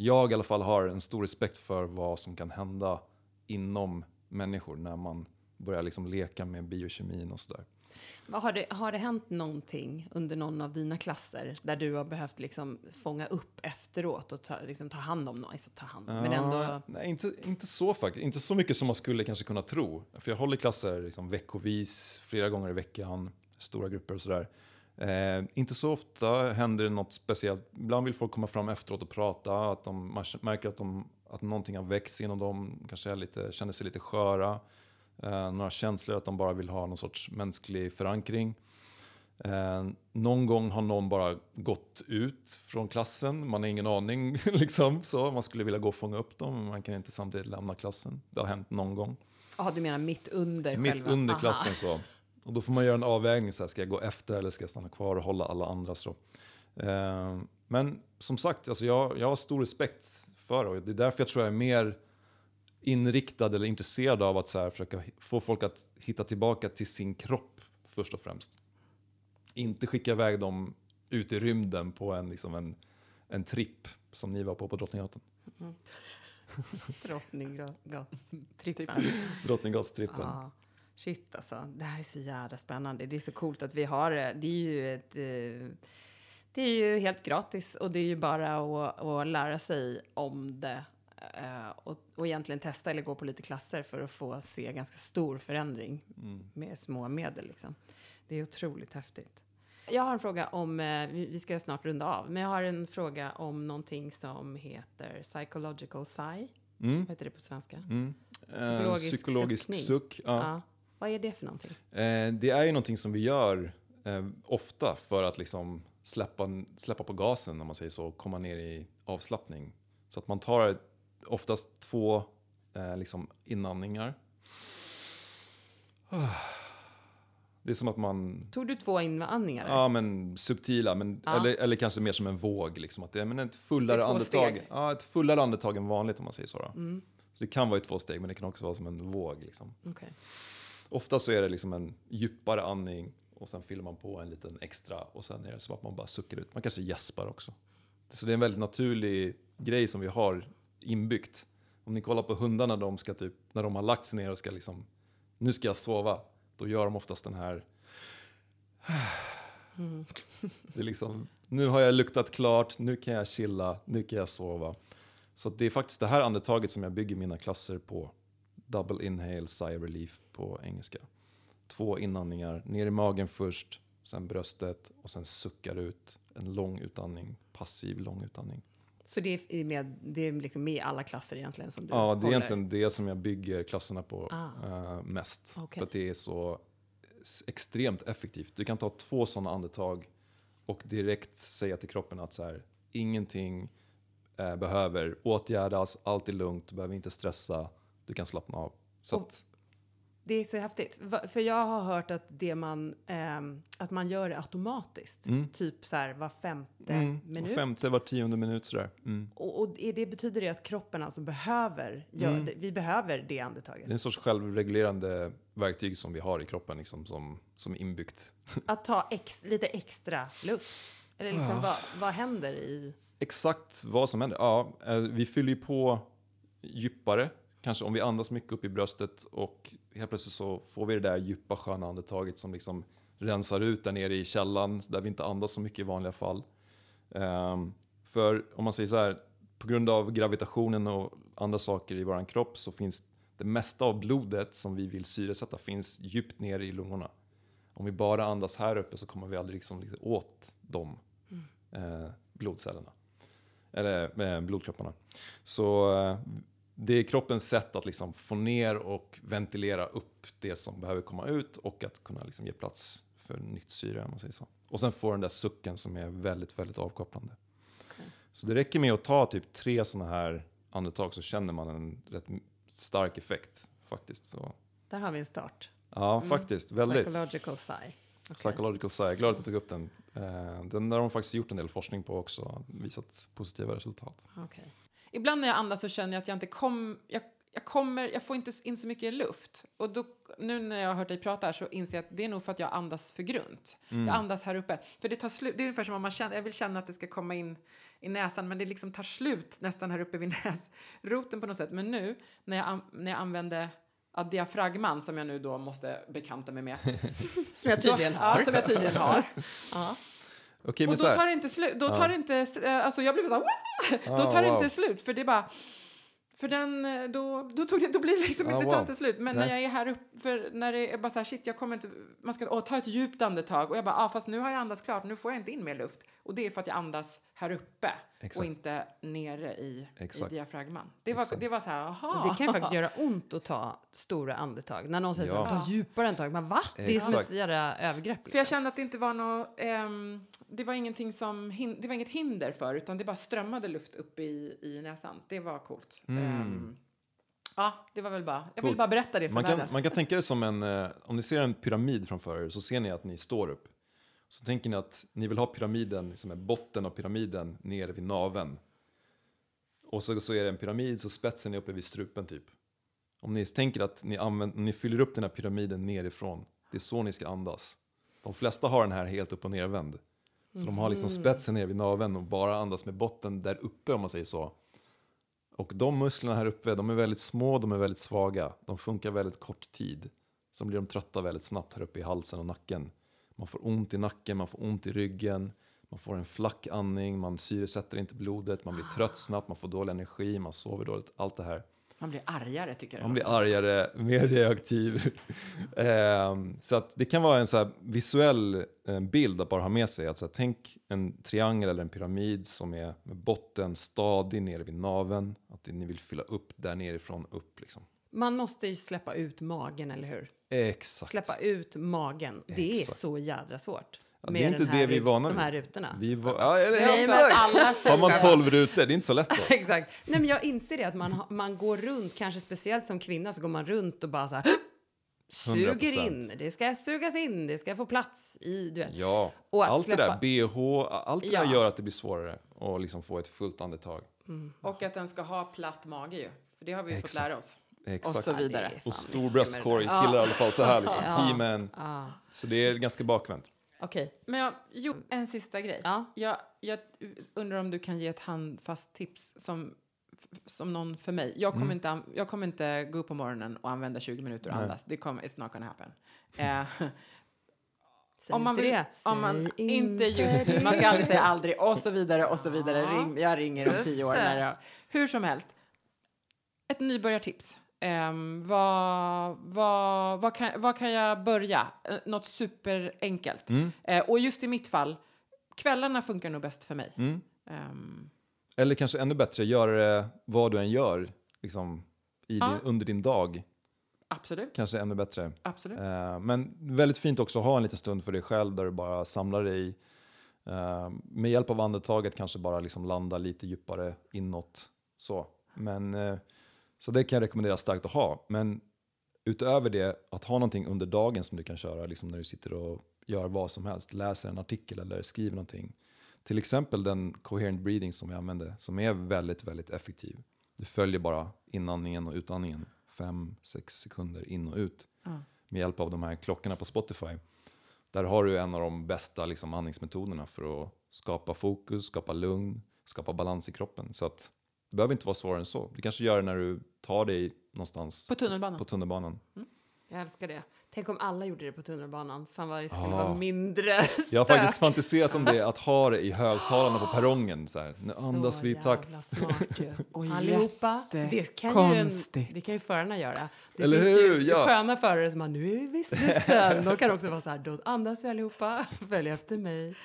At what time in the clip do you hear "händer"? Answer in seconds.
26.52-26.84, 222.14-222.54, 224.22-224.38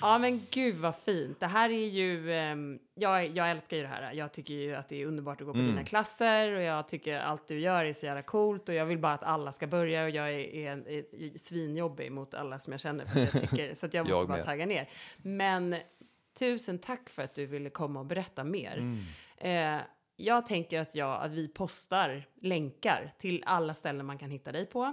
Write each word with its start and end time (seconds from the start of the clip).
Ja 0.00 0.18
men 0.18 0.42
gud 0.50 0.76
vad 0.76 0.96
fint. 0.96 1.40
Det 1.40 1.46
här 1.46 1.70
är 1.70 1.86
ju, 1.88 2.32
ehm, 2.34 2.78
jag, 2.94 3.26
jag 3.36 3.50
älskar 3.50 3.76
ju 3.76 3.82
det 3.82 3.88
här. 3.88 4.12
Jag 4.12 4.32
tycker 4.32 4.54
ju 4.54 4.74
att 4.74 4.88
det 4.88 5.02
är 5.02 5.06
underbart 5.06 5.40
att 5.40 5.46
gå 5.46 5.52
på 5.52 5.58
Mm. 5.58 5.70
dina 5.70 5.84
klasser 5.84 6.52
och 6.54 6.62
jag 6.62 6.88
tycker 6.88 7.18
allt 7.20 7.48
du 7.48 7.60
gör 7.60 7.84
är 7.84 7.92
så 7.92 8.06
jävla 8.06 8.22
coolt 8.22 8.68
och 8.68 8.74
jag 8.74 8.86
vill 8.86 8.98
bara 8.98 9.12
att 9.12 9.22
alla 9.22 9.52
ska 9.52 9.66
börja 9.66 10.05
och 10.06 10.10
jag 10.10 10.34
är, 10.34 10.54
är, 10.54 10.88
är 10.88 11.38
svinjobbig 11.38 12.12
mot 12.12 12.34
alla 12.34 12.58
som 12.58 12.72
jag 12.72 12.80
känner 12.80 13.06
för 13.06 13.20
jag 13.20 13.32
tycker, 13.32 13.74
så 13.74 13.86
att 13.86 13.94
jag 13.94 14.06
måste 14.06 14.18
Jag 14.18 14.28
bara 14.28 14.42
tagga 14.42 14.66
ner. 14.66 14.88
Men 15.16 15.76
tusen 16.38 16.78
tack 16.78 17.10
för 17.10 17.22
att 17.22 17.34
du 17.34 17.46
ville 17.46 17.70
komma 17.70 18.00
och 18.00 18.06
berätta 18.06 18.44
mer. 18.44 18.76
Mm. 18.78 19.04
Eh, 19.36 19.82
jag 20.16 20.46
tänker 20.46 20.80
att, 20.80 20.94
jag, 20.94 21.22
att 21.22 21.32
vi 21.32 21.48
postar 21.48 22.24
länkar 22.40 23.14
till 23.18 23.42
alla 23.46 23.74
ställen 23.74 24.06
man 24.06 24.18
kan 24.18 24.30
hitta 24.30 24.52
dig 24.52 24.66
på. 24.66 24.92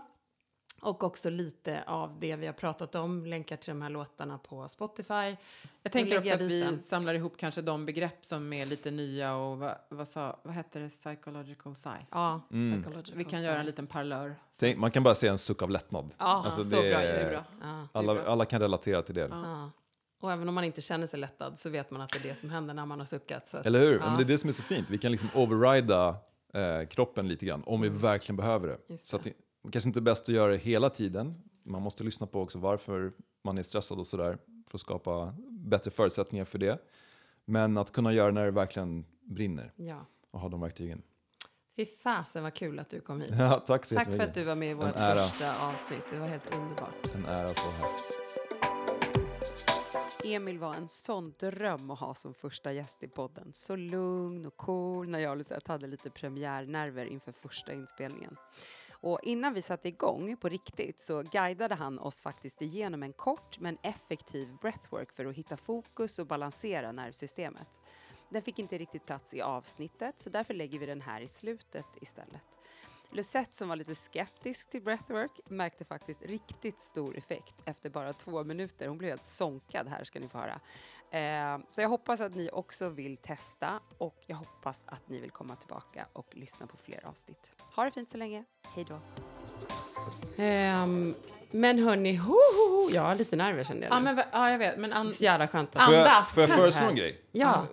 Och 0.83 1.03
också 1.03 1.29
lite 1.29 1.83
av 1.87 2.19
det 2.19 2.35
vi 2.35 2.45
har 2.45 2.53
pratat 2.53 2.95
om, 2.95 3.25
länkar 3.25 3.55
till 3.57 3.69
de 3.69 3.81
här 3.81 3.89
låtarna 3.89 4.37
på 4.37 4.67
Spotify. 4.67 5.35
Jag 5.83 5.91
tänker 5.91 6.17
också 6.19 6.33
att 6.33 6.41
vi 6.41 6.47
dit 6.47 6.65
den. 6.65 6.79
samlar 6.79 7.13
ihop 7.13 7.33
kanske 7.37 7.61
de 7.61 7.85
begrepp 7.85 8.25
som 8.25 8.53
är 8.53 8.65
lite 8.65 8.91
nya 8.91 9.35
och 9.35 9.57
vad, 9.57 9.75
vad, 9.89 10.07
sa, 10.07 10.39
vad 10.43 10.53
hette 10.53 10.79
det? 10.79 10.89
Psychological 10.89 11.75
sci. 11.75 11.89
Ja, 12.11 12.41
Mm. 12.51 12.71
psychological 12.83 13.17
Vi 13.17 13.23
kan 13.23 13.39
sci. 13.39 13.45
göra 13.45 13.59
en 13.59 13.65
liten 13.65 13.87
parlör. 13.87 14.35
Tänk, 14.59 14.77
man 14.77 14.91
kan 14.91 15.03
bara 15.03 15.15
säga 15.15 15.31
en 15.31 15.37
suck 15.37 15.61
av 15.61 15.69
lättnad. 15.69 16.09
Ja, 16.17 16.25
Alltså, 16.45 16.63
så 16.63 16.75
det 16.81 16.89
bra, 16.89 17.01
är- 17.01 17.13
det 17.13 17.19
är 17.19 17.29
bra. 17.29 17.43
Ja, 17.61 17.67
Det 17.67 17.99
är 17.99 17.99
Alla, 17.99 18.13
bra. 18.15 18.23
alla 18.31 18.45
kan 18.45 18.59
relatera 18.61 19.01
till 19.01 19.15
det. 19.15 19.27
ja. 19.31 19.71
Och 20.19 20.31
även 20.31 20.49
om 20.49 20.55
man 20.55 20.63
inte 20.63 20.81
känner 20.81 21.07
sig 21.07 21.19
lättad 21.19 21.59
så 21.59 21.69
vet 21.69 21.91
man 21.91 22.01
att 22.01 22.09
det 22.09 22.19
är 22.19 22.23
det 22.29 22.35
som 22.35 22.49
händer 22.49 22.73
när 22.73 22.85
man 22.85 22.99
har 22.99 23.05
suckat. 23.05 23.47
Så 23.47 23.57
att, 23.57 23.65
Eller 23.65 23.79
hur? 23.79 23.99
Ja. 23.99 24.05
Men 24.05 24.17
det 24.17 24.23
är 24.23 24.25
det 24.25 24.37
som 24.37 24.47
är 24.47 24.53
så 24.53 24.63
fint. 24.63 24.89
Vi 24.89 24.97
kan 24.97 25.11
liksom 25.11 25.29
overrida 25.35 26.15
eh, 26.53 26.87
kroppen 26.89 27.27
lite 27.27 27.45
grann 27.45 27.63
om 27.65 27.81
vi 27.81 27.89
verkligen 27.89 28.37
behöver 28.37 28.67
det. 28.67 28.73
Mm. 28.73 28.85
Just 28.87 29.07
Så 29.07 29.15
att 29.15 29.23
det. 29.23 29.29
det 29.29 29.35
det 29.35 29.42
kanske 29.71 29.89
inte 29.89 29.99
är 29.99 30.01
bäst 30.01 30.23
att 30.29 30.35
göra 30.35 30.51
det 30.51 30.57
hela 30.57 30.89
tiden. 30.89 31.35
Man 31.63 31.81
måste 31.81 32.03
lyssna 32.03 32.27
på 32.27 32.41
också 32.41 32.59
varför 32.59 33.13
man 33.43 33.57
är 33.57 33.63
stressad 33.63 33.99
och 33.99 34.07
sådär 34.07 34.37
för 34.67 34.77
att 34.77 34.81
skapa 34.81 35.35
bättre 35.49 35.91
förutsättningar 35.91 36.45
för 36.45 36.59
det. 36.59 36.79
Men 37.45 37.77
att 37.77 37.91
kunna 37.91 38.13
göra 38.13 38.31
när 38.31 38.45
det 38.45 38.51
verkligen 38.51 39.05
brinner 39.21 39.73
Ja. 39.75 40.05
och 40.31 40.39
ha 40.39 40.49
de 40.49 40.61
verktygen. 40.61 41.01
Fy 41.75 41.85
fasen 41.85 42.43
vad 42.43 42.53
kul 42.53 42.79
att 42.79 42.89
du 42.89 42.99
kom 43.01 43.21
hit. 43.21 43.31
Ja, 43.39 43.59
tack 43.59 43.85
så 43.85 43.95
Tack 43.95 44.07
för 44.07 44.19
att 44.19 44.33
du 44.33 44.43
var 44.43 44.55
med 44.55 44.71
i 44.71 44.73
vårt 44.73 44.91
första 44.91 45.67
avsnitt. 45.67 46.03
Det 46.11 46.19
var 46.19 46.27
helt 46.27 46.59
underbart. 46.59 47.15
En 47.15 47.25
ära 47.25 47.49
att 47.49 47.65
vara 47.65 47.75
här. 47.75 47.89
Emil 50.25 50.59
var 50.59 50.73
en 50.73 50.87
sån 50.87 51.33
dröm 51.39 51.91
att 51.91 51.99
ha 51.99 52.13
som 52.13 52.33
första 52.33 52.73
gäst 52.73 53.03
i 53.03 53.07
podden. 53.07 53.51
Så 53.53 53.75
lugn 53.75 54.45
och 54.45 54.57
cool 54.57 55.09
när 55.09 55.19
jag 55.19 55.31
och 55.31 55.37
Lisette 55.37 55.71
hade 55.71 55.87
lite 55.87 56.09
premiärnerver 56.09 57.05
inför 57.05 57.31
första 57.31 57.73
inspelningen. 57.73 58.35
Och 59.03 59.19
innan 59.23 59.53
vi 59.53 59.61
satte 59.61 59.87
igång 59.87 60.37
på 60.37 60.49
riktigt 60.49 61.01
så 61.01 61.21
guidade 61.21 61.75
han 61.75 61.99
oss 61.99 62.21
faktiskt 62.21 62.61
igenom 62.61 63.03
en 63.03 63.13
kort 63.13 63.59
men 63.59 63.77
effektiv 63.81 64.57
breathwork 64.61 65.11
för 65.11 65.25
att 65.25 65.35
hitta 65.35 65.57
fokus 65.57 66.19
och 66.19 66.27
balansera 66.27 66.91
nervsystemet. 66.91 67.79
Den 68.29 68.41
fick 68.41 68.59
inte 68.59 68.77
riktigt 68.77 69.05
plats 69.05 69.33
i 69.33 69.41
avsnittet 69.41 70.15
så 70.17 70.29
därför 70.29 70.53
lägger 70.53 70.79
vi 70.79 70.85
den 70.85 71.01
här 71.01 71.21
i 71.21 71.27
slutet 71.27 71.85
istället. 72.01 72.41
Lucette 73.11 73.57
som 73.57 73.69
var 73.69 73.75
lite 73.75 73.95
skeptisk 73.95 74.69
till 74.69 74.81
breathwork 74.81 75.39
märkte 75.45 75.85
faktiskt 75.85 76.21
riktigt 76.21 76.79
stor 76.79 77.17
effekt 77.17 77.55
efter 77.65 77.89
bara 77.89 78.13
två 78.13 78.43
minuter. 78.43 78.87
Hon 78.87 78.97
blev 78.97 79.09
helt 79.09 79.25
sonkad 79.25 79.87
här 79.87 80.03
ska 80.03 80.19
ni 80.19 80.27
få 80.27 80.37
höra. 80.37 80.59
Eh, 81.11 81.65
så 81.69 81.81
jag 81.81 81.89
hoppas 81.89 82.21
att 82.21 82.35
ni 82.35 82.49
också 82.53 82.89
vill 82.89 83.17
testa 83.17 83.79
och 83.97 84.23
jag 84.27 84.35
hoppas 84.35 84.81
att 84.85 85.09
ni 85.09 85.19
vill 85.19 85.31
komma 85.31 85.55
tillbaka 85.55 86.07
och 86.13 86.35
lyssna 86.35 86.67
på 86.67 86.77
fler 86.77 87.05
avsnitt. 87.05 87.62
Ha 87.75 87.85
det 87.85 87.91
fint 87.91 88.09
så 88.11 88.17
länge. 88.17 88.43
Hej 88.75 88.85
då! 88.89 88.99
Ehm, 90.43 91.13
men 91.51 91.79
hörni, 91.79 92.15
ho, 92.15 92.33
ho, 92.33 92.75
ho, 92.75 92.89
jag 92.93 93.01
har 93.01 93.15
lite 93.15 93.35
nerver 93.35 93.63
kände 93.63 93.85
jag 93.85 93.95
Ja, 93.95 93.99
men, 93.99 94.23
ja, 94.31 94.51
jag 94.51 94.57
vet. 94.59 94.77
Men 94.77 94.89
Det 94.89 94.95
an, 94.95 95.07
är 95.07 95.11
så 95.11 95.23
jävla 95.23 95.47
skönt. 95.47 95.71
Får 95.73 95.81
jag, 95.93 96.07
Andas. 96.07 96.33
får 96.33 96.43
jag 96.43 96.49
föreslå 96.49 96.87
en 96.87 96.95
grej? 96.95 97.21
Ja. 97.31 97.65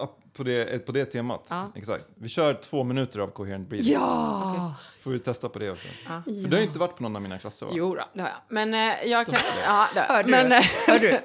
Eh, 0.00 0.06
På 0.32 0.42
det, 0.42 0.86
på 0.86 0.92
det 0.92 1.04
temat. 1.04 1.46
Ja. 1.48 1.72
Exakt. 1.76 2.04
Vi 2.14 2.28
kör 2.28 2.54
två 2.54 2.84
minuter 2.84 3.20
av 3.20 3.28
coherent 3.28 3.68
breathing. 3.68 3.92
Ja! 3.92 4.74
Får 5.02 5.10
vi 5.10 5.18
testa 5.18 5.48
på 5.48 5.58
det 5.58 5.70
också. 5.70 5.88
Ja. 6.08 6.22
För 6.24 6.48
du 6.48 6.56
har 6.56 6.62
inte 6.62 6.78
varit 6.78 6.96
på 6.96 7.02
någon 7.02 7.16
av 7.16 7.22
mina 7.22 7.38
klasser 7.38 7.66
va? 7.66 7.72
jo 7.74 7.94
det 8.14 8.20
har 8.22 8.28
jag. 8.28 8.38
Men 8.48 8.74
eh, 8.74 9.04
jag 9.10 9.26
kan... 9.26 9.34
Ja, 9.66 9.88
det 9.94 10.00
Hör 10.00 10.22
du? 10.22 10.30
Men, 10.30 10.52
eh, 10.52 10.62
Hör 10.86 10.98
du? 10.98 11.20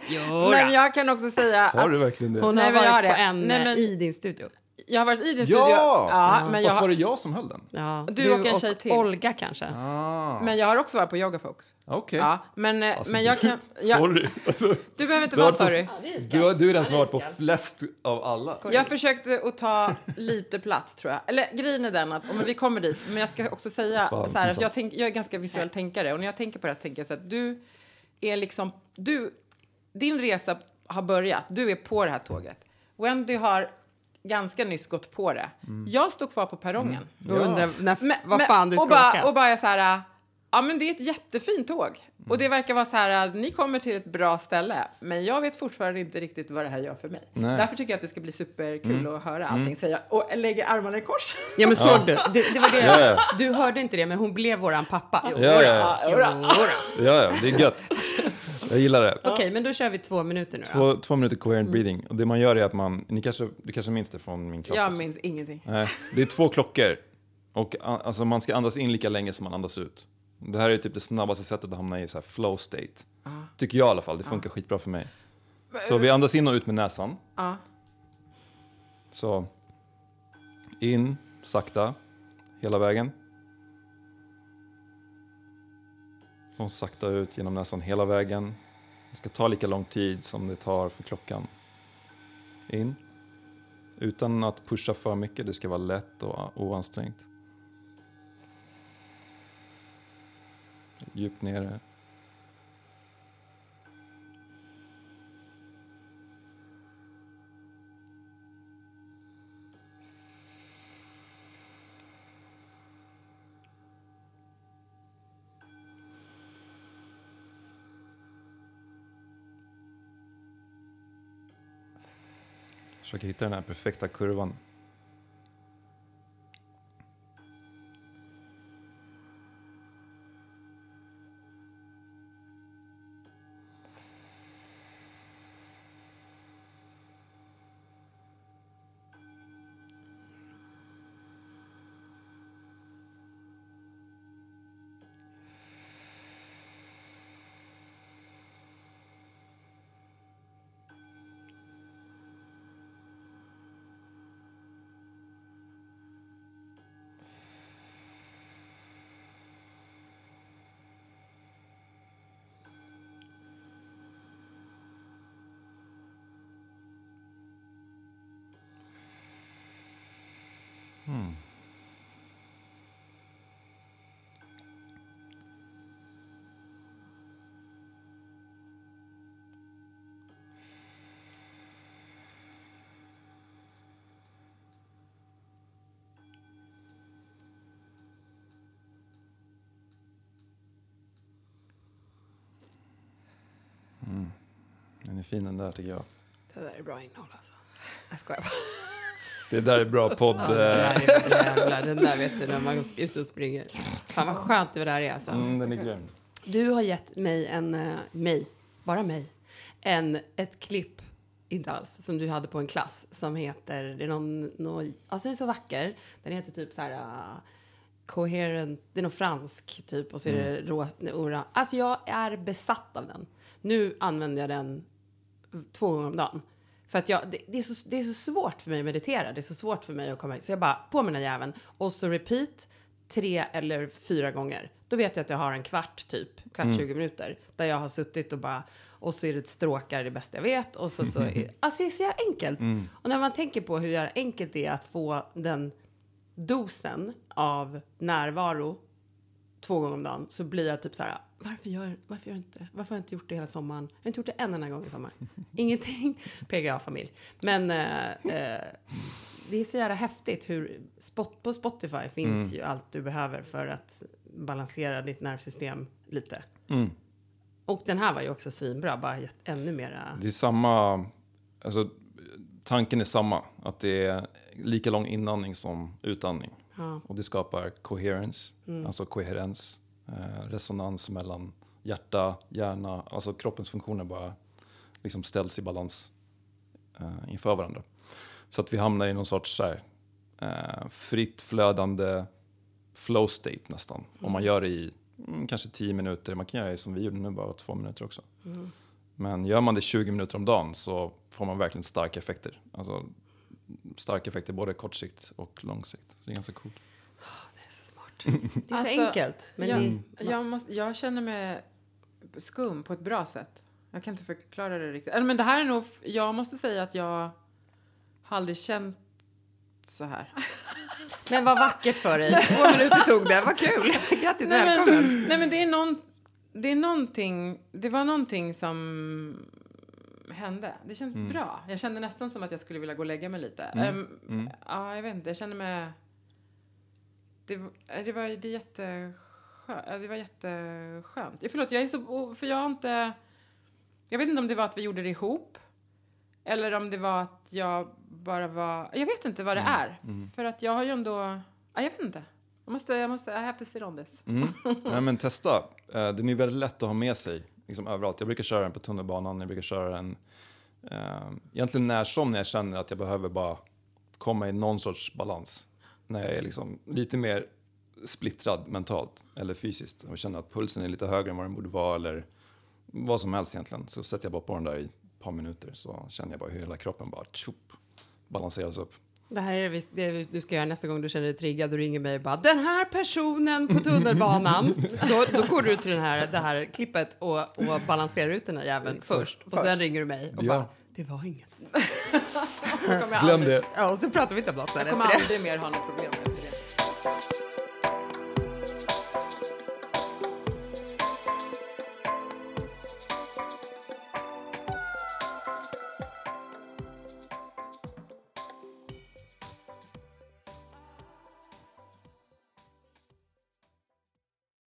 Men 0.52 0.72
jag 0.74 0.94
kan 0.94 1.10
också 1.10 1.32
säga 1.32 1.68
Har 1.74 1.90
du 1.90 1.98
verkligen 1.98 2.34
det? 2.34 2.42
Hon 2.42 2.56
Nej, 2.56 2.66
har 2.66 2.72
har 2.74 2.92
varit 2.92 3.10
på 3.12 3.16
det. 3.18 3.24
en 3.24 3.42
Nej, 3.42 3.58
eh, 3.58 3.64
men- 3.64 3.78
i 3.78 3.96
din 3.96 4.14
studio. 4.14 4.48
Jag 4.86 5.02
har 5.02 5.06
varit 5.06 5.20
i 5.20 5.24
din 5.24 5.38
Ja! 5.38 5.46
studio. 5.46 5.70
Ja, 5.70 6.48
men 6.52 6.62
jag, 6.64 6.70
Fast 6.72 6.76
var 6.76 6.82
har, 6.82 6.88
det 6.88 6.94
jag 7.02 7.20
som 7.20 7.34
höll 7.34 7.48
den? 7.50 7.62
Ja. 7.70 8.08
Du 8.12 8.34
och 8.34 8.46
en 8.46 8.60
tjej 8.60 8.76
till. 8.76 8.92
Olga 8.92 9.34
kanske. 9.34 9.66
Ah. 9.76 10.40
men 10.40 10.58
jag 10.58 10.68
har 10.68 10.78
också 10.78 10.98
varit 10.98 11.10
på 11.10 11.18
Yoga 11.18 11.40
Folks. 11.40 11.74
Okej. 11.86 12.20
Ja, 12.20 12.38
men, 12.56 12.84
eh, 12.84 12.98
Alltså, 12.98 13.12
men 13.12 13.24
jag 13.24 13.40
kan... 13.40 13.60
Jag, 13.82 13.98
Sorry. 14.00 14.28
Alltså, 14.48 14.76
du 14.98 15.08
behöver 15.08 15.24
inte 15.24 15.36
Du 15.36 15.42
vara 15.42 15.52
har 15.52 15.58
på- 15.58 15.64
sorry. 15.64 15.88
du, 16.32 16.42
har- 16.42 16.54
du 16.54 16.70
är 16.70 16.74
den 16.74 16.86
som 16.86 16.96
har 16.96 17.00
varit 17.06 17.12
på 17.12 17.22
flest 17.38 17.84
av 18.02 18.24
alla. 18.24 18.58
Jag 18.72 18.88
försökte 18.88 19.42
att 19.44 19.58
ta 19.58 19.96
lite 20.18 20.60
plats 20.60 20.96
tror 20.96 21.14
jag. 21.14 21.22
Eller 21.28 21.50
grejen 21.54 21.86
är 21.86 21.92
den 21.92 22.12
att, 22.12 22.24
om 22.32 22.44
vi 22.46 22.54
kommer 22.54 22.82
dit, 22.82 22.98
men 23.10 23.18
jag 23.18 23.30
ska 23.32 23.50
också 23.50 23.70
säga 23.70 24.08
Fan, 24.10 24.30
så 24.30 24.38
här, 24.38 24.50
att 24.50 24.62
jag, 24.62 24.74
tänk, 24.74 24.94
jag 24.94 25.08
är 25.08 25.12
ganska 25.12 25.38
visuell 25.40 25.70
tänkare 25.70 26.14
och 26.14 26.20
när 26.20 26.26
jag 26.26 26.38
tänker 26.38 26.60
på 26.60 26.68
det 26.68 26.74
här 26.74 26.80
tänker 26.82 27.00
jag 27.00 27.08
så 27.08 27.14
att 27.14 27.30
du 27.30 27.64
är 28.22 28.38
liksom, 28.38 28.72
du, 28.96 29.34
din 29.94 30.20
resa 30.22 30.58
har 30.88 31.02
börjat, 31.02 31.44
du 31.48 31.72
är 31.72 31.76
på 31.76 32.06
det 32.06 32.12
här 32.12 32.20
tåget. 32.20 32.58
Wendy 32.98 33.36
har 33.36 33.70
ganska 34.24 34.66
nyss 34.66 34.88
gått 34.88 35.12
på 35.12 35.34
det. 35.34 35.50
Mm. 35.68 35.86
Jag 35.90 36.12
står 36.12 36.28
kvar 36.28 36.46
på 36.46 36.56
perrongen. 36.56 37.08
Då 37.18 37.36
undrar 37.36 37.70
när, 37.80 37.98
Men- 38.00 38.18
vad 38.26 38.38
men- 38.38 38.48
fan 38.48 38.70
du 38.70 38.76
ska 38.78 38.84
och 38.84 38.90
bara, 38.90 39.10
åka. 39.10 39.26
Och 39.26 39.34
bara 39.34 39.58
så 39.58 39.68
här, 39.68 40.02
ja 40.52 40.62
men 40.62 40.80
det 40.80 40.90
är 40.90 40.92
ett 40.92 41.00
jättefint 41.08 41.68
tåg. 41.68 42.00
Och 42.30 42.38
det 42.38 42.50
verkar 42.50 42.74
vara 42.74 42.86
så 42.86 42.96
här, 42.98 43.30
ni 43.36 43.52
kommer 43.52 43.80
till 43.80 43.96
ett 43.96 44.06
bra 44.06 44.38
ställe. 44.40 44.88
Men 45.00 45.26
jag 45.26 45.42
vet 45.42 45.56
fortfarande 45.60 46.00
inte 46.00 46.20
riktigt 46.20 46.52
vad 46.52 46.66
det 46.66 46.70
här 46.70 46.78
gör 46.80 46.96
för 46.96 47.10
mig. 47.10 47.22
Nej. 47.34 47.58
Därför 47.58 47.76
tycker 47.76 47.92
jag 47.94 47.98
att 47.98 48.02
det 48.02 48.08
ska 48.08 48.22
bli 48.22 48.32
superkul 48.32 49.16
att 49.16 49.24
höra 49.24 49.48
allting 49.48 49.76
säga. 49.76 50.00
Och 50.10 50.30
lägger 50.36 50.66
armarna 50.66 50.98
i 50.98 51.02
kors. 51.02 51.36
Ja 51.58 51.68
men 51.68 51.76
såg 51.76 52.00
du? 52.06 52.16
Det, 52.34 52.54
det 52.54 52.60
var 52.60 52.70
det. 52.70 52.82
Ja, 52.86 53.00
ja. 53.00 53.18
Du 53.38 53.52
hörde 53.54 53.80
inte 53.80 53.98
det 53.98 54.06
men 54.06 54.18
hon 54.18 54.34
blev 54.34 54.60
våran 54.60 54.86
pappa. 54.86 55.28
Jo, 55.32 55.38
Ja, 55.40 55.62
ja, 55.64 56.00
Ja, 56.04 56.10
då. 56.98 57.04
Ja, 57.04 57.14
ja, 57.24 57.32
det 57.42 57.50
är 57.50 57.60
gött. 57.60 57.84
Jag 58.74 58.82
gillar 58.82 59.02
det. 59.02 59.18
Okej, 59.24 59.52
men 59.52 59.64
då 59.64 59.74
kör 59.74 59.90
vi 59.90 59.98
två 59.98 60.24
minuter 60.24 60.58
nu 60.58 60.64
då. 60.74 60.94
Två, 60.94 61.02
två 61.02 61.16
minuter 61.16 61.36
coherent 61.36 61.70
Mm. 61.70 61.72
breathing. 61.72 62.08
Och 62.08 62.16
det 62.16 62.26
man 62.26 62.40
gör 62.40 62.56
är 62.56 62.64
att 62.64 62.74
man, 62.74 63.06
ni 63.08 63.22
kanske, 63.22 63.48
du 63.64 63.74
kanske 63.74 63.92
minns 63.92 64.10
det 64.10 64.20
från 64.20 64.50
min 64.52 64.64
klass 64.64 64.78
Jag 64.78 64.98
minns 64.98 65.18
ingenting. 65.18 65.62
Nej, 65.66 65.88
det 66.16 66.22
är 66.22 66.26
två 66.26 66.50
klockor. 66.50 66.98
Och 67.54 67.76
alltså, 67.82 68.26
man 68.26 68.42
ska 68.42 68.56
andas 68.56 68.78
in 68.78 68.92
lika 68.92 69.10
länge 69.10 69.34
som 69.34 69.44
man 69.44 69.54
andas 69.54 69.78
ut. 69.78 70.08
Det 70.40 70.60
här 70.60 70.70
är 70.70 70.78
typ 70.78 70.94
det 70.94 71.00
snabbaste 71.00 71.44
sättet 71.44 71.70
att 71.72 71.78
hamna 71.78 72.02
i 72.02 72.08
så 72.08 72.18
här 72.18 72.24
flow 72.24 72.58
state. 72.58 72.88
Tycker 73.58 73.78
jag 73.78 73.88
i 73.88 73.90
alla 73.90 74.02
fall, 74.02 74.18
det 74.18 74.24
funkar 74.24 74.50
skitbra 74.50 74.80
för 74.80 74.90
mig. 74.90 75.08
Så 75.82 75.98
vi 75.98 76.10
andas 76.10 76.36
in 76.36 76.48
och 76.48 76.54
ut 76.54 76.66
med 76.66 76.76
näsan. 76.76 77.16
Ja. 77.36 77.58
Så 79.12 79.46
in, 80.80 81.18
sakta, 81.44 81.94
hela 82.62 82.78
vägen. 82.78 83.12
Och 86.58 86.72
sakta 86.72 87.08
ut 87.08 87.38
genom 87.38 87.54
näsan 87.54 87.82
hela 87.82 88.06
vägen. 88.06 88.54
Det 89.14 89.18
ska 89.18 89.30
ta 89.30 89.48
lika 89.48 89.68
lång 89.68 89.86
tid 89.86 90.24
som 90.24 90.48
det 90.48 90.56
tar 90.56 90.90
för 90.90 91.04
klockan. 91.04 91.48
In. 92.68 92.96
Utan 93.98 94.44
att 94.44 94.66
pusha 94.66 94.94
för 94.94 95.16
mycket, 95.16 95.46
det 95.46 95.54
ska 95.54 95.70
vara 95.70 95.78
lätt 95.78 96.24
och 96.24 96.52
oansträngt. 96.56 97.18
Djupt 101.14 101.42
nere. 101.42 101.80
Försöker 123.14 123.28
hitta 123.28 123.46
den 123.46 123.54
här 123.54 123.62
perfekta 123.62 124.08
kurvan. 124.08 124.54
Den 195.02 195.20
är 195.20 195.24
fin 195.24 195.46
den 195.46 195.58
där 195.58 195.72
tycker 195.72 195.90
jag. 195.90 196.04
Det 196.54 196.60
där 196.60 196.74
är 196.80 196.84
bra 196.84 197.02
innehåll 197.02 197.28
alltså. 197.32 197.54
Jag 198.10 198.20
skojar 198.20 198.42
bara. 198.42 198.50
Det 199.50 199.62
där 199.62 199.80
är 199.80 199.86
bra 199.86 200.16
podd. 200.16 200.36
Ja, 200.36 200.48
det 200.48 200.54
eh, 200.54 201.30
där 201.30 201.38
är 201.38 201.46
jävlar, 201.46 201.82
den 201.82 201.98
där 201.98 202.18
vet 202.18 202.40
du 202.40 202.48
när 202.48 202.60
man 202.60 202.78
är 202.78 202.86
ute 202.98 203.20
och 203.20 203.26
springer. 203.26 203.68
Fan 204.08 204.28
vad 204.28 204.36
skönt 204.36 204.74
det 204.74 204.86
där 204.86 205.02
är 205.02 205.14
alltså. 205.14 205.32
Mm, 205.32 205.60
den 205.60 205.72
är 205.72 205.84
grym. 205.84 206.02
Du 206.46 206.70
har 206.70 206.82
gett 206.82 207.16
mig 207.16 207.48
en, 207.48 207.76
eh, 207.76 207.96
mig, 208.12 208.48
bara 208.84 209.04
mig, 209.04 209.30
en, 209.82 210.20
ett 210.36 210.60
klipp, 210.60 211.02
inte 211.50 211.72
alls, 211.72 211.98
som 212.00 212.18
du 212.18 212.30
hade 212.30 212.48
på 212.48 212.60
en 212.60 212.68
klass 212.68 213.08
som 213.12 213.36
heter, 213.36 213.84
det 213.84 214.04
är 214.04 214.08
någon, 214.08 214.52
någon 214.58 214.94
alltså 215.08 215.28
den 215.28 215.34
är 215.34 215.38
så 215.38 215.46
vacker, 215.46 215.96
den 216.24 216.34
heter 216.34 216.52
typ 216.52 216.74
så 216.74 216.82
här 216.82 216.92
uh, 216.92 217.38
coherent, 218.06 218.82
det 218.94 219.00
är 219.00 219.04
någon 219.04 219.12
fransk 219.12 219.84
typ 219.86 220.14
och 220.14 220.22
så 220.22 220.30
är 220.30 220.34
det 220.34 220.62
rå, 220.62 220.88
ora. 221.02 221.44
Alltså 221.54 221.76
jag 221.76 221.98
är 222.06 222.38
besatt 222.38 222.98
av 222.98 223.08
den. 223.08 223.26
Nu 223.64 223.98
använder 224.00 224.42
jag 224.42 224.50
den 224.50 224.86
två 225.72 225.92
gånger 225.92 226.08
om 226.08 226.16
dagen. 226.16 226.42
För 226.88 227.00
att 227.00 227.10
jag, 227.10 227.22
det, 227.32 227.38
det, 227.48 227.58
är 227.58 227.62
så, 227.62 227.90
det 227.90 228.00
är 228.00 228.04
så 228.04 228.14
svårt 228.14 228.62
för 228.62 228.70
mig 228.70 228.80
att 228.80 228.86
meditera. 228.86 229.34
Det 229.34 229.40
är 229.40 229.42
så 229.42 229.56
svårt 229.56 229.84
för 229.84 229.94
mig 229.94 230.10
att 230.10 230.20
komma 230.20 230.40
Så 230.40 230.52
jag 230.52 230.60
bara, 230.60 230.78
på 230.92 231.04
med 231.04 231.14
den 231.14 231.22
jäveln. 231.22 231.54
Och 231.78 231.94
så 231.94 232.08
repeat 232.08 232.68
tre 233.08 233.46
eller 233.52 233.88
fyra 233.88 234.32
gånger. 234.32 234.72
Då 234.88 234.96
vet 234.96 235.16
jag 235.16 235.24
att 235.24 235.30
jag 235.30 235.38
har 235.38 235.52
en 235.52 235.64
kvart 235.64 236.08
typ, 236.08 236.54
kvart 236.54 236.76
20 236.76 236.94
minuter. 236.94 237.40
Där 237.56 237.66
jag 237.66 237.78
har 237.78 237.88
suttit 237.88 238.34
och 238.34 238.40
bara, 238.40 238.64
och 238.88 239.14
så 239.14 239.28
är 239.28 239.34
det 239.34 239.48
stråkar 239.48 240.04
det 240.04 240.12
bästa 240.12 240.38
jag 240.38 240.44
vet. 240.44 240.76
Och 240.76 240.92
så, 240.92 241.06
så 241.06 241.22
är, 241.22 241.52
alltså 241.60 241.84
det 241.84 241.88
är 241.88 241.90
så 241.90 242.04
jävla 242.04 242.16
enkelt. 242.28 242.60
Och 242.92 243.10
när 243.10 243.20
man 243.20 243.34
tänker 243.34 243.62
på 243.62 243.80
hur 243.80 243.88
jävla 243.88 244.12
enkelt 244.16 244.54
det 244.54 244.66
är 244.66 244.72
att 244.72 244.86
få 244.86 245.26
den 245.34 245.72
dosen 246.36 247.14
av 247.28 247.80
närvaro 247.98 248.78
två 249.62 249.80
gånger 249.80 249.94
om 249.94 250.04
dagen 250.04 250.28
så 250.30 250.44
blir 250.44 250.68
jag 250.68 250.82
typ 250.82 250.96
så 250.96 251.04
här, 251.04 251.18
varför 251.44 251.70
gör, 251.70 251.98
varför 252.08 252.28
gör 252.28 252.34
jag 252.34 252.40
inte, 252.40 252.68
varför 252.74 252.90
har 252.90 252.98
jag 252.98 253.02
inte 253.02 253.16
gjort 253.16 253.30
det 253.30 253.36
hela 253.36 253.48
sommaren? 253.48 253.90
Jag 253.92 254.04
har 254.04 254.10
inte 254.10 254.20
gjort 254.20 254.26
det 254.26 254.44
en 254.44 254.54
enda 254.54 254.70
gång 254.70 254.86
i 254.86 254.90
sommar. 254.90 255.12
Ingenting, 255.52 256.20
PGA-familj. 256.48 257.12
Men 257.42 257.72
eh, 257.72 258.12
eh, 258.12 258.62
det 259.50 259.58
är 259.58 259.64
så 259.64 259.78
jävla 259.78 259.96
häftigt 259.96 260.50
hur, 260.50 260.82
spot, 260.98 261.44
på 261.44 261.54
Spotify 261.54 262.10
finns 262.16 262.54
ju 262.54 262.62
allt 262.62 262.92
du 262.92 263.02
behöver 263.02 263.42
för 263.42 263.68
att 263.68 264.04
balansera 264.38 265.02
ditt 265.02 265.22
nervsystem 265.22 265.88
lite. 266.10 266.44
Mm. 266.68 266.90
Och 267.66 267.84
den 267.86 267.98
här 267.98 268.14
var 268.14 268.22
ju 268.22 268.30
också 268.30 268.52
svinbra, 268.52 268.98
bara 268.98 269.20
gett 269.20 269.36
ännu 269.44 269.72
mera. 269.72 270.20
Det 270.22 270.28
är 270.28 270.32
samma, 270.32 271.06
alltså 271.62 271.90
tanken 272.64 273.02
är 273.02 273.06
samma. 273.06 273.44
Att 273.64 273.80
det 273.80 274.06
är 274.06 274.28
lika 274.54 274.90
lång 274.90 275.06
inandning 275.08 275.56
som 275.56 275.98
utandning. 276.02 276.52
Ja. 276.76 277.02
Och 277.08 277.16
det 277.16 277.24
skapar 277.24 277.70
coherence, 277.70 278.54
alltså 278.86 279.06
koherens 279.06 279.82
resonans 280.50 281.10
mellan 281.10 281.54
hjärta, 281.84 282.36
hjärna, 282.50 283.02
alltså 283.02 283.34
kroppens 283.34 283.70
funktioner 283.70 284.04
bara 284.04 284.34
liksom 285.04 285.24
ställs 285.24 285.60
i 285.60 285.62
balans 285.62 286.12
eh, 287.00 287.32
inför 287.32 287.56
varandra. 287.56 287.84
Så 288.50 288.62
att 288.62 288.74
vi 288.74 288.78
hamnar 288.78 289.08
i 289.08 289.14
någon 289.14 289.26
sorts 289.26 289.56
så 289.56 289.64
här, 289.64 289.84
eh, 290.40 290.88
fritt 290.90 291.42
flödande 291.42 292.26
flow 292.94 293.28
state 293.28 293.60
nästan. 293.68 294.04
Om 294.22 294.32
man 294.32 294.44
gör 294.44 294.62
det 294.62 294.68
i 294.68 294.92
mm, 295.28 295.48
kanske 295.48 295.70
10 295.70 295.94
minuter, 295.94 296.36
man 296.36 296.46
kan 296.46 296.60
göra 296.60 296.72
det 296.72 296.78
som 296.78 296.94
vi 296.94 297.02
gjorde 297.02 297.18
nu, 297.18 297.30
bara 297.30 297.54
två 297.54 297.76
minuter 297.76 298.06
också. 298.06 298.22
Mm. 298.46 298.72
Men 299.16 299.46
gör 299.46 299.62
man 299.62 299.76
det 299.76 299.82
20 299.82 300.12
minuter 300.12 300.36
om 300.36 300.46
dagen 300.46 300.76
så 300.76 301.12
får 301.30 301.46
man 301.46 301.58
verkligen 301.58 301.84
starka 301.84 302.20
effekter. 302.20 302.62
Alltså 302.72 303.04
starka 303.96 304.30
effekter 304.30 304.54
både 304.54 304.74
kort 304.74 304.96
sikt 304.96 305.32
och 305.36 305.64
lång 305.64 305.86
sikt. 305.86 306.12
Så 306.12 306.18
det 306.26 306.32
är 306.32 306.36
ganska 306.36 306.54
coolt. 306.54 306.76
Det 308.18 308.30
är 308.30 308.34
så 308.34 308.40
smart. 308.40 308.64
Det 308.68 308.74
är 308.74 308.78
Alltså, 308.78 308.96
så 308.96 309.02
enkelt. 309.08 309.52
Men 309.56 309.68
jag, 309.68 309.82
det, 310.18 310.24
jag, 310.24 310.46
måste, 310.46 310.74
jag 310.74 310.96
känner 310.96 311.22
mig 311.22 311.64
skum 312.38 312.84
på 312.84 312.94
ett 312.94 313.00
bra 313.02 313.26
sätt. 313.26 313.64
Jag 313.92 314.04
kan 314.04 314.14
inte 314.14 314.24
förklara 314.24 314.78
det 314.78 314.92
riktigt. 314.92 315.14
Eller, 315.14 315.26
Men 315.26 315.38
det 315.38 315.44
här 315.44 315.60
är 315.62 315.66
nog, 315.66 315.84
jag 316.04 316.36
måste 316.36 316.58
säga 316.58 316.84
att 316.84 316.96
jag 316.96 317.30
har 318.24 318.38
aldrig 318.38 318.58
känt 318.58 318.98
så 319.88 320.04
här. 320.06 320.34
men 321.30 321.46
vad 321.46 321.58
vackert 321.60 321.96
för 321.96 322.20
dig. 322.20 322.48
Två 322.58 322.72
minuter 322.72 323.00
tog 323.08 323.28
det. 323.28 323.42
Vad 323.46 323.58
kul. 323.58 323.92
Grattis, 324.22 324.50
nej, 324.50 324.66
välkommen. 324.66 325.04
men, 325.04 325.26
nej 325.30 325.38
men 325.38 325.50
det 325.50 325.62
är, 325.64 325.68
någon, 325.68 326.02
det 326.54 326.72
är 326.72 326.76
någonting, 326.76 327.60
det 327.72 327.90
var 327.90 328.06
någonting 328.06 328.54
som 328.54 329.46
hände. 330.32 330.74
Det 330.86 330.96
känns 330.96 331.16
Mm. 331.16 331.30
bra. 331.30 331.64
Jag 331.70 331.80
kände 331.80 332.00
nästan 332.00 332.30
som 332.30 332.44
att 332.44 332.52
jag 332.52 332.60
skulle 332.60 332.80
vilja 332.80 332.96
gå 332.96 333.00
och 333.02 333.06
lägga 333.06 333.30
mig 333.30 333.42
lite. 333.42 333.64
Mm. 333.64 333.88
Ehm, 333.88 334.08
Mm. 334.30 334.50
Ja, 334.66 334.96
jag 334.96 335.04
vet 335.04 335.16
inte. 335.16 335.30
Jag 335.30 335.38
känner 335.38 335.56
mig... 335.56 335.88
Det, 337.46 337.58
var- 337.58 338.04
det 338.06 338.12
var 338.12 338.24
det 338.24 338.48
är 338.48 338.52
jätteskönt. 338.52 339.86
Det 340.02 340.08
var 340.08 340.16
jätteskönt. 340.16 341.44
Förlåt, 341.52 341.72
jag 341.72 341.82
är 341.84 341.88
så... 341.88 342.36
För 342.36 342.48
jag 342.48 342.56
har 342.58 342.66
inte... 342.66 343.12
Jag 344.10 344.20
vet 344.20 344.30
inte 344.30 344.40
om 344.42 344.48
det 344.48 344.56
var 344.56 344.66
att 344.66 344.78
vi 344.78 344.82
gjorde 344.82 345.02
det 345.02 345.10
ihop. 345.10 345.58
Eller 346.44 346.72
om 346.72 346.90
det 346.90 346.98
var 346.98 347.22
att 347.22 347.48
jag 347.50 347.88
bara 348.10 348.48
var... 348.48 348.90
Jag 348.94 349.06
vet 349.06 349.26
inte 349.26 349.44
vad 349.44 349.58
det 349.58 349.62
Mm, 349.62 349.74
är. 349.74 350.00
mm. 350.04 350.30
För 350.32 350.46
att 350.46 350.62
jag 350.62 350.72
har 350.72 350.84
ju 350.84 350.90
ändå... 350.90 351.12
Ja, 351.74 351.82
jag 351.82 351.92
vet 351.92 352.02
inte. 352.02 352.24
Jag 352.66 352.72
måste... 352.72 352.94
Jag 352.94 353.10
måste... 353.10 353.32
I 353.32 353.36
have 353.36 353.58
to 353.60 353.66
sit 353.66 353.84
on 353.84 353.98
this. 353.98 354.24
Mm. 354.28 354.48
Nej, 354.84 355.02
men 355.02 355.18
testa. 355.18 355.64
Eh, 355.94 356.10
Den 356.10 356.30
är 356.30 356.36
väldigt 356.36 356.58
lätt 356.58 356.76
att 356.84 356.90
ha 356.90 356.94
med 356.94 357.18
sig 357.18 357.44
liksom 357.68 357.88
överallt. 357.88 358.20
Jag 358.20 358.28
brukar 358.28 358.44
köra 358.44 358.62
den 358.64 358.72
på 358.72 358.80
tunnelbanan, 358.80 359.40
jag 359.40 359.48
brukar 359.48 359.62
köra 359.62 359.90
den 359.96 360.16
eh, 360.92 361.32
egentligen 361.54 361.88
när 361.88 362.04
som 362.04 362.32
när 362.32 362.40
jag 362.40 362.46
känner 362.48 362.78
att 362.78 362.90
jag 362.92 362.98
behöver 363.00 363.30
bara 363.30 363.58
komma 364.18 364.50
i 364.50 364.52
någon 364.52 364.80
sorts 364.80 365.14
balans. 365.14 365.68
När 366.08 366.24
jag 366.24 366.34
är 366.36 366.42
liksom 366.42 366.80
lite 366.86 367.18
mer 367.18 367.46
splittrad 368.06 368.68
mentalt 368.68 369.24
eller 369.36 369.54
fysiskt 369.54 370.04
och 370.04 370.18
känner 370.18 370.40
att 370.40 370.54
pulsen 370.54 370.84
är 370.84 370.88
lite 370.88 371.08
högre 371.08 371.30
än 371.32 371.38
vad 371.38 371.46
den 371.46 371.56
borde 371.56 371.70
vara 371.70 371.96
eller 371.96 372.26
vad 372.86 373.22
som 373.22 373.34
helst 373.34 373.56
egentligen. 373.56 373.88
Så 373.88 374.04
sätter 374.04 374.26
jag 374.26 374.32
bara 374.32 374.42
på 374.42 374.56
den 374.56 374.64
där 374.64 374.78
i 374.80 374.84
ett 374.86 375.20
par 375.20 375.32
minuter 375.32 375.70
så 375.74 376.06
känner 376.10 376.32
jag 376.32 376.40
bara 376.40 376.50
hur 376.50 376.60
hela 376.60 376.78
kroppen 376.78 377.10
bara 377.10 377.26
tjup, 377.32 377.56
balanseras 378.28 378.78
upp. 378.78 378.94
Det 379.30 379.42
här 379.42 379.54
är 379.54 379.70
visst 379.70 379.90
det 379.94 380.32
du 380.32 380.42
ska 380.42 380.56
göra 380.56 380.66
nästa 380.66 380.88
gång 380.88 381.02
du 381.02 381.10
känner 381.10 381.26
dig 381.26 381.34
triggad 381.36 381.72
och 381.72 381.78
ringer 381.78 382.00
mig 382.00 382.16
och 382.16 382.22
bara 382.22 382.36
den 382.38 382.60
här 382.60 382.86
personen 382.86 383.68
på 383.68 383.80
tunnelbanan. 383.80 384.74
då, 385.10 385.26
då 385.38 385.48
går 385.48 385.62
du 385.62 385.76
till 385.76 385.92
den 385.92 386.00
här, 386.02 386.28
det 386.32 386.38
här 386.38 386.66
klippet 386.66 387.18
och, 387.20 387.40
och 387.40 387.82
balanserar 387.88 388.30
ut 388.32 388.46
den 388.46 388.58
här 388.58 388.64
jäveln 388.66 389.02
först. 389.02 389.44
Och 389.44 389.60
sen 389.60 389.80
ringer 389.80 390.00
du 390.00 390.06
mig 390.06 390.34
och 390.38 390.44
Ja. 390.44 390.48
bara 390.54 390.66
det 390.96 391.04
var 391.04 391.26
inget. 391.26 391.48
Glöm 392.86 393.14
aldrig, 393.14 393.50
det. 393.50 393.62
Ja, 393.76 393.90
och 393.92 393.98
så 393.98 394.10
pratar 394.10 394.36
vi 394.36 394.42
inte 394.42 394.52
om 394.52 394.58
något 394.58 394.70
sen 394.70 394.82
jag 394.82 394.90
kommer 394.90 395.06
aldrig 395.06 395.42
mer 395.42 395.58
ha 395.58 395.68
något 395.68 395.86
problem 395.86 396.12
med 396.26 396.33
det. 396.33 396.33